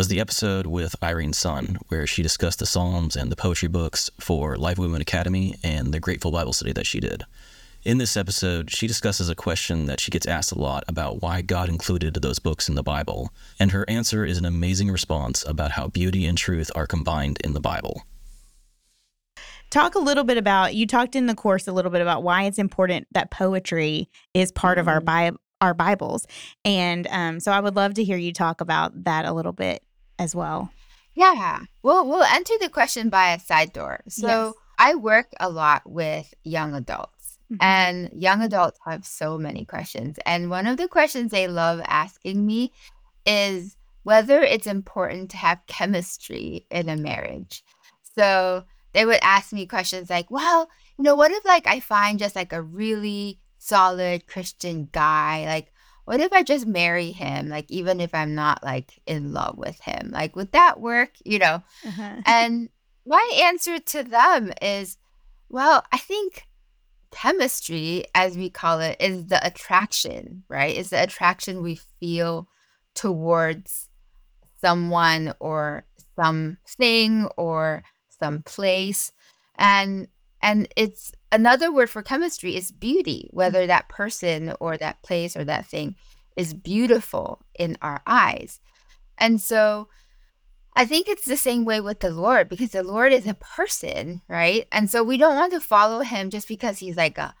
was 0.00 0.08
the 0.08 0.18
episode 0.18 0.66
with 0.66 0.96
Irene 1.02 1.34
Sun, 1.34 1.76
where 1.88 2.06
she 2.06 2.22
discussed 2.22 2.58
the 2.58 2.64
Psalms 2.64 3.16
and 3.16 3.30
the 3.30 3.36
poetry 3.36 3.68
books 3.68 4.08
for 4.18 4.56
Life 4.56 4.78
Women 4.78 5.02
Academy 5.02 5.56
and 5.62 5.92
the 5.92 6.00
Grateful 6.00 6.30
Bible 6.30 6.54
study 6.54 6.72
that 6.72 6.86
she 6.86 7.00
did. 7.00 7.24
In 7.84 7.98
this 7.98 8.16
episode, 8.16 8.70
she 8.70 8.86
discusses 8.86 9.28
a 9.28 9.34
question 9.34 9.84
that 9.84 10.00
she 10.00 10.10
gets 10.10 10.26
asked 10.26 10.52
a 10.52 10.58
lot 10.58 10.84
about 10.88 11.20
why 11.20 11.42
God 11.42 11.68
included 11.68 12.14
those 12.14 12.38
books 12.38 12.66
in 12.66 12.76
the 12.76 12.82
Bible, 12.82 13.30
and 13.58 13.72
her 13.72 13.84
answer 13.90 14.24
is 14.24 14.38
an 14.38 14.46
amazing 14.46 14.90
response 14.90 15.44
about 15.46 15.72
how 15.72 15.88
beauty 15.88 16.24
and 16.24 16.38
truth 16.38 16.70
are 16.74 16.86
combined 16.86 17.36
in 17.44 17.52
the 17.52 17.60
Bible. 17.60 18.04
Talk 19.68 19.96
a 19.96 19.98
little 19.98 20.24
bit 20.24 20.38
about 20.38 20.74
you 20.74 20.86
talked 20.86 21.14
in 21.14 21.26
the 21.26 21.34
course 21.34 21.68
a 21.68 21.72
little 21.72 21.90
bit 21.90 22.00
about 22.00 22.22
why 22.22 22.44
it's 22.44 22.58
important 22.58 23.06
that 23.12 23.30
poetry 23.30 24.08
is 24.32 24.50
part 24.50 24.78
of 24.78 24.88
our 24.88 25.02
Bi- 25.02 25.32
our 25.60 25.74
Bibles, 25.74 26.26
and 26.64 27.06
um, 27.10 27.38
so 27.38 27.52
I 27.52 27.60
would 27.60 27.76
love 27.76 27.92
to 27.94 28.02
hear 28.02 28.16
you 28.16 28.32
talk 28.32 28.62
about 28.62 29.04
that 29.04 29.26
a 29.26 29.34
little 29.34 29.52
bit 29.52 29.82
as 30.20 30.34
well. 30.34 30.70
Yeah. 31.14 31.60
We'll 31.82 32.06
we'll 32.06 32.22
enter 32.22 32.54
the 32.60 32.68
question 32.68 33.08
by 33.08 33.32
a 33.32 33.40
side 33.40 33.72
door. 33.72 34.00
So 34.08 34.26
Yes. 34.26 34.54
I 34.78 34.94
work 34.94 35.28
a 35.40 35.48
lot 35.48 35.82
with 35.90 36.32
young 36.44 36.74
adults. 36.74 37.38
Mm-hmm. 37.50 37.62
And 37.62 38.10
young 38.12 38.42
adults 38.42 38.78
have 38.84 39.04
so 39.04 39.36
many 39.36 39.64
questions. 39.64 40.18
And 40.24 40.50
one 40.50 40.66
of 40.66 40.76
the 40.76 40.86
questions 40.86 41.32
they 41.32 41.48
love 41.48 41.80
asking 41.86 42.46
me 42.46 42.72
is 43.26 43.76
whether 44.04 44.40
it's 44.40 44.66
important 44.66 45.30
to 45.30 45.36
have 45.36 45.66
chemistry 45.66 46.66
in 46.70 46.88
a 46.88 46.96
marriage. 46.96 47.64
So 48.14 48.64
they 48.92 49.04
would 49.04 49.20
ask 49.22 49.52
me 49.52 49.66
questions 49.66 50.10
like, 50.10 50.30
well, 50.30 50.68
you 50.96 51.04
know, 51.04 51.14
what 51.14 51.32
if 51.32 51.44
like 51.44 51.66
I 51.66 51.80
find 51.80 52.18
just 52.18 52.36
like 52.36 52.52
a 52.52 52.62
really 52.62 53.40
solid 53.58 54.26
Christian 54.26 54.88
guy? 54.92 55.44
Like, 55.46 55.72
what 56.04 56.20
if 56.20 56.32
I 56.32 56.42
just 56.42 56.66
marry 56.66 57.12
him? 57.12 57.48
Like, 57.48 57.70
even 57.70 58.00
if 58.00 58.14
I'm 58.14 58.34
not 58.34 58.62
like 58.62 59.00
in 59.06 59.32
love 59.32 59.56
with 59.56 59.80
him, 59.80 60.10
like, 60.12 60.36
would 60.36 60.52
that 60.52 60.80
work? 60.80 61.12
You 61.24 61.38
know? 61.38 61.62
Uh-huh. 61.86 62.16
and 62.26 62.68
my 63.06 63.42
answer 63.44 63.78
to 63.78 64.02
them 64.02 64.52
is, 64.60 64.98
well, 65.48 65.84
I 65.92 65.98
think 65.98 66.44
chemistry, 67.10 68.04
as 68.14 68.36
we 68.36 68.50
call 68.50 68.80
it, 68.80 68.96
is 69.00 69.26
the 69.26 69.44
attraction, 69.44 70.44
right? 70.48 70.76
It's 70.76 70.90
the 70.90 71.02
attraction 71.02 71.62
we 71.62 71.80
feel 71.98 72.48
towards 72.94 73.88
someone 74.60 75.34
or 75.40 75.84
something 76.16 77.26
or 77.36 77.82
some 78.18 78.42
place. 78.42 79.12
And 79.56 80.08
and 80.42 80.68
it's 80.76 81.12
another 81.30 81.72
word 81.72 81.90
for 81.90 82.02
chemistry 82.02 82.56
is 82.56 82.72
beauty, 82.72 83.28
whether 83.32 83.66
that 83.66 83.88
person 83.88 84.54
or 84.60 84.76
that 84.76 85.02
place 85.02 85.36
or 85.36 85.44
that 85.44 85.66
thing 85.66 85.96
is 86.36 86.54
beautiful 86.54 87.44
in 87.58 87.76
our 87.82 88.00
eyes. 88.06 88.60
And 89.18 89.40
so 89.40 89.88
I 90.74 90.86
think 90.86 91.08
it's 91.08 91.26
the 91.26 91.36
same 91.36 91.64
way 91.64 91.80
with 91.80 92.00
the 92.00 92.10
Lord 92.10 92.48
because 92.48 92.70
the 92.70 92.82
Lord 92.82 93.12
is 93.12 93.26
a 93.26 93.34
person, 93.34 94.22
right? 94.28 94.66
And 94.72 94.90
so 94.90 95.02
we 95.02 95.18
don't 95.18 95.36
want 95.36 95.52
to 95.52 95.60
follow 95.60 96.00
him 96.00 96.30
just 96.30 96.48
because 96.48 96.78
he's 96.78 96.96
like 96.96 97.18
a 97.18 97.34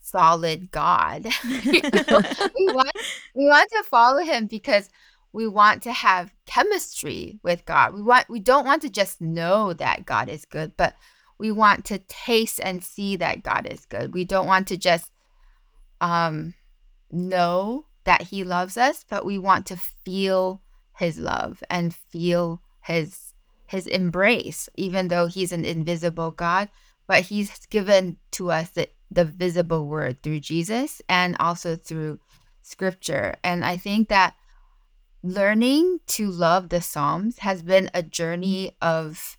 solid 0.00 0.70
God. 0.70 1.26
We 1.44 2.72
want 2.72 2.96
we 3.34 3.46
want 3.46 3.70
to 3.72 3.82
follow 3.84 4.22
him 4.22 4.46
because 4.46 4.90
we 5.32 5.48
want 5.48 5.82
to 5.82 5.92
have 5.92 6.32
chemistry 6.46 7.40
with 7.42 7.64
God. 7.64 7.94
We 7.94 8.02
want 8.02 8.28
we 8.28 8.38
don't 8.38 8.64
want 8.64 8.82
to 8.82 8.90
just 8.90 9.20
know 9.20 9.72
that 9.72 10.06
God 10.06 10.28
is 10.28 10.44
good, 10.44 10.76
but 10.76 10.94
we 11.38 11.50
want 11.50 11.84
to 11.86 11.98
taste 11.98 12.60
and 12.62 12.84
see 12.84 13.16
that 13.16 13.42
God 13.42 13.66
is 13.70 13.86
good. 13.86 14.14
We 14.14 14.24
don't 14.24 14.46
want 14.46 14.68
to 14.68 14.76
just 14.76 15.10
um 16.00 16.54
know 17.10 17.86
that 18.04 18.22
he 18.22 18.44
loves 18.44 18.76
us, 18.76 19.04
but 19.08 19.24
we 19.24 19.38
want 19.38 19.66
to 19.66 19.76
feel 19.76 20.60
his 20.96 21.18
love 21.18 21.62
and 21.68 21.94
feel 21.94 22.60
his 22.80 23.34
his 23.66 23.86
embrace 23.86 24.68
even 24.76 25.08
though 25.08 25.26
he's 25.26 25.52
an 25.52 25.64
invisible 25.64 26.30
god 26.30 26.68
but 27.06 27.22
he's 27.22 27.66
given 27.66 28.16
to 28.30 28.50
us 28.50 28.70
the, 28.70 28.88
the 29.10 29.24
visible 29.24 29.86
word 29.86 30.22
through 30.22 30.38
jesus 30.38 31.02
and 31.08 31.36
also 31.40 31.74
through 31.74 32.18
scripture 32.62 33.34
and 33.42 33.64
i 33.64 33.76
think 33.76 34.08
that 34.08 34.34
learning 35.22 35.98
to 36.06 36.30
love 36.30 36.68
the 36.68 36.80
psalms 36.80 37.38
has 37.38 37.62
been 37.62 37.90
a 37.94 38.02
journey 38.02 38.76
of 38.80 39.36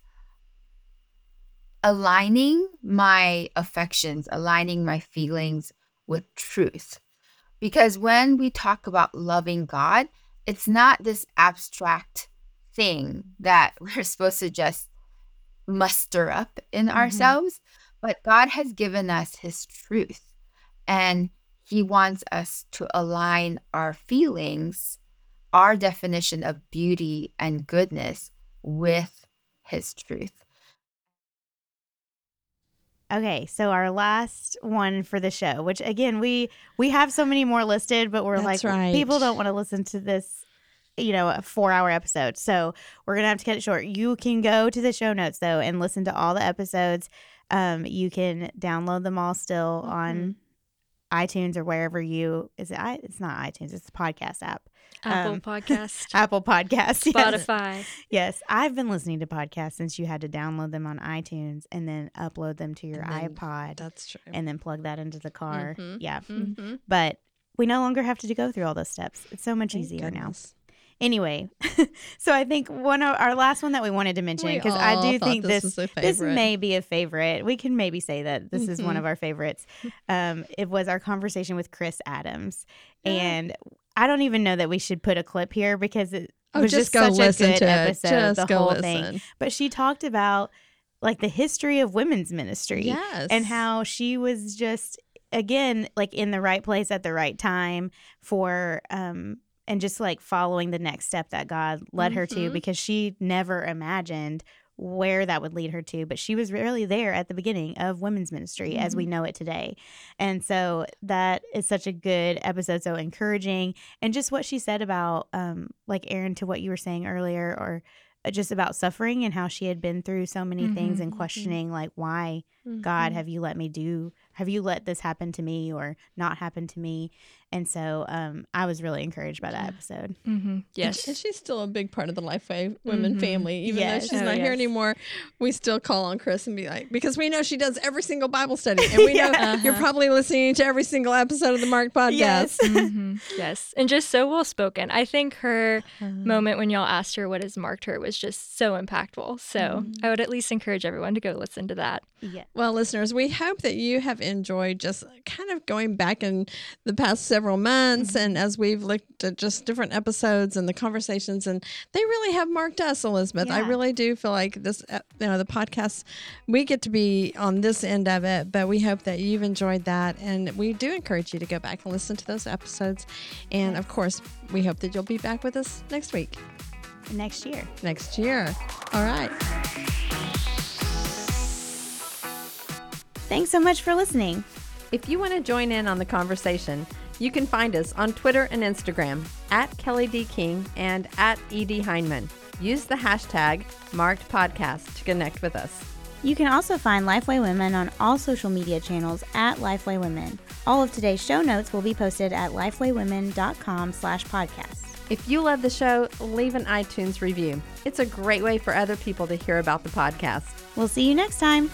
aligning 1.86 2.68
my 2.82 3.48
affections 3.54 4.28
aligning 4.32 4.84
my 4.84 4.98
feelings 4.98 5.72
with 6.06 6.34
truth 6.34 7.00
because 7.60 7.98
when 7.98 8.36
we 8.36 8.50
talk 8.50 8.86
about 8.86 9.14
loving 9.14 9.66
god 9.66 10.08
it's 10.46 10.68
not 10.68 11.02
this 11.02 11.26
abstract 11.36 12.28
thing 12.72 13.24
that 13.40 13.74
we're 13.80 14.04
supposed 14.04 14.38
to 14.38 14.50
just 14.50 14.88
muster 15.66 16.30
up 16.30 16.60
in 16.72 16.86
mm-hmm. 16.86 16.96
ourselves, 16.96 17.60
but 18.00 18.22
God 18.22 18.50
has 18.50 18.72
given 18.72 19.10
us 19.10 19.36
His 19.36 19.66
truth. 19.66 20.32
And 20.86 21.30
He 21.64 21.82
wants 21.82 22.22
us 22.30 22.66
to 22.72 22.86
align 22.94 23.58
our 23.74 23.92
feelings, 23.92 24.98
our 25.52 25.76
definition 25.76 26.44
of 26.44 26.70
beauty 26.70 27.32
and 27.38 27.66
goodness 27.66 28.30
with 28.62 29.26
His 29.62 29.92
truth. 29.92 30.44
Okay, 33.12 33.46
so 33.46 33.70
our 33.70 33.90
last 33.90 34.56
one 34.62 35.04
for 35.04 35.20
the 35.20 35.30
show, 35.30 35.62
which 35.62 35.80
again 35.80 36.18
we 36.18 36.50
we 36.76 36.90
have 36.90 37.12
so 37.12 37.24
many 37.24 37.44
more 37.44 37.64
listed, 37.64 38.10
but 38.10 38.24
we're 38.24 38.40
That's 38.40 38.64
like 38.64 38.72
right. 38.72 38.92
people 38.92 39.20
don't 39.20 39.36
want 39.36 39.46
to 39.46 39.52
listen 39.52 39.84
to 39.84 40.00
this, 40.00 40.44
you 40.96 41.12
know, 41.12 41.28
a 41.28 41.40
four 41.40 41.70
hour 41.70 41.88
episode. 41.88 42.36
So 42.36 42.74
we're 43.06 43.14
gonna 43.14 43.28
have 43.28 43.38
to 43.38 43.44
cut 43.44 43.56
it 43.56 43.62
short. 43.62 43.84
You 43.84 44.16
can 44.16 44.40
go 44.40 44.70
to 44.70 44.80
the 44.80 44.92
show 44.92 45.12
notes 45.12 45.38
though 45.38 45.60
and 45.60 45.78
listen 45.78 46.04
to 46.06 46.16
all 46.16 46.34
the 46.34 46.42
episodes. 46.42 47.08
Um, 47.48 47.86
you 47.86 48.10
can 48.10 48.50
download 48.58 49.04
them 49.04 49.18
all 49.18 49.34
still 49.34 49.84
on 49.86 50.34
iTunes 51.12 51.56
or 51.56 51.62
wherever 51.62 52.00
you 52.00 52.50
is 52.56 52.72
it? 52.72 52.78
I, 52.78 52.98
it's 53.02 53.20
not 53.20 53.38
iTunes. 53.38 53.72
It's 53.72 53.86
the 53.86 53.92
podcast 53.92 54.42
app. 54.42 54.68
Apple 55.04 55.32
Um, 55.32 55.40
Podcast. 55.60 56.06
Apple 56.14 56.42
Podcast. 56.42 56.70
yes. 56.72 57.04
Spotify. 57.04 57.84
Yes, 58.10 58.42
I've 58.48 58.74
been 58.74 58.88
listening 58.88 59.20
to 59.20 59.26
podcasts 59.26 59.74
since 59.74 59.98
you 59.98 60.06
had 60.06 60.20
to 60.22 60.28
download 60.28 60.70
them 60.72 60.86
on 60.86 60.98
iTunes 60.98 61.64
and 61.72 61.88
then 61.88 62.10
upload 62.16 62.56
them 62.56 62.74
to 62.76 62.86
your 62.86 63.04
then- 63.08 63.34
iPod. 63.34 63.76
That's 63.78 64.08
true. 64.08 64.20
And 64.32 64.46
then 64.48 64.58
plug 64.58 64.82
that 64.84 64.98
into 64.98 65.18
the 65.18 65.30
car. 65.30 65.74
Mhm, 65.78 65.98
Yeah. 66.00 66.20
mhm. 66.20 66.78
But 66.88 67.20
we 67.56 67.66
no 67.66 67.80
longer 67.80 68.02
have 68.02 68.18
to 68.18 68.34
go 68.34 68.52
through 68.52 68.64
all 68.64 68.74
those 68.74 68.88
steps. 68.90 69.26
It's 69.30 69.42
so 69.42 69.54
much 69.54 69.72
Thank 69.72 69.84
easier 69.84 70.10
goodness. 70.10 70.52
now. 70.52 70.62
Anyway, 70.98 71.50
so 72.18 72.32
I 72.32 72.44
think 72.44 72.68
one 72.68 73.02
of 73.02 73.16
our 73.18 73.34
last 73.34 73.62
one 73.62 73.72
that 73.72 73.82
we 73.82 73.90
wanted 73.90 74.16
to 74.16 74.22
mention 74.22 74.48
because 74.54 74.74
I 74.74 74.98
do 75.02 75.18
think 75.18 75.44
this 75.44 75.74
this 75.74 75.90
this 75.94 76.20
may 76.22 76.56
be 76.56 76.74
a 76.74 76.80
favorite. 76.80 77.44
We 77.44 77.58
can 77.58 77.76
maybe 77.76 78.00
say 78.00 78.22
that 78.22 78.50
this 78.50 78.66
is 78.66 78.80
one 78.80 78.94
Mhm. 78.94 79.00
of 79.00 79.04
our 79.04 79.14
favorites. 79.16 79.66
Um, 80.08 80.46
it 80.56 80.70
was 80.70 80.88
our 80.88 80.98
conversation 80.98 81.54
with 81.54 81.70
Chris 81.70 82.00
Adams, 82.06 82.64
and 83.04 83.54
I 83.96 84.06
don't 84.06 84.22
even 84.22 84.42
know 84.42 84.56
that 84.56 84.68
we 84.68 84.78
should 84.78 85.02
put 85.02 85.16
a 85.18 85.22
clip 85.22 85.52
here 85.52 85.76
because 85.78 86.12
it 86.12 86.32
Oh, 86.54 86.62
was 86.62 86.70
just 86.70 86.92
just, 86.92 86.92
go 86.92 87.10
such 87.10 87.18
listen 87.18 87.50
a 87.50 87.52
good 87.54 87.58
to 87.58 87.68
episode. 87.70 88.08
Just 88.10 88.40
the 88.40 88.46
go 88.46 88.58
whole 88.58 88.66
listen. 88.68 88.82
thing, 88.82 89.20
but 89.38 89.52
she 89.52 89.68
talked 89.68 90.04
about 90.04 90.50
like 91.02 91.20
the 91.20 91.28
history 91.28 91.80
of 91.80 91.92
women's 91.94 92.32
ministry 92.32 92.86
Yes. 92.86 93.26
and 93.30 93.44
how 93.44 93.82
she 93.82 94.16
was 94.16 94.56
just 94.56 94.98
again 95.32 95.88
like 95.96 96.14
in 96.14 96.30
the 96.30 96.40
right 96.40 96.62
place 96.62 96.90
at 96.90 97.02
the 97.02 97.12
right 97.12 97.36
time 97.38 97.90
for 98.22 98.80
um 98.90 99.36
and 99.68 99.80
just 99.80 99.98
like 100.00 100.20
following 100.20 100.70
the 100.70 100.78
next 100.78 101.06
step 101.06 101.28
that 101.30 101.46
God 101.48 101.82
led 101.92 102.12
her 102.14 102.24
to 102.26 102.48
Mhm. 102.50 102.52
because 102.52 102.78
she 102.78 103.16
never 103.20 103.64
imagined 103.64 104.42
where 104.76 105.24
that 105.26 105.40
would 105.42 105.54
lead 105.54 105.70
her 105.70 105.82
to 105.82 106.04
but 106.06 106.18
she 106.18 106.34
was 106.34 106.52
really 106.52 106.84
there 106.84 107.12
at 107.12 107.28
the 107.28 107.34
beginning 107.34 107.76
of 107.78 108.00
women's 108.02 108.30
ministry 108.30 108.76
as 108.76 108.94
we 108.94 109.06
know 109.06 109.24
it 109.24 109.34
today 109.34 109.74
and 110.18 110.44
so 110.44 110.84
that 111.02 111.42
is 111.54 111.66
such 111.66 111.86
a 111.86 111.92
good 111.92 112.38
episode 112.42 112.82
so 112.82 112.94
encouraging 112.94 113.74
and 114.02 114.12
just 114.12 114.30
what 114.30 114.44
she 114.44 114.58
said 114.58 114.82
about 114.82 115.28
um 115.32 115.68
like 115.86 116.04
Erin 116.08 116.34
to 116.36 116.46
what 116.46 116.60
you 116.60 116.70
were 116.70 116.76
saying 116.76 117.06
earlier 117.06 117.56
or 117.58 117.82
uh, 118.24 118.30
just 118.30 118.50
about 118.52 118.76
suffering 118.76 119.24
and 119.24 119.32
how 119.34 119.48
she 119.48 119.66
had 119.66 119.80
been 119.80 120.02
through 120.02 120.26
so 120.26 120.44
many 120.44 120.68
things 120.68 120.98
Mhm, 120.98 121.02
and 121.04 121.12
mhm. 121.12 121.16
questioning 121.16 121.70
like 121.70 121.90
why 121.94 122.42
God 122.82 123.12
Mhm. 123.12 123.14
have 123.14 123.28
you 123.28 123.40
let 123.40 123.56
me 123.56 123.68
do 123.68 124.12
have 124.32 124.48
you 124.48 124.60
let 124.60 124.84
this 124.84 125.00
happen 125.00 125.32
to 125.32 125.42
me 125.42 125.72
or 125.72 125.96
not 126.16 126.38
happen 126.38 126.66
to 126.66 126.80
me? 126.80 127.10
And 127.52 127.66
so 127.68 128.04
um, 128.08 128.44
I 128.52 128.66
was 128.66 128.82
really 128.82 129.02
encouraged 129.04 129.40
by 129.40 129.50
that 129.52 129.68
episode. 129.68 130.16
Mm-hmm. 130.26 130.58
Yes. 130.74 131.06
And, 131.06 131.16
she's 131.16 131.36
still 131.36 131.62
a 131.62 131.66
big 131.66 131.92
part 131.92 132.08
of 132.08 132.14
the 132.16 132.20
Lifeway 132.20 132.76
Women 132.84 133.14
Mhm. 133.16 133.20
family. 133.20 133.64
Even 133.66 133.80
Yes. 133.80 134.02
though 134.10 134.16
she's 134.16 134.22
Oh, 134.22 134.24
not 134.26 134.34
here 134.34 134.52
anymore, 134.52 134.96
we 135.38 135.52
still 135.52 135.78
call 135.78 136.06
on 136.06 136.18
Chris 136.18 136.46
and 136.48 136.56
be 136.56 136.68
like, 136.68 136.90
because 136.90 137.16
we 137.16 137.28
know 137.30 137.42
she 137.42 137.56
does 137.56 137.78
every 137.82 138.02
single 138.02 138.28
Bible 138.28 138.56
study. 138.56 138.84
And 138.86 138.98
we 138.98 139.06
know 139.14 139.30
Yeah. 139.30 139.62
you're 139.62 139.72
Uh-huh. 139.74 139.80
probably 139.80 140.10
listening 140.10 140.54
to 140.56 140.64
every 140.64 140.82
single 140.84 141.12
episode 141.14 141.54
of 141.54 141.60
the 141.60 141.66
Marked 141.66 141.94
podcast. 141.94 142.58
Mhm. 142.60 143.20
Yes. 143.38 143.72
And 143.76 143.88
just 143.88 144.10
so 144.10 144.28
well 144.28 144.44
spoken. 144.44 144.90
I 144.90 145.04
think 145.04 145.34
her 145.36 145.82
Uh-huh. 146.00 146.10
moment 146.10 146.58
when 146.58 146.68
y'all 146.68 146.84
asked 146.86 147.14
her 147.16 147.28
what 147.28 147.42
has 147.42 147.56
marked 147.56 147.84
her 147.84 147.98
was 148.00 148.18
just 148.18 148.58
so 148.58 148.72
impactful. 148.72 149.38
So 149.40 149.60
Mm-hmm. 149.60 150.04
I 150.04 150.10
would 150.10 150.20
at 150.20 150.28
least 150.28 150.50
encourage 150.50 150.84
everyone 150.84 151.14
to 151.14 151.20
go 151.20 151.32
listen 151.32 151.68
to 151.68 151.76
that. 151.76 152.02
Yeah. 152.20 152.44
Well, 152.54 152.72
listeners, 152.72 153.14
we 153.14 153.28
hope 153.28 153.62
that 153.62 153.74
you 153.76 154.00
have 154.00 154.20
enjoyed 154.20 154.80
just 154.80 155.04
kind 155.26 155.50
of 155.50 155.64
going 155.66 155.96
back 155.96 156.22
in 156.24 156.46
the 156.84 156.94
past 156.94 157.26
several 157.26 157.45
months 157.54 158.12
Mm-hmm. 158.12 158.18
and 158.18 158.38
as 158.38 158.56
we've 158.58 158.82
looked 158.82 159.22
at 159.24 159.36
just 159.36 159.64
different 159.66 159.92
episodes 159.94 160.56
and 160.56 160.68
the 160.68 160.72
conversations, 160.72 161.46
and 161.46 161.62
they 161.92 162.00
really 162.00 162.32
have 162.32 162.50
marked 162.50 162.80
us, 162.80 163.04
Elizabeth. 163.04 163.50
I 163.50 163.60
really 163.60 163.92
do 163.92 164.16
feel 164.16 164.30
like 164.30 164.54
this, 164.62 164.82
uh, 164.88 165.00
you 165.20 165.26
know, 165.26 165.38
the 165.38 165.44
podcast, 165.44 166.04
we 166.48 166.64
get 166.64 166.80
to 166.82 166.90
be 166.90 167.34
on 167.38 167.60
this 167.60 167.84
end 167.84 168.08
of 168.08 168.24
it, 168.24 168.50
but 168.50 168.68
we 168.68 168.80
hope 168.80 169.02
that 169.02 169.18
you've 169.18 169.42
enjoyed 169.42 169.84
that. 169.84 170.16
And 170.20 170.50
we 170.56 170.72
do 170.72 170.92
encourage 170.94 171.32
you 171.34 171.38
to 171.40 171.46
go 171.46 171.58
back 171.58 171.84
and 171.84 171.92
listen 171.92 172.16
to 172.16 172.26
those 172.26 172.46
episodes. 172.46 173.06
And 173.52 173.76
of 173.76 173.86
course, 173.88 174.20
we 174.52 174.64
hope 174.64 174.78
that 174.80 174.94
you'll 174.94 175.02
be 175.04 175.18
back 175.18 175.44
with 175.44 175.56
us 175.56 175.82
next 175.90 176.12
week, 176.12 176.36
Next 177.12 177.44
year. 177.46 177.66
next 177.82 178.18
year. 178.18 178.54
All 178.92 179.04
right. 179.04 179.30
Thanks 183.28 183.50
so 183.50 183.58
much 183.60 183.82
for 183.82 183.94
listening. 183.94 184.44
If 184.92 185.08
you 185.08 185.18
want 185.18 185.32
to 185.32 185.40
join 185.40 185.72
in 185.72 185.88
on 185.88 185.98
the 185.98 186.04
conversation, 186.04 186.86
you 187.18 187.30
can 187.30 187.46
find 187.46 187.74
us 187.76 187.92
on 187.94 188.12
Twitter 188.12 188.48
and 188.50 188.62
Instagram 188.62 189.26
at 189.50 189.76
Kelly 189.78 190.06
D. 190.06 190.24
King 190.24 190.64
and 190.76 191.08
at 191.18 191.38
ED 191.50 191.82
Hyndman. 191.82 192.28
Use 192.60 192.84
the 192.84 192.94
hashtag 192.94 193.64
Marked 193.92 194.28
Podcast 194.28 194.96
to 194.96 195.04
connect 195.04 195.42
with 195.42 195.56
us. 195.56 195.84
You 196.22 196.34
can 196.34 196.46
also 196.46 196.78
find 196.78 197.06
Lifeway 197.06 197.40
Women 197.40 197.74
on 197.74 197.90
all 198.00 198.18
social 198.18 198.50
media 198.50 198.80
channels 198.80 199.22
at 199.34 199.58
Lifeway 199.58 200.00
Women. 200.00 200.38
All 200.66 200.82
of 200.82 200.92
today's 200.92 201.22
show 201.22 201.42
notes 201.42 201.72
will 201.72 201.82
be 201.82 201.94
posted 201.94 202.32
at 202.32 202.50
lifewaywomen.com 202.50 203.92
slash 203.92 204.24
podcast. 204.24 204.82
If 205.08 205.28
you 205.28 205.40
love 205.40 205.62
the 205.62 205.70
show, 205.70 206.08
leave 206.18 206.56
an 206.56 206.64
iTunes 206.64 207.20
review. 207.20 207.62
It's 207.84 208.00
a 208.00 208.06
great 208.06 208.42
way 208.42 208.58
for 208.58 208.74
other 208.74 208.96
people 208.96 209.26
to 209.28 209.36
hear 209.36 209.58
about 209.58 209.84
the 209.84 209.90
podcast. 209.90 210.48
We'll 210.74 210.88
see 210.88 211.08
you 211.08 211.14
next 211.14 211.38
time. 211.38 211.70